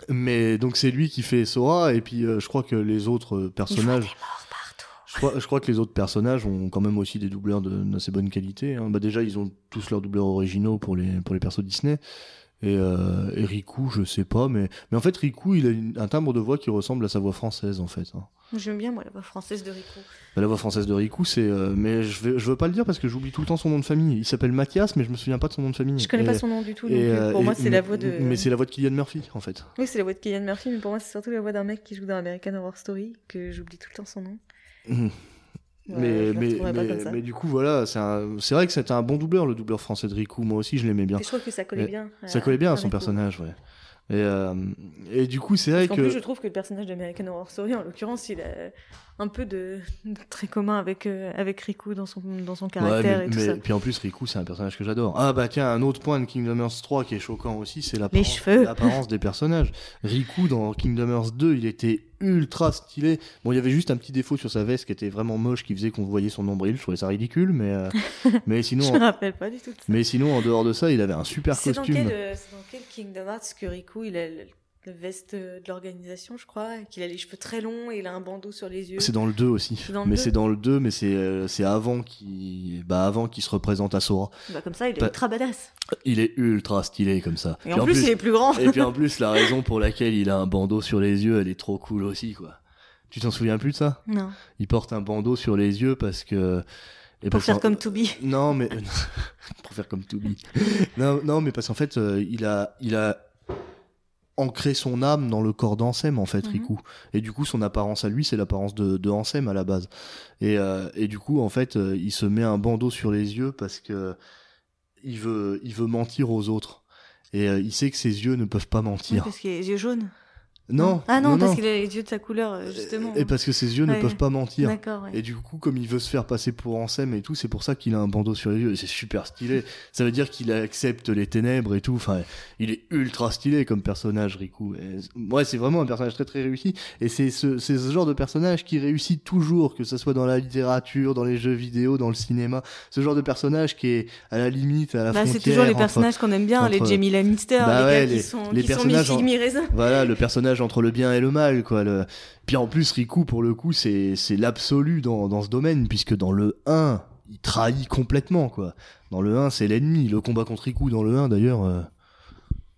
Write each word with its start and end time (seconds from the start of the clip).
mais 0.09 0.59
donc 0.59 0.77
c'est 0.77 0.91
lui 0.91 1.09
qui 1.09 1.23
fait 1.23 1.45
Sora 1.45 1.95
et 1.95 2.01
puis 2.01 2.25
euh, 2.25 2.41
je 2.41 2.49
crois 2.49 2.63
que 2.63 2.77
les 2.77 3.09
autres 3.09 3.37
euh, 3.37 3.51
personnages 3.51 4.15
je 5.07 5.17
crois, 5.17 5.33
je 5.37 5.45
crois 5.47 5.59
que 5.61 5.67
les 5.71 5.79
autres 5.81 5.93
personnages 5.93 6.47
ont 6.47 6.69
quand 6.71 6.81
même 6.81 6.97
aussi 6.97 7.19
des 7.19 7.29
doubleurs 7.29 7.61
de- 7.61 7.83
d'assez 7.83 8.13
bonne 8.13 8.31
qualité. 8.31 8.77
hein. 8.77 8.91
Bah 8.91 9.01
déjà, 9.01 9.23
ils 9.25 9.41
ont 9.41 9.51
tous 9.69 9.91
leurs 9.91 10.01
doubleurs 10.01 10.27
originaux 10.27 10.79
pour 10.79 10.95
les, 10.95 11.21
pour 11.25 11.35
les 11.35 11.41
persos 11.41 11.65
Disney. 11.65 11.99
Et, 12.63 12.77
euh, 12.77 13.31
et 13.35 13.45
Riku, 13.47 13.89
je 13.91 14.05
sais 14.05 14.25
pas, 14.25 14.49
mais, 14.49 14.69
mais 14.91 14.99
en 14.99 15.01
fait, 15.01 15.17
Riku, 15.17 15.55
il 15.55 15.67
a 15.67 15.71
une- 15.71 15.95
un 15.99 16.09
timbre 16.09 16.33
de 16.35 16.41
voix 16.41 16.59
qui 16.59 16.69
ressemble 16.69 17.05
à 17.07 17.09
sa 17.09 17.19
voix 17.19 17.33
française, 17.33 17.81
en 17.81 17.87
fait. 17.87 18.13
hein. 18.15 18.25
J'aime 18.57 18.79
bien, 18.79 18.91
moi, 18.93 19.03
la 19.05 19.11
voix 19.11 19.23
française 19.23 19.63
de 19.63 19.71
Rico. 19.71 20.01
Bah, 20.35 20.43
la 20.43 20.47
voix 20.49 20.57
française 20.57 20.87
de 20.87 20.93
Riku, 20.93 21.25
c'est. 21.25 21.41
euh, 21.41 21.73
mais 21.77 22.03
je, 22.03 22.23
vais, 22.23 22.39
je 22.39 22.51
veux 22.51 22.57
pas 22.57 22.67
le 22.67 22.75
dire 22.75 22.85
parce 22.85 22.99
que 22.99 23.07
j'oublie 23.09 23.31
tout 23.31 23.41
le 23.41 23.47
temps 23.47 23.57
son 23.57 23.71
nom 23.71 23.79
de 23.79 23.85
famille. 23.85 24.19
Il 24.19 24.25
s'appelle 24.25 24.51
Mathias, 24.53 24.97
mais 24.97 25.05
je 25.05 25.11
me 25.11 25.17
souviens 25.17 25.39
pas 25.39 25.47
de 25.49 25.53
son 25.55 25.63
nom 25.63 25.71
de 25.71 25.77
famille. 25.77 25.99
Je 26.01 26.09
connais 26.09 26.25
Et- 26.25 26.27
pas 26.27 26.35
son 26.35 26.49
nom 26.49 26.61
du 26.61 26.75
tout. 26.75 26.89
et, 26.89 27.11
euh, 27.13 27.31
pour 27.33 27.41
et- 27.41 27.45
moi, 27.45 27.55
c'est 27.55 27.71
la 27.71 27.81
voix 27.81 27.97
de. 27.97 28.13
Mais 28.21 28.37
c'est 28.37 28.51
la 28.51 28.57
voix 28.57 28.67
de 28.67 28.71
Kylian 28.73 28.91
Murphy, 28.91 29.23
en 29.35 29.41
fait. 29.41 29.65
Oui, 29.79 29.87
c'est 29.87 29.99
la 29.99 30.05
voix 30.05 30.13
de 30.15 30.19
Kylian 30.19 30.41
Murphy, 30.43 30.71
mais 30.71 30.79
pour 30.79 30.91
moi, 30.91 30.99
c'est 31.01 31.11
surtout 31.13 31.31
la 31.31 31.41
voix 31.41 31.53
d'un 31.53 31.65
mec 31.65 31.83
qui 31.85 31.95
joue 31.95 32.05
dans 32.07 32.17
American 32.17 32.55
Horror 32.55 32.77
Story, 32.77 33.13
que 33.29 33.53
j'oublie 33.53 33.79
tout 33.79 33.89
le 33.93 33.97
temps 33.97 34.05
son 34.05 34.21
nom. 34.23 34.39
Ouais, 35.91 36.33
mais, 36.33 36.33
mais, 36.35 36.73
mais, 36.73 37.11
mais 37.13 37.21
du 37.23 37.35
coup, 37.35 37.47
voilà, 37.49 37.85
c'est 37.87 38.55
vrai 38.55 38.67
que 38.67 38.73
c'était 38.73 38.93
un 38.93 39.03
bon 39.03 39.17
doubleur, 39.17 39.47
le 39.47 39.55
doubleur 39.55 39.81
français 39.81 40.09
de 40.09 40.15
Riku. 40.15 40.43
Moi 40.43 40.59
aussi, 40.59 40.79
je 40.79 40.87
l'aimais 40.87 41.07
bien. 41.07 41.19
Et 41.19 41.23
je 41.23 41.29
trouve 41.29 41.43
que 41.43 41.51
ça 41.51 41.65
collait 41.65 41.87
bien. 41.87 42.11
Ça 42.27 42.41
collait 42.41 42.59
bien 42.59 42.73
à 42.73 42.77
son 42.77 42.85
Riku. 42.85 42.91
personnage, 42.93 43.41
ouais. 43.41 43.55
Et, 44.11 44.15
euh, 44.15 44.55
et 45.13 45.29
du 45.29 45.39
coup, 45.39 45.57
c'est 45.57 45.71
vrai 45.71 45.87
Parce 45.87 45.97
que. 45.97 46.03
qu'en 46.03 46.09
plus, 46.09 46.17
je 46.17 46.23
trouve 46.23 46.39
que 46.41 46.47
le 46.49 46.53
personnage 46.53 46.87
d'American 46.87 47.27
Horror 47.29 47.49
Story, 47.49 47.75
en 47.77 47.85
l'occurrence, 47.85 48.29
il 48.29 48.41
a 48.41 48.71
un 49.21 49.29
peu 49.29 49.45
de, 49.45 49.79
de 50.05 50.19
très 50.31 50.47
commun 50.47 50.79
avec, 50.79 51.07
euh, 51.07 51.31
avec 51.37 51.61
Riku 51.61 51.95
dans 51.95 52.07
son, 52.07 52.23
dans 52.45 52.55
son 52.55 52.65
Ouais, 52.65 52.71
caractère 52.71 53.19
mais, 53.19 53.27
et 53.27 53.31
tout 53.31 53.39
mais- 53.39 53.47
ça. 53.47 53.55
puis 53.57 53.73
en 53.73 53.79
plus, 53.79 53.99
Riku, 53.99 54.27
c'est 54.27 54.39
un 54.39 54.45
personnage 54.45 54.77
que 54.79 54.83
j'adore. 54.85 55.15
Ah 55.17 55.33
bah 55.33 55.47
tiens, 55.47 55.69
un 55.71 55.83
autre 55.83 56.01
point 56.01 56.19
de 56.21 56.25
Kingdom 56.25 56.59
Hearts 56.59 56.81
3 56.83 57.05
qui 57.05 57.15
est 57.15 57.19
choquant 57.21 57.57
aussi, 57.57 57.83
c'est 57.83 57.99
l'apparence 57.99 59.09
des 59.09 59.19
personnages. 59.19 59.73
Riku, 60.05 60.49
dans 60.49 60.73
Kingdom 60.73 61.09
Hearts 61.11 61.33
2, 61.37 61.55
il 61.57 61.67
était 61.67 62.01
ultra 62.23 62.71
stylé. 62.73 63.19
Bon, 63.45 63.53
il 63.53 63.57
y 63.57 63.59
avait 63.59 63.71
juste 63.71 63.91
un 63.91 63.97
petit 63.97 64.13
défaut 64.13 64.37
sur 64.37 64.51
sa 64.51 64.63
veste 64.65 64.85
qui 64.87 64.93
était 64.93 65.09
vraiment 65.09 65.39
moche, 65.39 65.65
qui 65.65 65.75
faisait 65.75 65.91
qu'on 65.91 66.05
voyait 66.05 66.29
son 66.29 66.43
nombril. 66.43 66.77
Je 66.77 66.83
trouvais 66.83 66.97
ça 66.97 67.07
ridicule, 67.09 67.53
mais, 67.53 67.71
euh, 67.71 67.89
mais, 68.47 68.63
Je 68.63 68.75
me 68.75 68.83
sinon, 68.83 68.99
rappelle 68.99 69.33
pas 69.35 69.49
du 69.51 69.59
tout 69.59 69.71
de 69.71 69.77
ça. 69.77 69.85
mais 69.89 70.03
sinon, 70.05 70.35
en 70.37 70.43
dehors 70.43 70.65
de 70.65 70.73
ça, 70.73 70.91
il 70.91 71.01
avait 71.01 71.15
un 71.15 71.25
super 71.25 71.55
C'est 71.57 71.73
dans, 71.73 71.83
costume. 71.83 71.95
quel, 71.95 72.13
euh, 72.13 72.35
c'est 72.35 72.51
dans 72.55 72.63
quel 72.71 72.81
Kingdom 72.91 73.27
Hearts 73.31 73.55
que 73.59 73.67
Riku, 73.67 74.05
il 74.05 74.17
a 74.17 74.29
le, 74.29 74.35
le 74.87 74.93
veste 74.93 75.35
de 75.35 75.61
l'organisation, 75.69 76.39
je 76.39 76.47
crois, 76.47 76.79
et 76.79 76.87
qu'il 76.91 77.03
a 77.03 77.07
les 77.07 77.19
cheveux 77.19 77.37
très 77.37 77.61
longs 77.61 77.91
et 77.91 77.99
il 77.99 78.07
a 78.07 78.15
un 78.15 78.21
bandeau 78.21 78.51
sur 78.51 78.69
les 78.69 78.91
yeux. 78.91 79.01
C'est 79.01 79.13
dans 79.13 79.27
le 79.27 79.33
2 79.35 79.47
aussi. 79.47 79.79
Dans 79.93 80.05
le 80.05 80.11
mais 80.11 80.17
2? 80.17 80.23
c'est 80.23 80.31
dans 80.33 80.49
le 80.49 80.57
2, 80.57 80.81
mais 80.81 80.91
c'est 80.91 81.15
euh, 81.15 81.47
c'est 81.49 81.65
avant 81.65 82.03
qu'il 82.03 82.83
bah, 82.87 83.07
avant 83.07 83.29
qu'il 83.29 83.43
se 83.43 83.51
représente 83.51 83.95
à 83.95 84.01
Sora. 84.01 84.31
Bah, 84.55 84.63
comme 84.63 84.73
ça, 84.73 84.89
il 84.89 84.97
est 84.97 85.01
Bah, 85.01 85.07
ultra 85.07 85.29
badass. 85.29 85.73
Il 86.07 86.19
est 86.19 86.33
ultra 86.39 86.83
stylé 86.83 87.21
comme 87.21 87.37
ça. 87.37 87.59
Et 87.67 87.71
Puis 87.73 87.81
en 87.81 87.85
plus, 87.85 88.03
il 88.03 88.09
est 88.09 88.17
plus 88.17 88.33
grand. 88.33 88.57
Et 88.59 88.71
puis 88.71 88.81
en 88.81 88.93
plus, 88.93 89.19
la 89.19 89.31
raison 89.33 89.63
pour 89.63 89.81
laquelle 89.81 90.15
il 90.15 90.31
a 90.31 90.37
un 90.37 90.47
bandeau 90.47 90.81
sur 90.81 90.99
les 90.99 91.25
yeux, 91.27 91.41
elle 91.41 91.49
est 91.49 91.59
trop 91.59 91.77
cool 91.77 92.05
aussi, 92.05 92.33
quoi. 92.33 92.55
Tu 93.11 93.21
t'en 93.21 93.31
souviens 93.31 93.59
plus 93.59 93.73
de 93.73 93.77
ça? 93.77 94.03
Non. 94.07 94.31
Il 94.61 94.67
porte 94.69 94.93
un 94.93 95.01
bandeau 95.03 95.37
sur 95.37 95.57
les 95.57 95.83
yeux 95.83 95.95
parce 95.97 96.25
que. 96.25 96.63
et 97.23 97.29
Pour 97.29 97.43
faire 97.43 97.61
comme 97.61 97.77
Toby. 97.77 98.15
Non, 98.23 98.55
mais. 98.55 98.69
pour 99.63 99.75
faire 99.75 99.89
comme 99.89 100.05
Toby. 100.05 100.37
non, 100.97 101.21
non, 101.23 101.41
mais 101.43 101.53
parce 101.53 101.67
qu'en 101.67 101.75
fait, 101.75 101.99
euh, 101.99 102.25
il 102.31 102.47
a. 102.47 102.77
Il 102.81 102.95
a 102.95 103.19
ancré 104.41 104.75
son 104.75 105.03
âme 105.03 105.31
dans 105.31 105.43
le 105.43 105.53
corps 105.53 105.77
d'Ansem 105.77 106.19
en 106.19 106.27
fait 106.27 106.45
Mhm. 106.47 106.53
Riku 106.53 106.79
et 107.13 107.21
du 107.21 107.33
coup 107.33 107.45
son 107.45 107.63
apparence 107.63 108.05
à 108.05 108.09
lui 108.09 108.25
c'est 108.25 108.37
l'apparence 108.37 108.75
de, 108.75 108.97
de 108.97 109.11
Ansem 109.11 109.47
à 109.49 109.53
la 109.55 109.65
base 109.65 109.89
et, 110.41 110.59
euh, 110.59 110.89
et 110.95 111.07
du 111.09 111.19
coup 111.19 111.41
en 111.41 111.49
fait 111.49 111.77
euh, 111.77 111.97
il 111.97 112.11
se 112.13 112.27
met 112.27 112.43
un 112.43 112.59
bandeau 112.59 112.91
sur 112.91 113.11
les 113.13 113.37
yeux 113.37 113.53
parce 113.53 113.79
que 113.81 114.17
il 115.05 115.19
veut 115.19 115.61
il 115.63 115.75
veut 115.75 115.87
mentir 115.87 116.31
aux 116.31 116.49
autres 116.49 116.83
et 117.33 117.49
euh, 117.49 117.61
il 117.61 117.73
sait 117.73 117.91
que 117.91 117.97
ses 117.97 118.25
yeux 118.25 118.35
ne 118.35 118.45
peuvent 118.45 118.69
pas 118.69 118.81
Oui, 118.81 118.87
mentir 118.87 119.25
parce 119.25 119.39
a 119.45 119.49
les 119.49 119.69
yeux 119.69 119.77
jaunes. 119.77 120.09
Non 120.71 121.03
Ah 121.09 121.21
non, 121.21 121.37
parce 121.39 121.55
qu'il 121.55 121.67
a 121.67 121.75
les 121.75 121.95
yeux 121.97 122.03
de 122.03 122.09
sa 122.09 122.19
couleur, 122.19 122.53
euh, 122.55 122.71
justement. 122.73 123.13
et 123.17 123.25
parce 123.25 123.45
que 123.45 123.53
ses 123.53 123.79
yeux 123.79 123.87
ne 123.87 123.95
peuvent 124.01 124.17
pas 124.17 124.31
mentir. 124.31 124.69
D'accord, 124.69 125.03
ouais. 125.05 125.11
Et 125.15 125.23
du 125.23 125.35
coup, 125.35 125.59
comme 125.59 125.77
il 125.77 125.87
veut 125.89 125.99
se 125.99 126.09
faire 126.09 126.25
passer 126.27 126.53
pour 126.53 126.77
Ansem 126.77 127.15
et 127.15 127.23
tout, 127.23 127.35
c'est 127.35 127.49
pour 127.49 127.63
ça 127.63 127.75
qu'il 127.75 127.95
a 127.95 127.99
un 127.99 128.09
bandeau 128.09 128.35
sur 128.35 128.51
les 128.51 128.59
yeux. 128.61 128.73
Et 128.73 128.77
c'est 128.77 128.87
super 128.87 129.27
stylé. 129.27 129.65
Ça 129.93 130.05
veut 130.05 130.13
dire 130.13 130.31
qu'il 130.31 130.53
accepte 130.53 131.09
les 131.09 131.27
ténèbres 131.27 131.75
et 131.75 131.81
tout. 131.81 131.95
Enfin, 131.95 132.21
il 132.59 132.71
est 132.71 132.83
ultra 132.91 133.31
stylé 133.31 133.65
comme 133.65 133.83
personnage, 133.83 134.37
Riku. 134.37 134.75
Et, 134.77 135.19
ouais, 135.33 135.45
c'est 135.45 135.57
vraiment 135.57 135.81
un 135.83 135.87
personnage 135.87 136.15
très 136.15 136.25
très 136.25 136.43
réussi. 136.43 136.75
Et 137.01 137.09
c'est 137.09 137.31
ce, 137.31 137.59
c'est 137.59 137.79
ce 137.79 137.91
genre 137.91 138.07
de 138.07 138.13
personnage 138.13 138.65
qui 138.65 138.79
réussit 138.79 139.23
toujours, 139.25 139.75
que 139.75 139.85
ce 139.85 139.97
soit 139.97 140.15
dans 140.15 140.27
la 140.27 140.39
littérature, 140.39 141.15
dans 141.15 141.25
les 141.25 141.37
jeux 141.37 141.53
vidéo, 141.53 141.99
dans 141.99 142.09
le 142.09 142.15
cinéma. 142.15 142.63
Ce 142.91 143.01
genre 143.01 143.15
de 143.15 143.21
personnage 143.21 143.77
qui 143.77 143.89
est 143.89 144.07
à 144.31 144.39
la 144.39 144.51
limite, 144.51 144.95
à 144.95 145.05
la 145.05 145.13
Bah, 145.13 145.21
frontière. 145.21 145.35
c'est 145.43 145.51
toujours 145.51 145.65
les 145.65 145.71
entre- 145.71 145.79
personnages 145.79 146.19
qu'on 146.19 146.33
aime 146.33 146.47
bien, 146.47 146.69
les 146.69 146.79
Jamie 146.85 147.11
Lannister, 147.11 147.59
Bah 147.59 147.81
les 147.81 147.85
ouais, 147.87 147.93
gars 147.93 148.07
les- 148.07 148.17
qui 148.19 148.23
sont, 148.23 148.39
les 148.53 148.63
qui 148.63 148.69
sont 148.73 148.89
personnages. 148.89 149.11
Voilà, 149.73 150.05
le 150.05 150.15
personnage 150.15 150.60
entre 150.61 150.83
le 150.83 150.91
bien 150.91 151.13
et 151.13 151.21
le 151.21 151.31
mal, 151.31 151.63
quoi. 151.63 151.85
Le... 151.85 152.07
Puis 152.47 152.57
en 152.57 152.67
plus, 152.67 152.93
Riku, 152.93 153.25
pour 153.25 153.43
le 153.43 153.55
coup, 153.55 153.73
c'est 153.73 154.17
l'absolu 154.31 155.01
dans, 155.01 155.29
dans 155.29 155.43
ce 155.43 155.49
domaine, 155.49 155.89
puisque 155.89 156.17
dans 156.17 156.33
le 156.33 156.61
1, 156.67 157.03
il 157.31 157.39
trahit 157.39 157.89
complètement, 157.89 158.49
quoi. 158.49 158.75
Dans 159.11 159.23
le 159.23 159.39
1, 159.39 159.51
c'est 159.51 159.69
l'ennemi. 159.69 160.09
Le 160.09 160.21
combat 160.21 160.45
contre 160.45 160.65
Riku 160.65 160.91
dans 160.91 161.03
le 161.03 161.17
1, 161.17 161.29
d'ailleurs. 161.29 161.89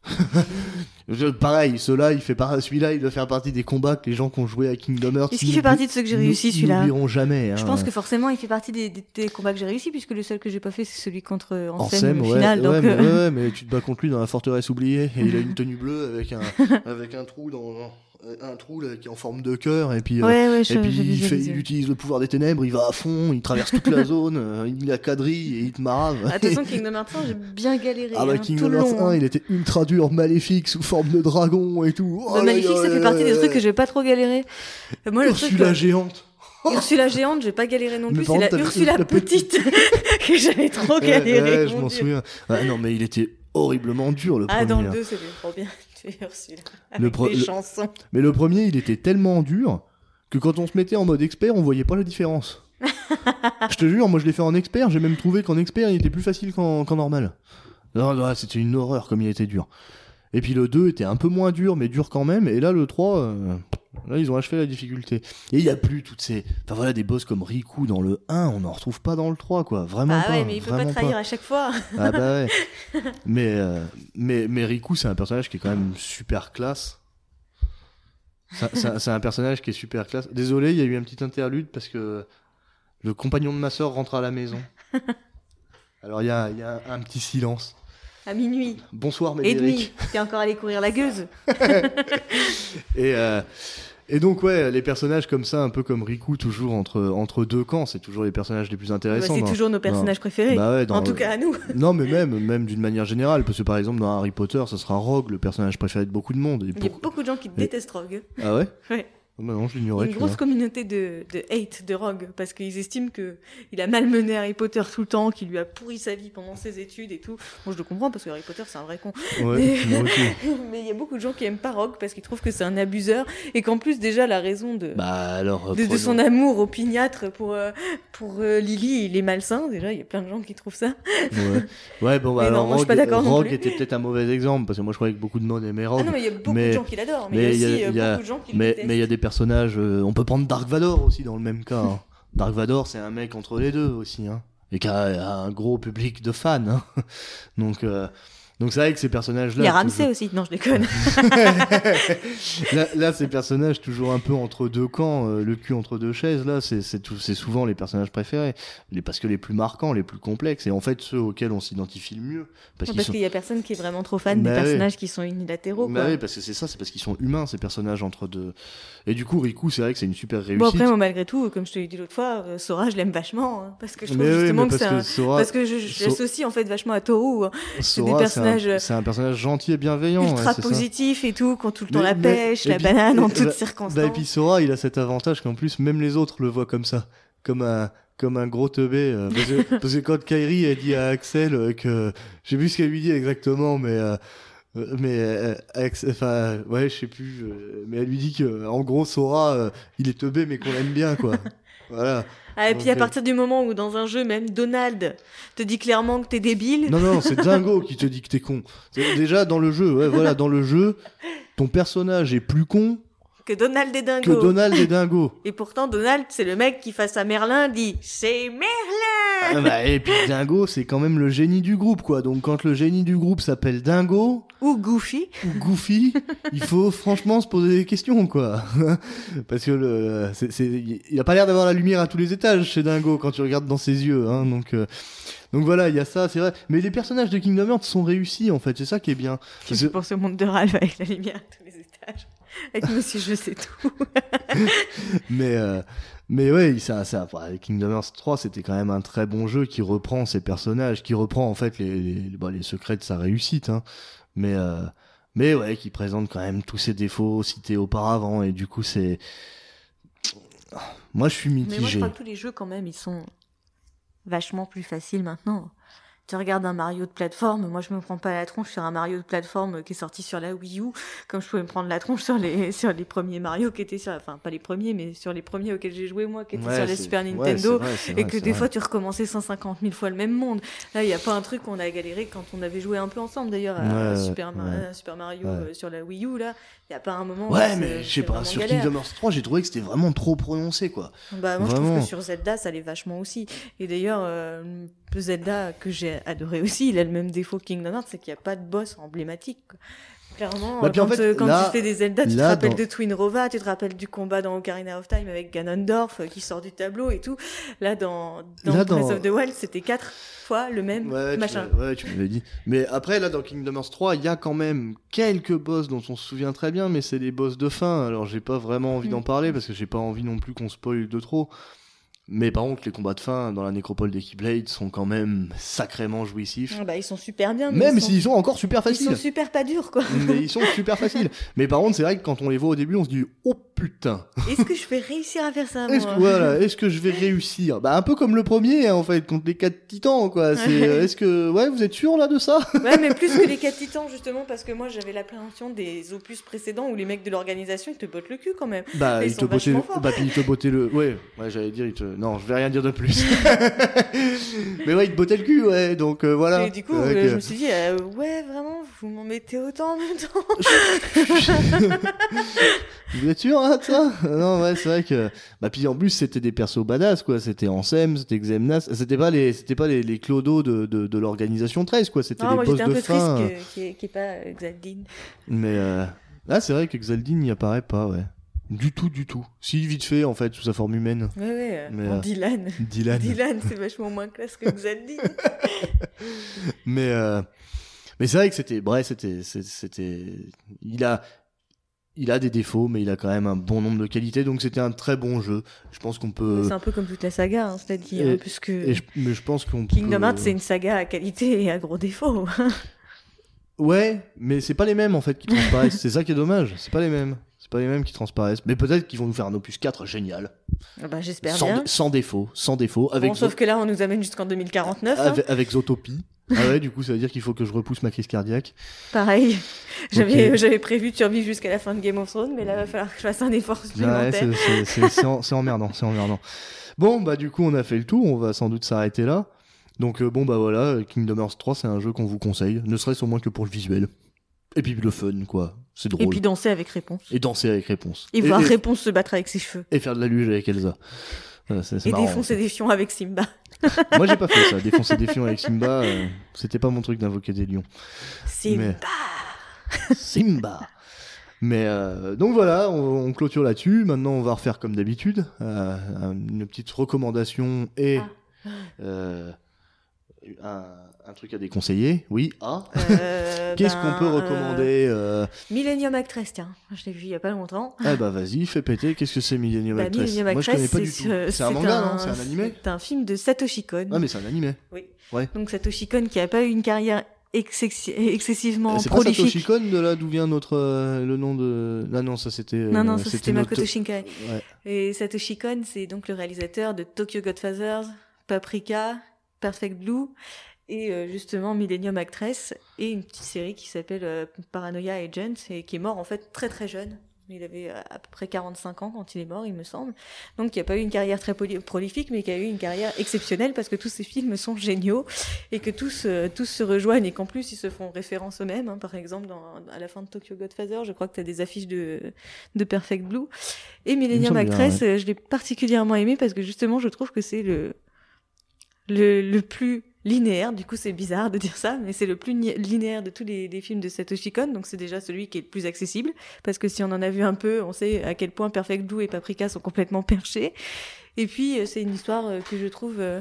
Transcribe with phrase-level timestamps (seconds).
[1.08, 2.60] je- Pareil, ceux-là, il fait par...
[2.60, 5.14] celui-là, il doit faire partie des combats que les gens qui ont joué à Kingdom
[5.16, 5.32] Hearts.
[5.32, 7.56] Est-ce qu'il fait partie de ceux que j'ai réussi, celui-là N'oublieront jamais.
[7.56, 7.66] Je hein.
[7.66, 10.22] pense que forcément, il fait partie des, des- des combats que j'ai réussi, puisque le
[10.22, 12.60] seul que j'ai pas fait, c'est celui contre Ansem, Sem, au ouais, final.
[12.60, 14.70] ouais, donc, mais, euh, ouais, ouais, mais tu te bats contre lui dans la forteresse
[14.70, 16.40] oubliée et il a une tenue bleue avec un,
[16.86, 17.90] avec un trou dans
[18.40, 20.74] un trou là, qui est en forme de cœur et puis euh, ouais, ouais, je,
[20.74, 23.70] et puis il, fait, utilise le pouvoir des ténèbres, il va à fond, il traverse
[23.70, 26.18] toute la zone, euh, il a quadrille et il te marave.
[26.26, 28.12] Ah, toute façon, Kingdom Hearts 1, j'ai bien galéré.
[28.16, 29.06] Ah bah hein, Kingdom Hearts long.
[29.06, 29.16] 1, hein.
[29.16, 32.22] il était ultra dur, maléfique, sous forme de dragon et tout.
[32.28, 34.44] Oh Le Maléfique, ça fait partie des trucs que j'ai pas trop galéré.
[35.06, 35.50] Euh, Moi, le truc.
[35.52, 36.24] Ursula euh, géante.
[36.64, 38.24] Ursula géante, j'ai pas galéré non plus.
[38.24, 39.58] C'est la Ursula la petite
[40.26, 41.64] que j'avais trop galéré.
[41.64, 42.22] ouais, je m'en souviens.
[42.48, 44.66] Ah non mais il était horriblement dur le Ah, premier.
[44.66, 44.92] dans le hein.
[44.92, 45.66] 2, c'était trop bien.
[46.98, 47.88] Le pro- chansons.
[48.12, 49.82] Mais le premier, il était tellement dur
[50.30, 52.62] que quand on se mettait en mode expert, on voyait pas la différence.
[53.70, 55.96] je te jure, moi je l'ai fait en expert, j'ai même trouvé qu'en expert, il
[55.96, 57.32] était plus facile qu'en qu'en normal.
[57.94, 59.68] Non, non, c'était une horreur comme il était dur.
[60.32, 62.48] Et puis le 2 était un peu moins dur, mais dur quand même.
[62.48, 63.56] Et là, le 3, euh,
[64.08, 65.16] là, ils ont achevé la difficulté.
[65.52, 66.44] Et il y a plus toutes ces.
[66.64, 69.36] Enfin voilà, des boss comme Riku dans le 1, on n'en retrouve pas dans le
[69.36, 69.84] 3, quoi.
[69.84, 70.32] Vraiment Ah pas.
[70.32, 71.70] ouais, mais il peut pas trahir à chaque fois.
[71.98, 72.48] ah bah ouais.
[73.26, 76.98] mais, euh, mais, mais Riku, c'est un personnage qui est quand même super classe.
[78.74, 80.28] C'est- un- personnage qui est super classe.
[80.32, 82.26] Désolé, il y a eu un petit interlude parce que
[83.02, 84.58] le compagnon de ma soeur rentre à la maison.
[86.02, 87.76] Alors il y a, y a un, un petit silence.
[88.26, 89.66] À minuit Bonsoir et demi.
[89.72, 89.94] Médéric.
[90.12, 91.26] T'es encore allé courir la gueuse.
[92.96, 93.40] Et, euh,
[94.08, 97.64] et donc ouais, les personnages comme ça, un peu comme Riku, toujours entre, entre deux
[97.64, 99.34] camps, c'est toujours les personnages les plus Bah, intéressants.
[99.34, 100.54] c'est toujours nos personnages préférés.
[100.56, 101.54] Bah ouais, dans- en tout cas, à nous.
[101.74, 104.76] Non, mais même, même d'une manière générale, parce que par exemple dans Harry Potter, ça
[104.76, 106.64] sera Rogue, le personnage préféré de beaucoup de monde.
[106.64, 108.22] Et Il y a beaucoup de gens qui détestent Rogue.
[108.42, 108.66] Ah ouais?
[108.90, 109.06] Ouais.
[109.38, 110.06] Ah bah non, je Il y a l'ignorais.
[110.08, 110.36] une grosse vois.
[110.36, 113.36] communauté de, de hate de Rogue parce qu'ils estiment que
[113.72, 116.54] il a malmené Harry Potter tout le temps, qu'il lui a pourri sa vie pendant
[116.54, 117.36] ses études et tout.
[117.64, 119.10] Moi je le comprends parce que Harry Potter c'est un vrai con.
[119.42, 119.78] Ouais.
[120.70, 122.50] Mais il y a beaucoup de gens qui aiment pas Rogue parce qu'ils trouvent que
[122.50, 123.24] c'est un abuseur
[123.54, 125.06] et qu'en plus déjà la raison de, Bah
[125.36, 125.74] alors.
[125.74, 127.70] de, son amour opiniâtre pour, euh,
[128.12, 129.66] pour euh, Lily, il est malsain.
[129.68, 130.94] Déjà il y a plein de gens qui trouvent ça.
[131.32, 131.62] Ouais.
[132.02, 133.54] ouais, bon, bah Mais non, alors moi, Rogue, pas d'accord non Rogue plus.
[133.54, 135.86] était peut-être un mauvais exemple, parce que moi je croyais que beaucoup de monde aimaient
[135.86, 136.00] Rogue.
[136.02, 137.64] Ah non mais il y a beaucoup mais- de gens qui l'adorent, mais, il y
[137.64, 138.88] a aussi y a- il y a- beaucoup de gens qui le mais détestent.
[138.88, 139.78] mais il y a des personnages.
[139.78, 141.80] euh, on peut prendre Dark Vador aussi dans le même cas.
[141.80, 142.00] hein.
[142.34, 144.26] Dark Vador, c'est un mec entre les deux aussi.
[144.28, 144.42] Hein.
[144.70, 146.62] Et qui a, a un gros public de fans.
[146.68, 146.82] hein.
[147.58, 147.82] Donc.
[147.84, 148.08] euh,
[148.60, 149.64] donc c'est vrai que ces personnages-là.
[149.64, 150.82] Il y a Ramsey toujours- aussi, non je déconne.
[152.72, 156.12] là, là, ces personnages toujours un peu entre deux camps, euh, le cul entre deux
[156.12, 156.80] chaises, là, c'est
[157.34, 158.54] souvent les personnages préférés,
[158.92, 161.58] les, parce que les plus marquants, les plus complexes, et en fait ceux auxquels on
[161.58, 162.46] s'identifie le mieux,
[162.78, 163.12] parce Parce sont.
[163.12, 164.62] qu'il y a personne qui est vraiment trop fan Bah des oui.
[164.64, 165.88] personnages qui sont unilatéraux.
[165.88, 166.10] Bah quoi.
[166.10, 168.54] oui, parce que c'est ça, c'est parce qu'ils sont humains ces personnages entre deux.
[169.06, 170.58] Et du coup, Riku, c'est vrai que c'est une super réussite.
[170.58, 172.96] Bon après moi malgré tout, comme je te l'ai dit l'autre fois, euh, Sora je
[172.96, 175.02] l'aime vachement hein, parce que je trouve mais justement que c'est un...
[175.02, 178.02] Sora, parce que je, je So- l'associe en fait vachement à Toru, hein, des c'est
[178.04, 180.22] personnages, c'est un, personnage gentil et bienveillant.
[180.28, 180.62] ultra ouais, ça.
[180.62, 183.28] positif et tout, qui ont tout le temps Mais- la pêche, la puis- banane en
[183.28, 183.94] toutes bah- circonstances.
[183.96, 186.66] Bah, et puis Sora, il a cet avantage qu'en plus, même les autres le voient
[186.66, 187.06] comme ça.
[187.42, 189.12] Comme un, comme un gros teubé.
[189.12, 192.12] euh, parce, que, parce que quand Kairi a dit à Axel euh, que.
[192.44, 193.98] Sais plus ce qu'elle lui dit exactement, mais.
[194.74, 195.54] Mais euh,
[196.08, 197.44] enfin ouais je sais plus
[197.86, 200.92] mais elle lui dit que en gros Sora euh, il est teubé mais qu'on l'aime
[200.92, 201.36] bien quoi.
[201.90, 202.24] Voilà.
[202.56, 205.14] Ah, et puis à partir du moment où dans un jeu même Donald
[205.56, 208.40] te dit clairement que t'es débile, non non c'est Dingo qui te dit que t'es
[208.40, 208.62] con.
[208.94, 210.96] Déjà dans le jeu ouais voilà dans le jeu
[211.56, 212.98] ton personnage est plus con
[213.44, 214.36] que Donald est dingo.
[214.36, 215.32] que Donald et Dingo.
[215.44, 219.01] Et pourtant Donald c'est le mec qui face à Merlin dit c'est Merlin.
[219.54, 222.22] Ah bah, et puis Dingo, c'est quand même le génie du groupe, quoi.
[222.22, 225.26] Donc quand le génie du groupe s'appelle Dingo Ou Goofy.
[225.44, 226.14] ou Goofy,
[226.52, 228.64] il faut franchement se poser des questions, quoi.
[229.48, 232.32] Parce que le, c'est, c'est- il a pas l'air d'avoir la lumière à tous les
[232.32, 234.46] étages chez Dingo quand tu regardes dans ses yeux, hein.
[234.46, 234.86] Donc, euh,
[235.52, 236.52] donc voilà, il y a ça, c'est vrai.
[236.70, 238.76] Mais les personnages de Kingdom Hearts sont réussis, en fait.
[238.78, 239.38] C'est ça qui est bien.
[239.68, 242.26] Que- pense au monde de Ralph avec la lumière à tous les étages.
[242.74, 243.90] Avec Monsieur Je sais tout.
[245.30, 245.80] mais euh,
[246.28, 247.28] mais ouais ça ça
[247.60, 251.14] Kingdom Hearts 3 c'était quand même un très bon jeu qui reprend ses personnages qui
[251.14, 253.82] reprend en fait les les, bah, les secrets de sa réussite hein.
[254.36, 254.82] mais euh,
[255.34, 259.18] mais ouais qui présente quand même tous ses défauts cités auparavant et du coup c'est
[261.14, 262.94] moi je suis Mais moi je mitigé crois que tous les jeux quand même ils
[262.94, 263.24] sont
[264.26, 265.70] vachement plus faciles maintenant.
[266.28, 268.90] Tu regardes un Mario de plateforme, moi je me prends pas la tronche sur un
[268.90, 270.84] Mario de plateforme qui est sorti sur la Wii U,
[271.28, 273.98] comme je pouvais me prendre la tronche sur les sur les premiers Mario qui étaient
[273.98, 276.66] sur, enfin pas les premiers, mais sur les premiers auxquels j'ai joué moi, qui étaient
[276.66, 278.54] Ouais, sur la c'est- Super Nintendo, vrai, et que des vrai.
[278.58, 280.60] fois tu recommençais 150 000 fois le même monde.
[280.94, 283.08] Là, il y a pas un truc qu'on a galéré quand on avait joué un
[283.08, 284.52] peu ensemble d'ailleurs à, Ouais, Super, à
[285.16, 286.54] Mario euh, sur la Wii U là.
[286.88, 287.48] Il y a pas un moment.
[287.48, 288.82] où Ouais, mais je sais pas, sur galère.
[288.82, 291.10] Kingdom Hearts 3, j'ai trouvé que c'était vraiment trop prononcé, quoi.
[291.32, 293.46] Bah, moi, je trouve que sur Zelda, ça l'est vachement aussi.
[293.80, 294.84] Et d'ailleurs, euh,
[295.20, 298.32] Zelda que j'ai adoré aussi, il a le même défaut que Kingdom Hearts, c'est qu'il
[298.32, 299.58] n'y a pas de boss emblématique.
[299.68, 299.78] quoi.
[300.38, 302.70] Clairement, Bah, en quand, fait, euh, quand là- tu fais des Zelda, tu te rappelles
[302.70, 306.20] dans- de Twin Rova, tu te rappelles du combat dans Ocarina of Time avec Ganondorf
[306.20, 307.36] euh, qui sort du tableau et tout.
[307.82, 311.36] Là, dans, dans Là, Breath dans- of the Wild, c'était quatre fois le même Ouais,
[311.36, 311.68] machin.
[311.78, 312.42] ouais, tu m'avais dit.
[312.66, 316.02] Mais après, là, dans Kingdom Hearts 3, il y a quand même quelques boss dont
[316.08, 318.06] on se souvient très bien, mais c'est des boss de fin.
[318.06, 319.12] Alors, j'ai pas vraiment envie Mm.
[319.12, 321.50] d'en parler parce que j'ai pas envie non plus qu'on spoil de trop.
[322.28, 325.48] Mais par contre, les combats de fin dans la nécropole des Keyblade sont quand même
[325.58, 326.76] sacrément jouissifs.
[326.80, 329.06] Ah bah, ils sont super bien, Même ils sont, s'ils sont encore super ils faciles.
[329.08, 330.04] sont super pas durs, quoi.
[330.26, 331.30] mais ils sont super faciles.
[331.56, 333.24] Mais par contre, c'est vrai que quand on les voit au début, on se dit
[333.44, 334.24] oh putain.
[334.48, 337.10] Est-ce que je vais réussir à faire ça, Est-ce que, voilà, est-ce que je vais
[337.10, 337.80] réussir?
[337.80, 340.54] Bah un peu comme le premier hein, en fait contre les quatre titans quoi.
[340.54, 342.58] C'est euh, est-ce que ouais vous êtes sûr là de ça?
[342.74, 346.42] Ouais, mais plus que les 4 titans, justement, parce que moi j'avais l'appréhension des opus
[346.42, 348.84] précédents où les mecs de l'organisation ils te bottent le cul quand même.
[348.94, 352.04] Bah Ils te bah puis il te bottait le ouais ouais j'allais dire il te
[352.04, 353.24] non je vais rien dire de plus.
[354.86, 356.66] mais ouais il te bottait le cul ouais donc euh, voilà.
[356.66, 359.94] Et du coup, euh, je me suis dit, euh, ouais, vraiment, vous m'en mettez autant
[359.94, 360.40] en même temps.
[363.14, 365.28] Vous êtes sûr hein, de ça Non ouais c'est vrai que
[365.60, 369.30] bah puis en plus c'était des persos badass quoi c'était Ansem c'était Xemnas c'était pas
[369.30, 372.56] les c'était pas les, les clodos de, de, de l'organisation 13 quoi c'était Non, les
[372.56, 373.34] moi boss j'étais un de peu fin.
[373.36, 375.04] triste qu'il n'y ait, pas euh, Xaldine.
[375.48, 376.04] Mais euh,
[376.48, 378.24] là, c'est vrai que Xaldine n'y apparaît pas, ouais.
[378.70, 379.44] Du tout, du tout.
[379.60, 381.28] Si, vite fait, en fait, sous sa forme humaine.
[381.36, 382.68] Ouais, ouais, euh, Mais, euh, Dylan.
[382.80, 383.18] Dylan.
[383.18, 385.20] Dylan, c'est vachement moins classe que Xaldine.
[386.86, 387.42] Mais, euh,
[388.22, 390.24] mais c'est vrai que c'était, bref, c'était, c'était,
[390.80, 391.22] il a,
[392.14, 394.62] il a des défauts, mais il a quand même un bon nombre de qualités, donc
[394.62, 395.64] c'était un très bon jeu.
[395.90, 398.68] Je pense qu'on peut, C'est un peu comme toute la saga, hein, c'est-à-dire, hein, puisque
[398.68, 399.96] et je- mais je pense qu'on peut.
[399.96, 402.46] Kingdom Hearts c'est une saga à qualité et à gros défauts.
[403.78, 405.98] Ouais, mais c'est pas les mêmes, en fait, qui transparaissent.
[405.98, 406.74] c'est ça qui est dommage.
[406.76, 407.36] C'est pas les mêmes.
[407.58, 408.64] C'est pas les mêmes qui transparaissent.
[408.66, 410.50] Mais peut-être qu'ils vont nous faire un opus 4 génial.
[411.02, 411.82] Ah bah, J'espère Sans, bien.
[411.86, 413.08] sans défaut, sans défaut.
[413.12, 415.18] Avec Bon, sauf que là, on nous amène jusqu'en 2049.
[415.18, 415.22] hein.
[415.24, 416.20] Avec, avec Zootopie.
[416.56, 418.74] Ah ouais, du coup, ça veut dire qu'il faut que je repousse ma crise cardiaque.
[419.12, 419.56] Pareil,
[420.12, 420.56] j'avais Ok.
[420.56, 422.86] j'avais prévu de survivre jusqu'à la fin de Game of Thrones, mais là, il va
[422.86, 424.32] falloir que je fasse un effort Ouais, supplémentaire.
[424.32, 426.40] c'est- c'est- c'est c'est en- c'est emmerdant, c'est emmerdant.
[426.98, 429.46] Bon, bah du coup, on a fait le tour, on va sans doute s'arrêter là.
[429.98, 432.96] Donc euh, bon, bah voilà, Kingdom Hearts 3, c'est un jeu qu'on vous conseille, ne
[432.96, 434.08] serait-ce au moins que pour le visuel.
[434.76, 435.76] Et puis le fun, quoi.
[435.94, 436.22] C'est drôle.
[436.24, 437.20] Et puis danser avec réponse.
[437.30, 438.26] Et danser avec réponse.
[438.32, 439.84] Et, voir réponse se battre avec ses cheveux.
[439.90, 440.96] et faire de la luge avec Elsa.
[441.68, 442.24] Voilà, c'est c'est Et marrant.
[442.24, 443.42] défoncer des fions avec Simba.
[444.16, 444.80] Moi, j'ai pas fait ça.
[444.80, 447.82] Défoncer des fions avec Simba, euh, c'était pas mon truc d'invoquer des lions.
[448.46, 448.94] Simba.
[450.14, 450.80] Simba.
[451.60, 454.04] Mais euh, donc voilà, on, on clôture là-dessus.
[454.04, 455.96] Maintenant, on va refaire comme d'habitude euh,
[456.32, 458.68] une petite recommandation et Ah.
[459.02, 459.52] euh,
[460.62, 460.84] un,
[461.26, 462.26] un truc à déconseiller.
[462.30, 462.84] Oui, ah.
[463.10, 466.68] Euh, Qu'est-ce ben, qu'on peut euh, recommander euh, Millennium Actress, tiens.
[466.94, 467.94] Je l'ai vu il y a pas longtemps.
[468.04, 469.14] Ah bah vas-y, fais péter.
[469.14, 471.22] Qu'est-ce que c'est Millennium Bah, Actress Millennium Moi, je Actress, connais pas du tout.
[471.28, 472.18] ce- C'est un manga, non?
[472.18, 472.74] C'est un animé?
[472.82, 474.06] C'est un film de Satoshi Kon.
[474.10, 474.74] Ah mais c'est un animé.
[474.92, 475.04] Oui.
[475.32, 475.48] Ouais.
[475.54, 477.24] Donc Satoshi Kon qui a pas eu une carrière
[477.54, 479.46] excessi- excessivement C'est pas prolifique.
[479.46, 482.06] Satoshi Kon de là d'où vient notre euh, le nom de.
[482.14, 482.76] Ah non, ça c'était.
[482.76, 484.24] Non, non, ça c'était notre- Makoto Shinkai.
[484.50, 484.62] Ouais.
[484.84, 488.04] Et Satoshi Kon, c'est donc le réalisateur de Tokyo Godfathers,
[488.46, 489.16] Paprika,
[489.62, 490.26] Perfect Blue
[490.88, 495.84] et euh, justement Millennium Actress et une petite série qui s'appelle euh, Paranoia Agent et
[495.84, 497.18] qui est mort en fait très très jeune.
[497.48, 500.14] Il avait euh, à peu près 45 ans quand il est mort, il me semble.
[500.58, 503.12] Donc, il n'a pas eu une carrière très prolifique, mais qui a eu une carrière
[503.18, 505.26] exceptionnelle parce que tous ces films sont géniaux
[505.72, 508.88] et que tous, euh, tous se rejoignent et qu'en plus, ils se font référence eux-mêmes.
[508.88, 508.98] hein.
[508.98, 511.60] Par exemple, dans, à la fin de Tokyo Godfather, je crois que tu as des
[511.60, 512.20] affiches de,
[512.74, 513.46] de Perfect Blue.
[514.06, 517.62] Et Millennium bien, Actress, je l'ai particulièrement aimé parce que justement, je trouve que c'est
[517.62, 517.94] le,
[519.08, 520.72] le, plus linéaire.
[520.72, 523.80] Du coup, c'est bizarre de dire ça, mais c'est le plus linéaire de tous les,
[523.80, 524.68] films de Satoshi Kon.
[524.68, 526.30] Donc, c'est déjà celui qui est le plus accessible.
[526.62, 529.04] Parce que si on en a vu un peu, on sait à quel point Perfect
[529.04, 530.72] Blue et Paprika sont complètement perchés.
[531.36, 533.40] Et puis, euh, c'est une histoire euh, que je trouve euh,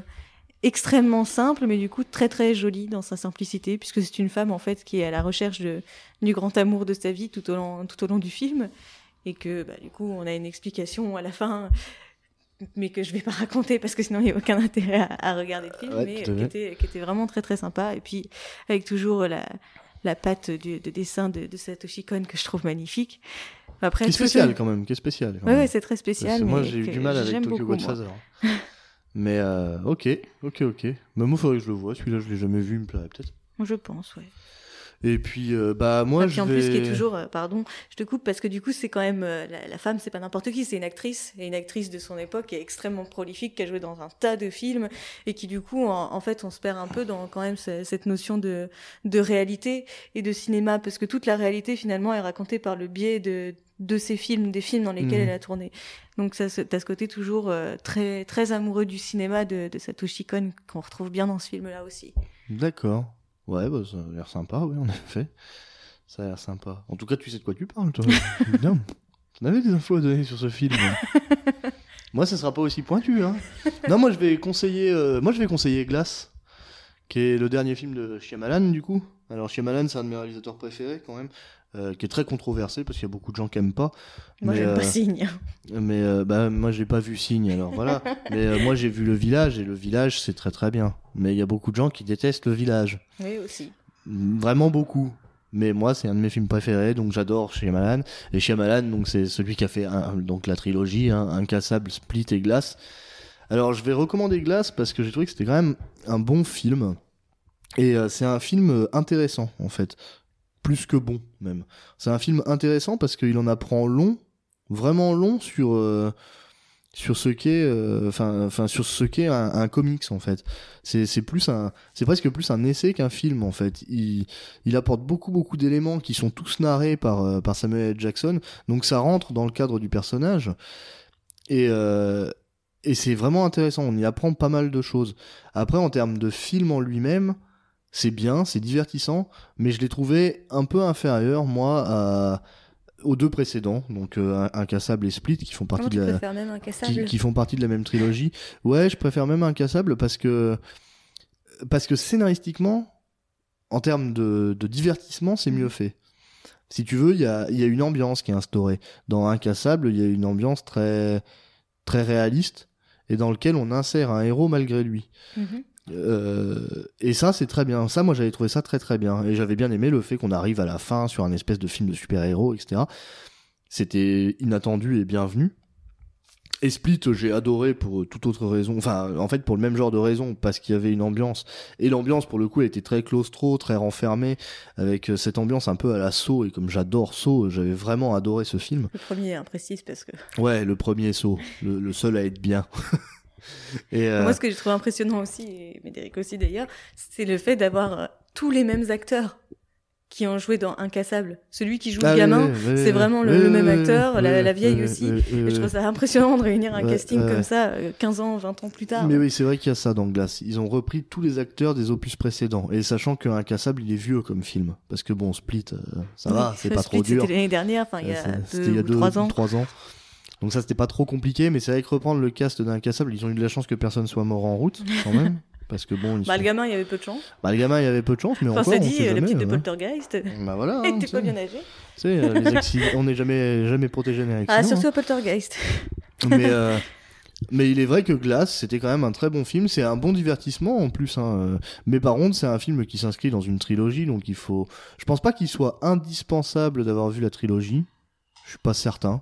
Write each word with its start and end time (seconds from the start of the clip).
extrêmement 0.64 1.26
simple, 1.26 1.66
mais 1.68 1.78
du 1.78 1.90
coup 1.90 2.04
très 2.04 2.30
très 2.30 2.54
jolie 2.54 2.88
dans 2.88 3.02
sa 3.02 3.18
simplicité, 3.18 3.78
puisque 3.78 4.02
c'est 4.02 4.20
une 4.20 4.30
femme 4.30 4.52
en 4.52 4.60
fait 4.60 4.84
qui 4.84 5.00
est 5.00 5.06
à 5.06 5.12
la 5.12 5.22
recherche 5.24 5.60
du 5.60 6.34
grand 6.34 6.56
amour 6.58 6.86
de 6.86 6.94
sa 6.94 7.12
vie 7.12 7.30
tout 7.30 7.50
au 7.50 7.56
long, 7.56 7.86
tout 7.86 8.04
au 8.04 8.08
long 8.08 8.20
du 8.20 8.30
film. 8.30 8.70
Et 9.26 9.34
que 9.34 9.64
bah, 9.64 9.74
du 9.82 9.90
coup, 9.90 10.06
on 10.06 10.26
a 10.26 10.34
une 10.34 10.46
explication 10.46 11.16
à 11.16 11.22
la 11.22 11.32
fin 11.32 11.70
mais 12.76 12.90
que 12.90 13.04
je 13.04 13.12
vais 13.14 13.22
pas 13.22 13.32
raconter 13.46 13.80
parce 13.80 13.96
que 13.96 14.04
sinon 14.04 14.20
il 14.20 14.26
n'y 14.26 14.32
a 14.32 14.38
aucun 14.38 14.58
intérêt 14.62 15.02
à, 15.10 15.32
à 15.32 15.36
regarder 15.36 15.70
le 15.70 15.78
film, 15.78 15.94
Ouais, 15.94 16.06
mais 16.06 16.24
qui 16.24 16.32
était, 16.44 16.76
qui 16.80 16.86
était 16.86 17.00
vraiment 17.00 17.28
très 17.28 17.42
très 17.42 17.58
sympa. 17.58 17.96
Et 17.96 18.02
puis 18.02 18.30
avec 18.70 18.86
toujours 18.86 19.28
la, 19.28 19.46
la 20.04 20.16
patte 20.16 20.52
du, 20.52 20.80
de 20.80 20.90
dessin 20.92 21.30
de, 21.30 21.46
de 21.46 21.58
Satoshi 21.58 22.04
Kon 22.04 22.24
que 22.24 22.38
je 22.38 22.44
trouve 22.44 22.64
magnifique. 22.66 23.22
Après, 23.84 24.06
Qui 24.06 24.10
est 24.12 24.14
spécial 24.14 24.50
ce- 24.50 24.54
quand 24.54 24.66
même, 24.66 24.86
qui 24.86 24.94
est 24.94 24.96
spécial. 24.96 25.40
quand 25.44 25.48
Ouais, 25.52 25.66
c'est 25.68 25.82
très 25.82 25.96
spécial. 25.96 26.46
moi 26.46 26.62
j'ai 26.64 26.80
eu 26.80 26.88
du 26.88 27.00
mal 27.00 27.18
avec 27.18 27.42
Tokyo. 27.42 27.66
Godfather. 27.66 28.08
Mais 29.16 29.40
euh, 29.40 29.78
ok, 29.84 30.08
ok, 30.44 30.62
ok. 30.62 30.86
Bah, 31.18 31.26
moi, 31.26 31.38
faudrait 31.38 31.58
que 31.58 31.64
je 31.64 31.68
le 31.70 31.74
vois. 31.76 31.96
Celui-là, 31.96 32.20
je 32.20 32.30
l'ai 32.30 32.38
jamais 32.38 32.62
vu, 32.62 32.76
il 32.76 32.82
me 32.82 32.86
plairait 32.86 33.10
peut-être. 33.10 33.34
Je 33.62 33.76
pense, 33.76 34.16
ouais. 34.16 34.24
Et 35.04 35.18
puis, 35.18 35.54
euh, 35.54 35.74
bah, 35.74 36.04
moi, 36.06 36.26
Et 36.26 36.28
je 36.28 36.34
puis 36.34 36.42
en 36.42 36.46
vais... 36.46 36.54
plus, 36.60 36.70
qui 36.70 36.78
est 36.78 36.88
toujours, 36.90 37.16
euh, 37.16 37.26
pardon, 37.26 37.64
je 37.90 37.96
te 37.96 38.04
coupe 38.04 38.24
parce 38.24 38.40
que 38.40 38.48
du 38.48 38.62
coup, 38.62 38.72
c'est 38.72 38.90
quand 38.90 39.00
même 39.00 39.24
euh, 39.24 39.48
la, 39.48 39.68
la 39.68 39.78
femme, 39.78 39.98
c'est 40.00 40.10
pas 40.12 40.20
n'importe 40.20 40.52
qui, 40.52 40.64
c'est 40.66 40.78
une 40.78 40.84
actrice 40.84 41.34
et 41.40 41.48
une 41.48 41.56
actrice 41.56 41.90
de 41.90 41.98
son 42.00 42.18
époque 42.18 42.48
qui 42.48 42.56
est 42.56 42.62
extrêmement 42.62 43.06
prolifique, 43.06 43.56
qui 43.56 43.64
a 43.64 43.66
joué 43.66 43.80
dans 43.80 44.02
un 44.02 44.10
tas 44.10 44.38
de 44.38 44.50
films 44.50 44.90
et 45.26 45.34
qui 45.34 45.48
du 45.48 45.60
coup, 45.62 45.86
en, 45.88 46.14
en 46.14 46.20
fait, 46.20 46.44
on 46.44 46.52
se 46.52 46.60
perd 46.60 46.78
un 46.78 46.88
peu 46.88 47.04
dans 47.06 47.26
quand 47.28 47.42
même 47.42 47.58
ce- 47.58 47.84
cette 47.84 48.06
notion 48.06 48.38
de 48.38 48.70
de 49.06 49.20
réalité 49.20 49.86
et 50.16 50.22
de 50.22 50.32
cinéma 50.32 50.78
parce 50.80 50.98
que 50.98 51.06
toute 51.06 51.26
la 51.26 51.36
réalité 51.36 51.76
finalement 51.76 52.14
est 52.14 52.22
racontée 52.22 52.60
par 52.60 52.76
le 52.76 52.88
biais 52.88 53.20
de 53.20 53.56
de 53.80 53.98
ces 53.98 54.16
films, 54.16 54.52
des 54.52 54.62
films 54.62 54.84
dans 54.84 54.94
lesquels 54.94 55.22
Mhm. 55.22 55.28
elle 55.30 55.34
a 55.34 55.40
tourné. 55.40 55.72
Donc 56.20 56.36
ça, 56.36 56.46
t'as 56.50 56.80
ce 56.80 56.86
côté 56.86 57.08
toujours 57.08 57.50
euh, 57.50 57.78
très 57.84 58.26
très 58.26 58.52
amoureux 58.52 58.86
du 58.86 59.00
cinéma 59.00 59.44
de, 59.46 59.70
de 59.72 59.80
Satoshi 59.80 60.24
Kon 60.26 60.52
qu'on 60.72 60.82
retrouve 60.82 61.10
bien 61.10 61.26
dans 61.26 61.40
ce 61.40 61.50
film-là 61.50 61.84
aussi. 61.84 62.14
D'accord. 62.50 63.06
Ouais, 63.52 63.70
bah, 63.70 63.82
ça 63.84 63.98
a 63.98 64.16
l'air 64.16 64.30
sympa, 64.30 64.60
oui, 64.60 64.78
en 64.78 64.86
effet. 64.86 65.28
Ça 66.08 66.24
a 66.24 66.28
l'air 66.28 66.40
sympa. 66.40 66.86
En 66.88 66.96
tout 66.96 67.06
cas, 67.06 67.18
tu 67.18 67.30
sais 67.30 67.38
de 67.38 67.44
quoi 67.44 67.54
tu 67.54 67.68
parles, 67.68 67.92
toi. 67.92 68.06
Bien. 68.62 68.80
On 69.42 69.46
avait 69.46 69.62
des 69.62 69.72
infos 69.74 69.98
à 69.98 70.00
donner 70.00 70.24
sur 70.24 70.38
ce 70.38 70.48
film. 70.48 70.74
moi, 72.14 72.26
ça 72.26 72.38
sera 72.38 72.54
pas 72.54 72.62
aussi 72.62 72.82
pointu, 72.82 73.22
hein. 73.22 73.36
Non, 73.90 73.98
moi, 73.98 74.10
je 74.12 74.18
vais 74.18 74.38
conseiller, 74.38 74.90
euh, 74.92 75.20
moi, 75.20 75.34
je 75.34 75.40
vais 75.40 75.48
conseiller 75.48 75.86
Glass, 75.86 76.32
qui 77.10 77.20
est 77.20 77.38
le 77.38 77.50
dernier 77.50 77.76
film 77.76 77.94
de 77.94 78.20
Shyamalan, 78.20 78.72
du 78.72 78.82
coup. 78.82 79.04
Alors, 79.30 79.50
Shyamalan, 79.50 79.90
c'est 79.90 79.98
un 79.98 80.06
de 80.06 80.10
mes 80.10 80.16
réalisateurs 80.16 80.56
préférés, 80.56 81.02
quand 81.06 81.18
même, 81.18 81.28
euh, 81.76 81.94
qui 81.94 82.06
est 82.06 82.10
très 82.10 82.26
controversé, 82.26 82.84
parce 82.84 82.98
qu'il 82.98 83.08
y 83.08 83.12
a 83.12 83.14
beaucoup 83.14 83.32
de 83.32 83.38
gens 83.38 83.48
qui 83.48 83.58
aiment 83.60 83.74
pas. 83.74 83.92
Moi, 84.42 84.56
j'aime 84.56 84.70
euh, 84.70 84.76
pas 84.76 84.84
Signe. 84.84 85.30
Mais 85.72 86.02
euh, 86.02 86.26
bah, 86.26 86.50
moi, 86.50 86.72
j'ai 86.72 86.86
pas 86.86 87.00
vu 87.00 87.16
Signe, 87.18 87.52
alors 87.52 87.72
voilà. 87.72 88.02
Mais 88.32 88.46
euh, 88.46 88.60
moi, 88.60 88.76
j'ai 88.76 88.90
vu 88.90 89.06
Le 89.06 89.14
Village, 89.14 89.58
et 89.60 89.64
Le 89.64 89.74
Village, 89.74 90.20
c'est 90.22 90.34
très 90.34 90.52
très 90.52 90.72
bien. 90.72 90.94
Mais 91.16 91.34
il 91.34 91.38
y 91.38 91.42
a 91.42 91.46
beaucoup 91.46 91.72
de 91.72 91.76
gens 91.78 91.90
qui 91.90 92.04
détestent 92.04 92.46
Le 92.46 92.54
Village. 92.54 93.00
Oui 93.20 93.38
aussi. 93.44 93.72
Vraiment 94.06 94.70
beaucoup. 94.70 95.12
Mais 95.54 95.74
moi, 95.74 95.94
c'est 95.94 96.08
un 96.08 96.16
de 96.16 96.20
mes 96.20 96.30
films 96.30 96.48
préférés, 96.48 96.94
donc 96.94 97.12
j'adore 97.12 97.54
Shyamalan. 97.54 98.04
Et 98.32 98.40
Shyamalan, 98.40 98.84
donc 98.84 99.08
c'est 99.08 99.26
celui 99.26 99.56
qui 99.58 99.66
a 99.66 99.68
fait 99.68 99.86
un- 99.86 100.14
donc 100.16 100.48
la 100.48 100.56
trilogie, 100.56 101.10
hein, 101.10 101.28
Incassable, 101.30 101.92
Split 101.92 102.26
et 102.32 102.40
Glace. 102.40 102.78
Alors, 103.50 103.74
je 103.74 103.84
vais 103.84 103.92
recommander 103.92 104.40
Glace 104.42 104.72
parce 104.72 104.94
que 104.94 105.04
j'ai 105.04 105.12
trouvé 105.12 105.26
que 105.26 105.32
c'était 105.34 105.44
quand 105.46 105.52
même 105.62 105.76
un 106.08 106.20
bon 106.20 106.46
film. 106.46 106.96
Et 107.78 107.96
euh, 107.98 108.08
c'est 108.10 108.26
un 108.26 108.40
film 108.40 108.88
intéressant, 108.94 109.50
en 109.60 109.68
fait. 109.70 109.98
Plus 110.64 110.86
que 110.86 110.98
bon, 110.98 111.22
même. 111.40 111.66
C'est 111.98 112.10
un 112.10 112.20
film 112.20 112.44
intéressant 112.46 112.98
parce 112.98 113.16
qu'il 113.16 113.38
en 113.38 113.48
apprend 113.48 113.88
long, 113.88 114.18
vraiment 114.70 115.14
long 115.14 115.40
sur, 115.40 115.74
euh, 115.74 116.12
sur 116.94 117.16
ce 117.18 117.30
qu'est, 117.30 117.64
euh, 117.64 118.10
enfin, 118.10 118.46
enfin, 118.46 118.68
sur 118.68 118.86
ce 118.86 119.04
qu'est 119.04 119.28
un, 119.28 119.68
comics, 119.70 120.12
en 120.12 120.20
fait. 120.20 120.44
C'est, 120.84 121.06
c'est 121.06 121.22
plus 121.22 121.50
un, 121.50 121.72
c'est 121.94 122.06
presque 122.06 122.30
plus 122.30 122.52
un 122.52 122.64
essai 122.64 122.94
qu'un 122.94 123.10
film, 123.10 123.44
en 123.44 123.52
fait. 123.52 123.84
Il, 123.88 124.26
il 124.66 124.76
apporte 124.76 125.02
beaucoup, 125.02 125.32
beaucoup 125.32 125.58
d'éléments 125.58 126.00
qui 126.00 126.14
sont 126.14 126.30
tous 126.30 126.60
narrés 126.60 126.98
par, 126.98 127.24
euh, 127.24 127.42
par 127.42 127.56
Samuel. 127.56 128.00
Jackson. 128.00 128.40
Donc 128.68 128.86
ça 128.86 129.00
rentre 129.00 129.34
dans 129.34 129.46
le 129.46 129.52
cadre 129.52 129.80
du 129.80 129.90
personnage. 129.90 130.52
Et, 131.50 131.68
euh, 131.70 132.30
et 132.84 132.96
c'est 132.96 133.16
vraiment 133.16 133.46
intéressant. 133.46 133.84
On 133.84 133.98
y 133.98 134.06
apprend 134.06 134.34
pas 134.34 134.50
mal 134.50 134.72
de 134.72 134.82
choses. 134.82 135.16
Après, 135.54 135.78
en 135.78 135.90
termes 135.90 136.18
de 136.18 136.30
film 136.30 136.72
en 136.72 136.80
lui-même, 136.80 137.36
c'est 137.92 138.12
bien, 138.12 138.46
c'est 138.46 138.60
divertissant, 138.60 139.30
mais 139.58 139.72
je 139.72 139.80
l'ai 139.80 139.90
trouvé 139.90 140.46
un 140.50 140.66
peu 140.66 140.82
inférieur, 140.82 141.46
moi, 141.46 141.84
à, 141.88 142.44
aux 143.04 143.16
deux 143.16 143.30
précédents, 143.30 143.84
donc 143.90 144.18
euh, 144.18 144.48
Incassable 144.54 145.06
et 145.08 145.12
Split, 145.12 145.38
qui 145.38 145.54
font 145.54 145.66
partie 145.66 145.90
de 145.90 146.02
la, 146.22 146.34
même 146.34 146.50
un 146.50 146.60
qui, 146.60 146.66
cassable 146.66 147.06
qui 147.06 147.18
font 147.18 147.34
partie 147.34 147.56
de 147.56 147.62
la 147.62 147.68
même 147.68 147.84
trilogie. 147.84 148.32
Ouais, 148.64 148.90
je 148.90 148.98
préfère 148.98 149.28
même 149.28 149.44
Incassable 149.44 149.98
parce 149.98 150.18
que 150.18 150.58
parce 151.70 151.86
que 151.86 151.96
scénaristiquement, 151.96 152.88
en 153.70 153.82
termes 153.82 154.14
de, 154.14 154.56
de 154.58 154.68
divertissement, 154.68 155.36
c'est 155.36 155.52
mieux 155.52 155.70
fait. 155.70 155.96
Si 156.70 156.86
tu 156.86 156.96
veux, 156.96 157.14
il 157.14 157.20
y 157.20 157.26
a, 157.26 157.48
il 157.50 157.60
y 157.60 157.64
a 157.64 157.68
une 157.68 157.82
ambiance 157.82 158.22
qui 158.22 158.32
est 158.32 158.34
instaurée. 158.34 158.80
Dans 159.10 159.28
Incassable, 159.28 159.90
il 159.90 160.00
y 160.00 160.04
a 160.04 160.08
une 160.08 160.26
ambiance 160.26 160.64
très 160.64 161.22
très 161.86 162.04
réaliste 162.04 162.70
et 163.10 163.18
dans 163.18 163.32
lequel 163.32 163.56
on 163.56 163.72
insère 163.72 164.12
un 164.12 164.24
héros 164.24 164.48
malgré 164.48 164.84
lui. 164.84 165.10
Mhm. 165.36 165.64
Euh, 165.90 166.84
et 167.00 167.14
ça, 167.14 167.34
c'est 167.34 167.48
très 167.48 167.66
bien. 167.66 167.88
Ça, 167.88 168.04
moi, 168.04 168.14
j'avais 168.14 168.32
trouvé 168.32 168.50
ça 168.50 168.62
très 168.62 168.80
très 168.80 168.98
bien. 168.98 169.24
Et 169.24 169.36
j'avais 169.36 169.56
bien 169.56 169.72
aimé 169.72 169.90
le 169.90 170.02
fait 170.02 170.18
qu'on 170.18 170.32
arrive 170.32 170.60
à 170.60 170.66
la 170.66 170.78
fin 170.78 171.08
sur 171.08 171.24
un 171.24 171.32
espèce 171.32 171.60
de 171.60 171.68
film 171.68 171.90
de 171.90 171.96
super-héros, 171.96 172.54
etc. 172.54 172.82
C'était 173.70 174.36
inattendu 174.40 175.00
et 175.00 175.06
bienvenu. 175.06 175.56
Et 176.64 176.70
Split, 176.70 177.00
j'ai 177.14 177.32
adoré 177.32 177.74
pour 177.74 178.08
toute 178.08 178.28
autre 178.28 178.46
raison. 178.46 178.78
Enfin, 178.78 179.18
en 179.18 179.28
fait, 179.28 179.44
pour 179.44 179.56
le 179.56 179.62
même 179.64 179.76
genre 179.76 179.90
de 179.90 179.98
raison, 179.98 180.36
parce 180.36 180.60
qu'il 180.60 180.74
y 180.74 180.76
avait 180.76 180.94
une 180.94 181.02
ambiance. 181.02 181.44
Et 181.80 181.90
l'ambiance, 181.90 182.28
pour 182.28 182.38
le 182.38 182.48
coup, 182.48 182.62
elle 182.62 182.68
était 182.68 182.84
très 182.84 183.02
claustro, 183.02 183.58
très 183.58 183.76
renfermée, 183.76 184.38
avec 184.78 185.10
euh, 185.10 185.18
cette 185.18 185.40
ambiance 185.40 185.68
un 185.68 185.76
peu 185.76 185.96
à 185.96 185.98
la 185.98 186.12
Saw. 186.12 186.46
Et 186.46 186.52
comme 186.52 186.70
j'adore 186.70 187.16
Saw, 187.16 187.50
j'avais 187.50 187.74
vraiment 187.74 188.14
adoré 188.14 188.46
ce 188.46 188.58
film. 188.58 188.90
Le 188.94 189.00
premier, 189.00 189.34
hein, 189.34 189.44
précise, 189.44 189.82
parce 189.82 190.04
que 190.04 190.12
Ouais, 190.40 190.64
le 190.64 190.76
premier 190.76 191.14
Saw, 191.14 191.40
le, 191.64 191.80
le 191.80 191.94
seul 191.94 192.16
à 192.16 192.24
être 192.26 192.40
bien. 192.40 192.68
et 193.92 194.08
euh, 194.08 194.24
moi, 194.24 194.34
ce 194.34 194.40
que 194.40 194.50
j'ai 194.50 194.56
trouvé 194.56 194.76
impressionnant 194.76 195.20
aussi, 195.20 195.44
et 195.44 195.82
Médéric 195.84 196.18
aussi 196.18 196.38
d'ailleurs, 196.38 196.68
c'est 196.96 197.26
le 197.26 197.38
fait 197.38 197.56
d'avoir 197.56 198.00
euh, 198.00 198.06
tous 198.34 198.52
les 198.52 198.64
mêmes 198.64 198.90
acteurs 198.92 199.38
qui 200.10 200.28
ont 200.28 200.38
joué 200.38 200.58
dans 200.58 200.76
Incassable. 200.78 201.40
Celui 201.52 201.80
qui 201.80 201.94
joue 201.94 202.02
ah 202.04 202.08
le 202.08 202.14
oui, 202.16 202.18
gamin, 202.20 202.48
oui, 202.48 202.52
oui, 202.54 202.74
c'est 202.76 202.88
oui, 202.88 202.92
vraiment 202.92 203.24
le, 203.24 203.50
même 203.50 203.70
acteur, 203.70 204.22
la, 204.22 204.52
vieille 204.52 204.84
aussi. 204.84 205.08
Et 205.08 205.50
je 205.50 205.56
trouve 205.56 205.70
ça 205.70 205.88
impressionnant 205.88 206.38
de 206.38 206.44
réunir 206.44 206.76
un 206.76 206.84
casting 206.86 207.26
comme 207.26 207.44
ça, 207.44 207.70
euh, 207.70 207.92
15 207.98 208.20
ans, 208.20 208.36
20 208.36 208.62
ans 208.66 208.70
plus 208.70 208.88
tard. 208.88 209.08
Mais 209.08 209.16
oui, 209.16 209.32
c'est 209.32 209.44
vrai 209.46 209.58
qu'il 209.58 209.70
y 209.70 209.72
a 209.72 209.76
ça 209.76 209.94
dans 209.94 210.06
Glace. 210.08 210.42
Ils 210.42 210.60
ont 210.60 210.68
repris 210.68 211.04
tous 211.04 211.22
les 211.22 211.40
acteurs 211.40 211.76
des 211.76 211.92
opus 211.92 212.18
précédents. 212.18 212.68
Et 212.74 212.84
sachant 212.84 213.16
que 213.16 213.30
Incassable, 213.30 213.84
il 213.84 213.94
est 213.94 213.96
vieux 213.96 214.22
comme 214.22 214.44
film. 214.44 214.76
Parce 214.90 215.02
que 215.02 215.14
bon, 215.14 215.32
Split, 215.32 215.64
euh, 215.72 215.78
ça 216.18 216.34
va, 216.34 216.56
c'est 216.58 216.70
pas 216.74 216.82
Split, 216.82 216.98
trop 217.00 217.04
dur. 217.04 217.22
C'était 217.22 217.34
l'année 217.34 217.48
dernière, 217.48 217.84
enfin 217.84 218.00
il 218.02 218.10
y 218.10 218.12
Euh, 218.12 218.16
a 218.20 218.24
c'est- 218.24 218.32
deux, 218.32 218.44
C'était 218.48 218.68
il 218.68 218.76
y 218.76 218.78
a 218.80 218.82
ou 218.82 218.84
deux, 218.84 218.96
trois 218.96 219.18
ans. 219.18 219.28
trois 219.30 219.56
ans. 219.56 219.66
Donc 220.42 220.52
ça, 220.54 220.62
c'était 220.62 220.74
pas 220.76 220.88
trop 220.88 221.06
compliqué. 221.06 221.50
Mais 221.50 221.60
c'est 221.60 221.72
vrai 221.72 221.82
que 221.84 221.88
reprendre 221.90 222.20
le 222.20 222.30
cast 222.30 222.62
d'Incassable, 222.62 223.14
ils 223.14 223.26
ont 223.26 223.30
eu 223.30 223.36
de 223.36 223.42
la 223.42 223.48
chance 223.48 223.68
que 223.68 223.76
personne 223.76 224.08
soit 224.08 224.24
mort 224.24 224.46
en 224.46 224.56
route, 224.58 224.82
quand 225.04 225.14
même. 225.14 225.40
Parce 225.68 225.86
que 225.86 225.96
bon, 225.96 226.18
ils 226.18 226.26
Bah, 226.26 226.34
sont- 226.34 226.40
le 226.40 226.44
gamin, 226.46 226.66
il 226.66 226.72
y 226.72 226.74
avait 226.74 226.84
peu 226.84 226.98
de 226.98 227.04
chance. 227.04 227.22
bah, 227.42 227.52
le 227.52 227.58
gamin, 227.58 227.80
il 227.80 227.86
avait 227.86 228.02
peu 228.02 228.16
de 228.16 228.20
chance, 228.22 228.38
mais 228.42 228.50
Enfin, 228.50 228.60
encore, 228.62 228.74
ça 228.74 228.80
on 228.80 228.84
dit, 228.84 228.92
sait 228.92 229.04
euh, 229.04 229.08
jamais, 229.16 229.22
petite 229.22 229.38
de 229.38 229.46
hein. 229.46 229.48
Poltergeist. 229.48 230.18
Bah 230.46 230.56
voilà. 230.56 230.80
hein, 230.86 231.00
tu 231.00 231.08
pas 231.08 231.08
sais. 231.08 231.22
bien 231.22 231.38
âgée. 231.38 231.62
Tu 231.96 232.02
sais, 232.02 232.08
euh, 232.18 232.34
les 232.40 232.48
accidents, 232.58 232.86
on 232.96 233.04
n'est 233.04 233.16
jamais, 233.16 233.68
jamais 233.68 233.88
protégé 233.88 234.26
des 234.26 234.34
accidents. 234.34 234.54
Ah, 234.54 234.60
hein. 234.60 234.64
surtout 234.64 234.88
à 234.88 234.92
Poltergeist. 234.92 235.56
mais, 236.30 236.48
euh, 236.50 236.78
mais 237.52 237.72
il 237.72 237.80
est 237.80 237.86
vrai 237.86 238.04
que 238.04 238.12
Glass, 238.12 238.54
c'était 238.60 238.80
quand 238.80 238.90
même 238.90 239.06
un 239.06 239.14
très 239.14 239.30
bon 239.30 239.46
film. 239.46 239.70
C'est 239.70 239.82
un 239.82 239.96
bon 239.96 240.12
divertissement 240.12 240.78
en 240.80 240.90
plus. 240.90 241.18
Hein. 241.18 241.38
euh. 241.40 241.58
Mais 241.86 242.02
par 242.02 242.16
contre, 242.16 242.36
c'est 242.36 242.48
un 242.48 242.60
film 242.60 242.86
qui 242.86 242.98
s'inscrit 242.98 243.30
dans 243.32 243.40
une 243.42 243.58
trilogie, 243.58 244.06
donc 244.06 244.28
il 244.28 244.36
faut. 244.36 244.68
Je 244.98 245.06
pense 245.06 245.22
pas 245.22 245.32
qu'il 245.32 245.48
soit 245.48 245.80
indispensable 245.82 246.84
d'avoir 246.84 247.10
vu 247.10 247.22
la 247.22 247.30
trilogie. 247.30 247.86
Je 248.44 248.50
suis 248.50 248.60
pas 248.60 248.74
certain 248.74 249.22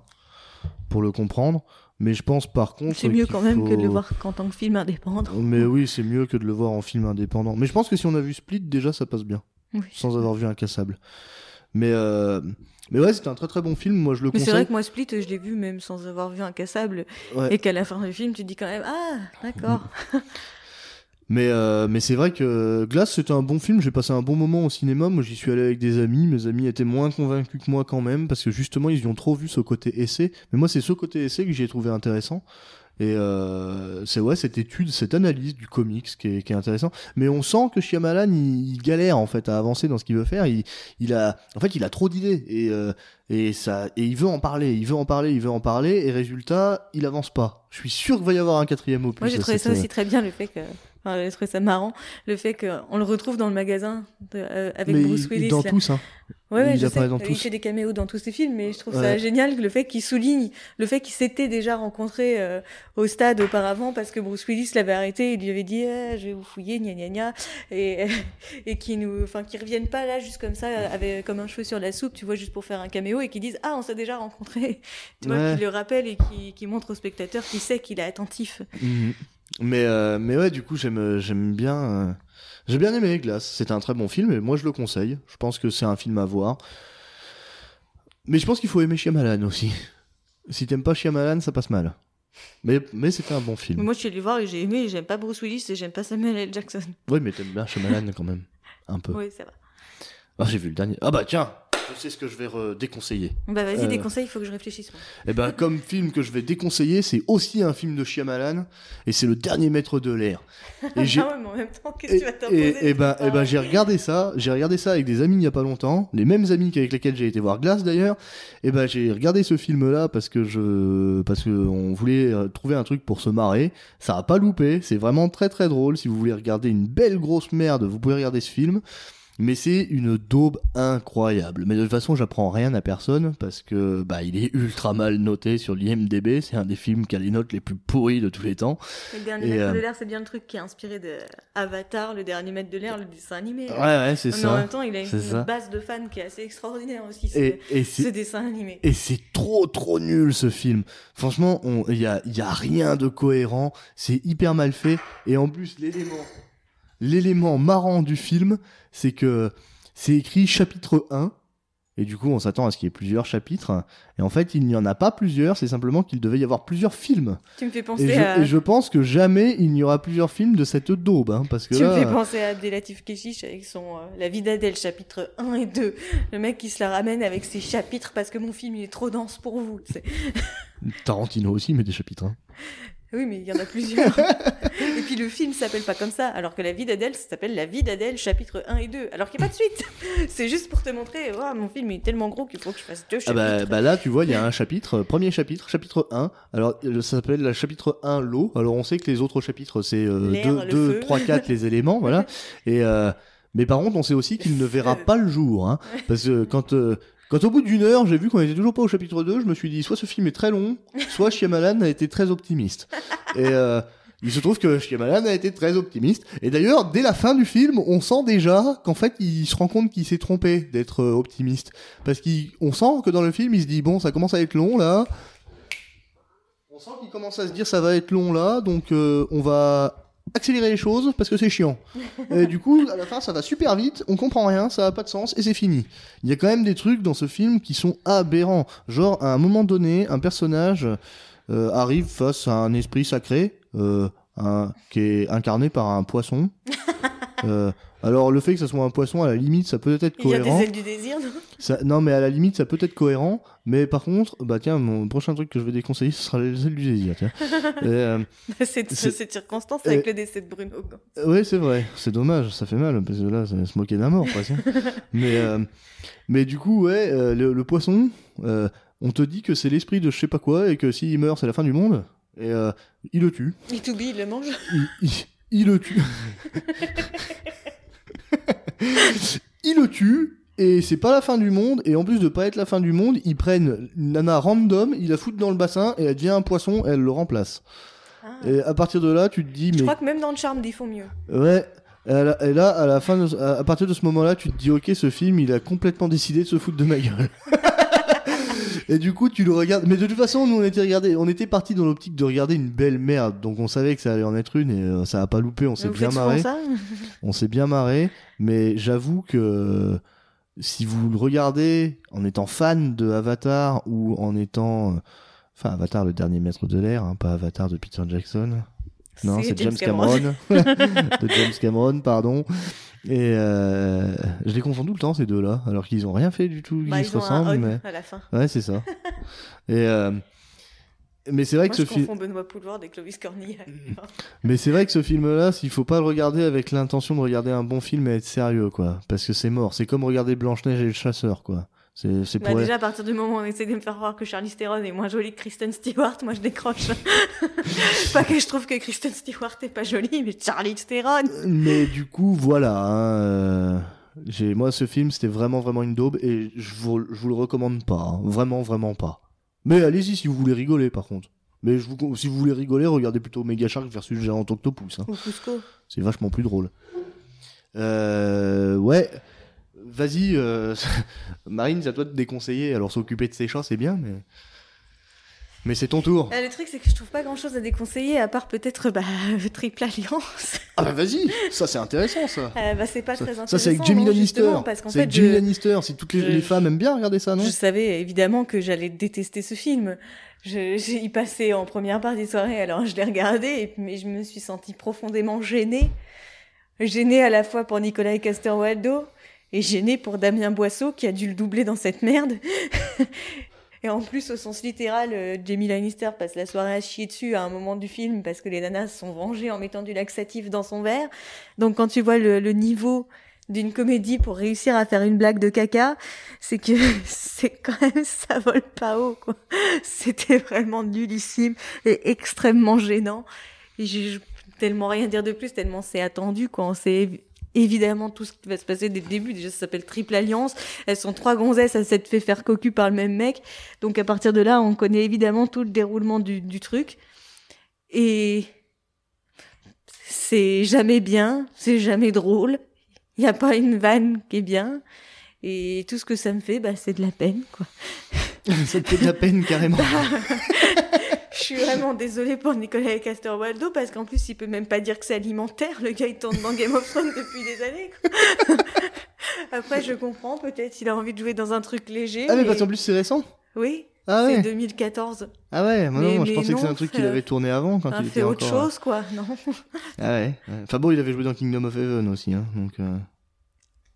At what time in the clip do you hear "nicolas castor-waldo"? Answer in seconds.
397.78-399.04, 452.54-453.70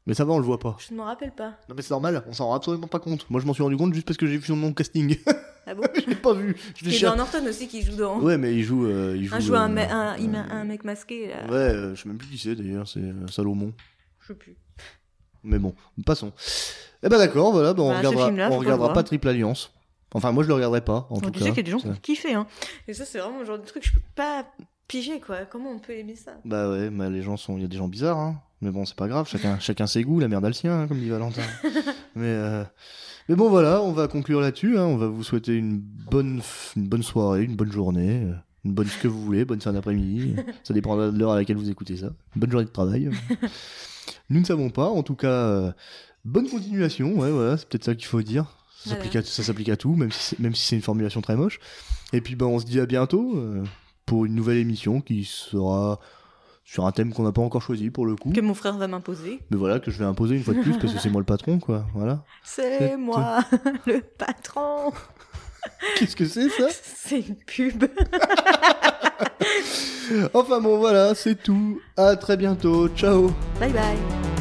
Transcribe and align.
Mais 0.06 0.14
ça 0.14 0.24
va, 0.24 0.32
on 0.32 0.38
le 0.38 0.44
voit 0.44 0.58
pas. 0.58 0.76
Je 0.78 0.92
ne 0.92 0.98
m'en 0.98 1.04
rappelle 1.04 1.32
pas. 1.32 1.54
Non 1.68 1.74
mais 1.76 1.82
c'est 1.82 1.90
normal, 1.90 2.24
on 2.26 2.32
s'en 2.32 2.46
rend 2.46 2.54
absolument 2.54 2.88
pas 2.88 2.98
compte. 3.00 3.28
Moi 3.30 3.40
je 3.40 3.46
m'en 3.46 3.54
suis 3.54 3.62
rendu 3.62 3.76
compte 3.76 3.94
juste 3.94 4.06
parce 4.06 4.16
que 4.16 4.26
j'ai 4.26 4.36
vu 4.38 4.46
son 4.46 4.56
nom 4.56 4.72
casting. 4.72 5.16
Ah 5.66 5.74
bon 5.74 5.82
je 5.94 6.06
l'ai 6.10 6.14
pas 6.16 6.32
vu. 6.34 6.56
Je 6.76 6.84
l'ai 6.84 6.96
Edward 6.96 7.16
Norton 7.18 7.44
aussi 7.46 7.68
qui 7.68 7.82
joue 7.82 7.96
dans. 7.96 8.20
Ouais 8.20 8.36
mais 8.38 8.54
il 8.54 8.62
joue. 8.62 8.86
euh, 8.86 9.14
il 9.16 9.26
joue, 9.26 9.34
un, 9.34 9.40
joue 9.40 9.54
un, 9.54 9.70
euh, 9.70 9.74
me- 9.74 9.80
un, 9.92 10.16
il 10.18 10.26
euh, 10.26 10.28
met 10.32 10.38
un 10.38 10.64
mec 10.64 10.84
masqué, 10.84 11.28
là. 11.28 11.46
Ouais, 11.48 11.54
euh, 11.56 11.94
je 11.94 12.02
sais 12.02 12.08
même 12.08 12.18
plus 12.18 12.28
qui 12.28 12.38
c'est 12.38 12.54
d'ailleurs, 12.54 12.86
c'est 12.88 13.00
euh, 13.00 13.26
Salomon. 13.28 13.72
Je 14.20 14.28
sais 14.28 14.34
plus. 14.34 14.56
Mais 15.42 15.58
bon, 15.58 15.74
passons. 16.06 16.32
Eh 17.02 17.08
ben 17.08 17.18
d'accord, 17.18 17.52
voilà, 17.52 17.74
ben, 17.74 17.82
on 17.82 17.88
Bah, 17.90 17.94
ce 17.94 17.98
regardera, 18.06 18.26
film-là, 18.26 18.46
on 18.46 18.48
pas 18.48 18.54
le 18.54 18.58
regardera 18.60 18.86
voir. 18.88 18.94
pas 18.94 19.02
Triple 19.02 19.28
Alliance. 19.28 19.72
Enfin, 20.14 20.32
moi 20.32 20.42
je 20.44 20.48
le 20.48 20.54
regarderai 20.54 20.80
pas, 20.82 21.06
en 21.10 21.20
tout 21.20 21.30
tu 21.30 21.38
cas. 21.40 21.44
sais 21.46 21.50
qu'il 21.50 21.56
y 21.56 21.60
a 21.60 21.62
des 21.64 21.70
gens 21.72 21.78
Ça- 21.80 21.88
qui 22.00 22.14
kiffent, 22.14 22.26
hein. 22.34 22.46
Et 22.88 22.94
ça, 22.94 23.04
c'est 23.04 23.18
vraiment 23.18 23.40
le 23.40 23.44
genre 23.44 23.58
de 23.58 23.64
truc 23.64 23.82
que 23.82 23.88
je 23.88 23.94
peux 23.94 24.00
pas 24.14 24.46
piger, 24.88 25.20
quoi. 25.20 25.44
Comment 25.44 25.70
on 25.70 25.78
peut 25.80 25.92
aimer 25.92 26.14
ça? 26.14 26.32
Bah 26.44 26.70
ouais, 26.70 26.88
mais 26.90 27.10
les 27.10 27.20
gens 27.22 27.36
sont, 27.36 27.56
il 27.56 27.62
y 27.62 27.64
a 27.64 27.68
des 27.68 27.76
gens 27.76 27.88
bizarres, 27.88 28.18
hein. 28.18 28.40
Mais 28.64 28.70
bon, 28.70 28.86
c'est 28.86 28.96
pas 28.96 29.08
grave, 29.08 29.28
chacun, 29.28 29.58
chacun 29.60 29.86
ses 29.86 30.02
goûts, 30.04 30.20
la 30.20 30.28
merde 30.28 30.44
a 30.44 30.48
le 30.48 30.54
sien, 30.54 30.80
hein, 30.80 30.86
comme 30.88 30.98
dit 30.98 31.10
Valentin. 31.10 31.42
mais, 32.16 32.22
euh, 32.24 32.64
mais 33.28 33.36
bon 33.36 33.50
voilà, 33.50 33.82
on 33.82 33.92
va 33.92 34.08
conclure 34.08 34.40
là-dessus. 34.40 34.78
Hein. 34.78 34.84
On 34.84 34.96
va 34.96 35.06
vous 35.06 35.22
souhaiter 35.22 35.54
une 35.54 35.78
bonne, 35.78 36.40
une 36.74 36.88
bonne 36.88 37.02
soirée, 37.02 37.42
une 37.44 37.56
bonne 37.56 37.70
journée, 37.70 38.22
euh, 38.24 38.32
une 38.64 38.72
bonne 38.72 38.86
ce 38.86 38.96
que 38.98 39.06
vous 39.08 39.20
voulez, 39.22 39.44
bonne 39.44 39.60
fin 39.60 39.74
d'après-midi. 39.74 40.36
ça 40.62 40.72
dépend 40.72 40.96
de 40.96 41.16
l'heure 41.18 41.32
à 41.32 41.36
laquelle 41.36 41.58
vous 41.58 41.68
écoutez 41.68 41.98
ça. 41.98 42.08
Bonne 42.36 42.50
journée 42.50 42.64
de 42.66 42.70
travail. 42.70 43.10
Nous 44.30 44.40
ne 44.40 44.44
savons 44.46 44.70
pas, 44.70 44.86
en 44.88 45.02
tout 45.02 45.14
cas, 45.16 45.28
euh, 45.28 45.72
bonne 46.24 46.48
continuation. 46.48 47.12
Ouais, 47.18 47.30
voilà, 47.30 47.58
c'est 47.58 47.68
peut-être 47.68 47.84
ça 47.84 47.94
qu'il 47.94 48.06
faut 48.06 48.22
dire. 48.22 48.44
Ça 48.44 48.90
Voilà. 48.90 48.96
s'applique 49.04 49.16
à, 49.16 49.22
ça 49.22 49.42
s'applique 49.42 49.68
à 49.68 49.76
tout, 49.76 49.94
même 49.94 50.10
si 50.10 50.22
c'est, 50.22 50.38
même 50.38 50.54
si 50.54 50.66
c'est 50.66 50.76
une 50.76 50.82
formulation 50.82 51.20
très 51.20 51.36
moche. 51.36 51.60
Et 52.14 52.22
puis 52.22 52.34
ben, 52.34 52.46
on 52.46 52.58
se 52.58 52.64
dit 52.64 52.80
à 52.80 52.86
bientôt 52.86 53.36
euh, 53.36 53.62
pour 54.06 54.24
une 54.24 54.34
nouvelle 54.34 54.56
émission 54.58 55.00
qui 55.02 55.24
sera 55.24 56.00
sur 56.64 56.86
un 56.86 56.92
thème 56.92 57.12
qu'on 57.12 57.22
n'a 57.22 57.32
pas 57.32 57.42
encore 57.42 57.62
choisi 57.62 57.90
pour 57.90 58.06
le 58.06 58.16
coup. 58.16 58.32
Que 58.32 58.40
mon 58.40 58.54
frère 58.54 58.76
va 58.76 58.88
m'imposer. 58.88 59.40
Mais 59.50 59.56
voilà, 59.56 59.78
que 59.80 59.90
je 59.90 59.98
vais 59.98 60.04
imposer 60.04 60.36
une 60.36 60.42
fois 60.42 60.54
de 60.54 60.60
plus 60.60 60.76
parce 60.78 60.92
que 60.92 60.98
c'est 60.98 61.10
moi 61.10 61.20
le 61.20 61.26
patron, 61.26 61.58
quoi. 61.58 61.86
Voilà. 61.94 62.24
C'est 62.42 62.96
moi, 62.96 63.40
le 63.86 64.00
patron. 64.00 64.92
Qu'est-ce 65.96 66.16
que 66.16 66.24
c'est 66.26 66.48
ça? 66.48 66.68
C'est 66.70 67.20
une 67.20 67.36
pub. 67.36 67.84
Enfin 70.34 70.60
bon, 70.60 70.78
voilà, 70.78 71.14
c'est 71.14 71.42
tout. 71.42 71.80
À 71.96 72.16
très 72.16 72.36
bientôt. 72.36 72.88
Ciao. 72.88 73.30
Bye 73.58 73.72
bye. 73.72 74.33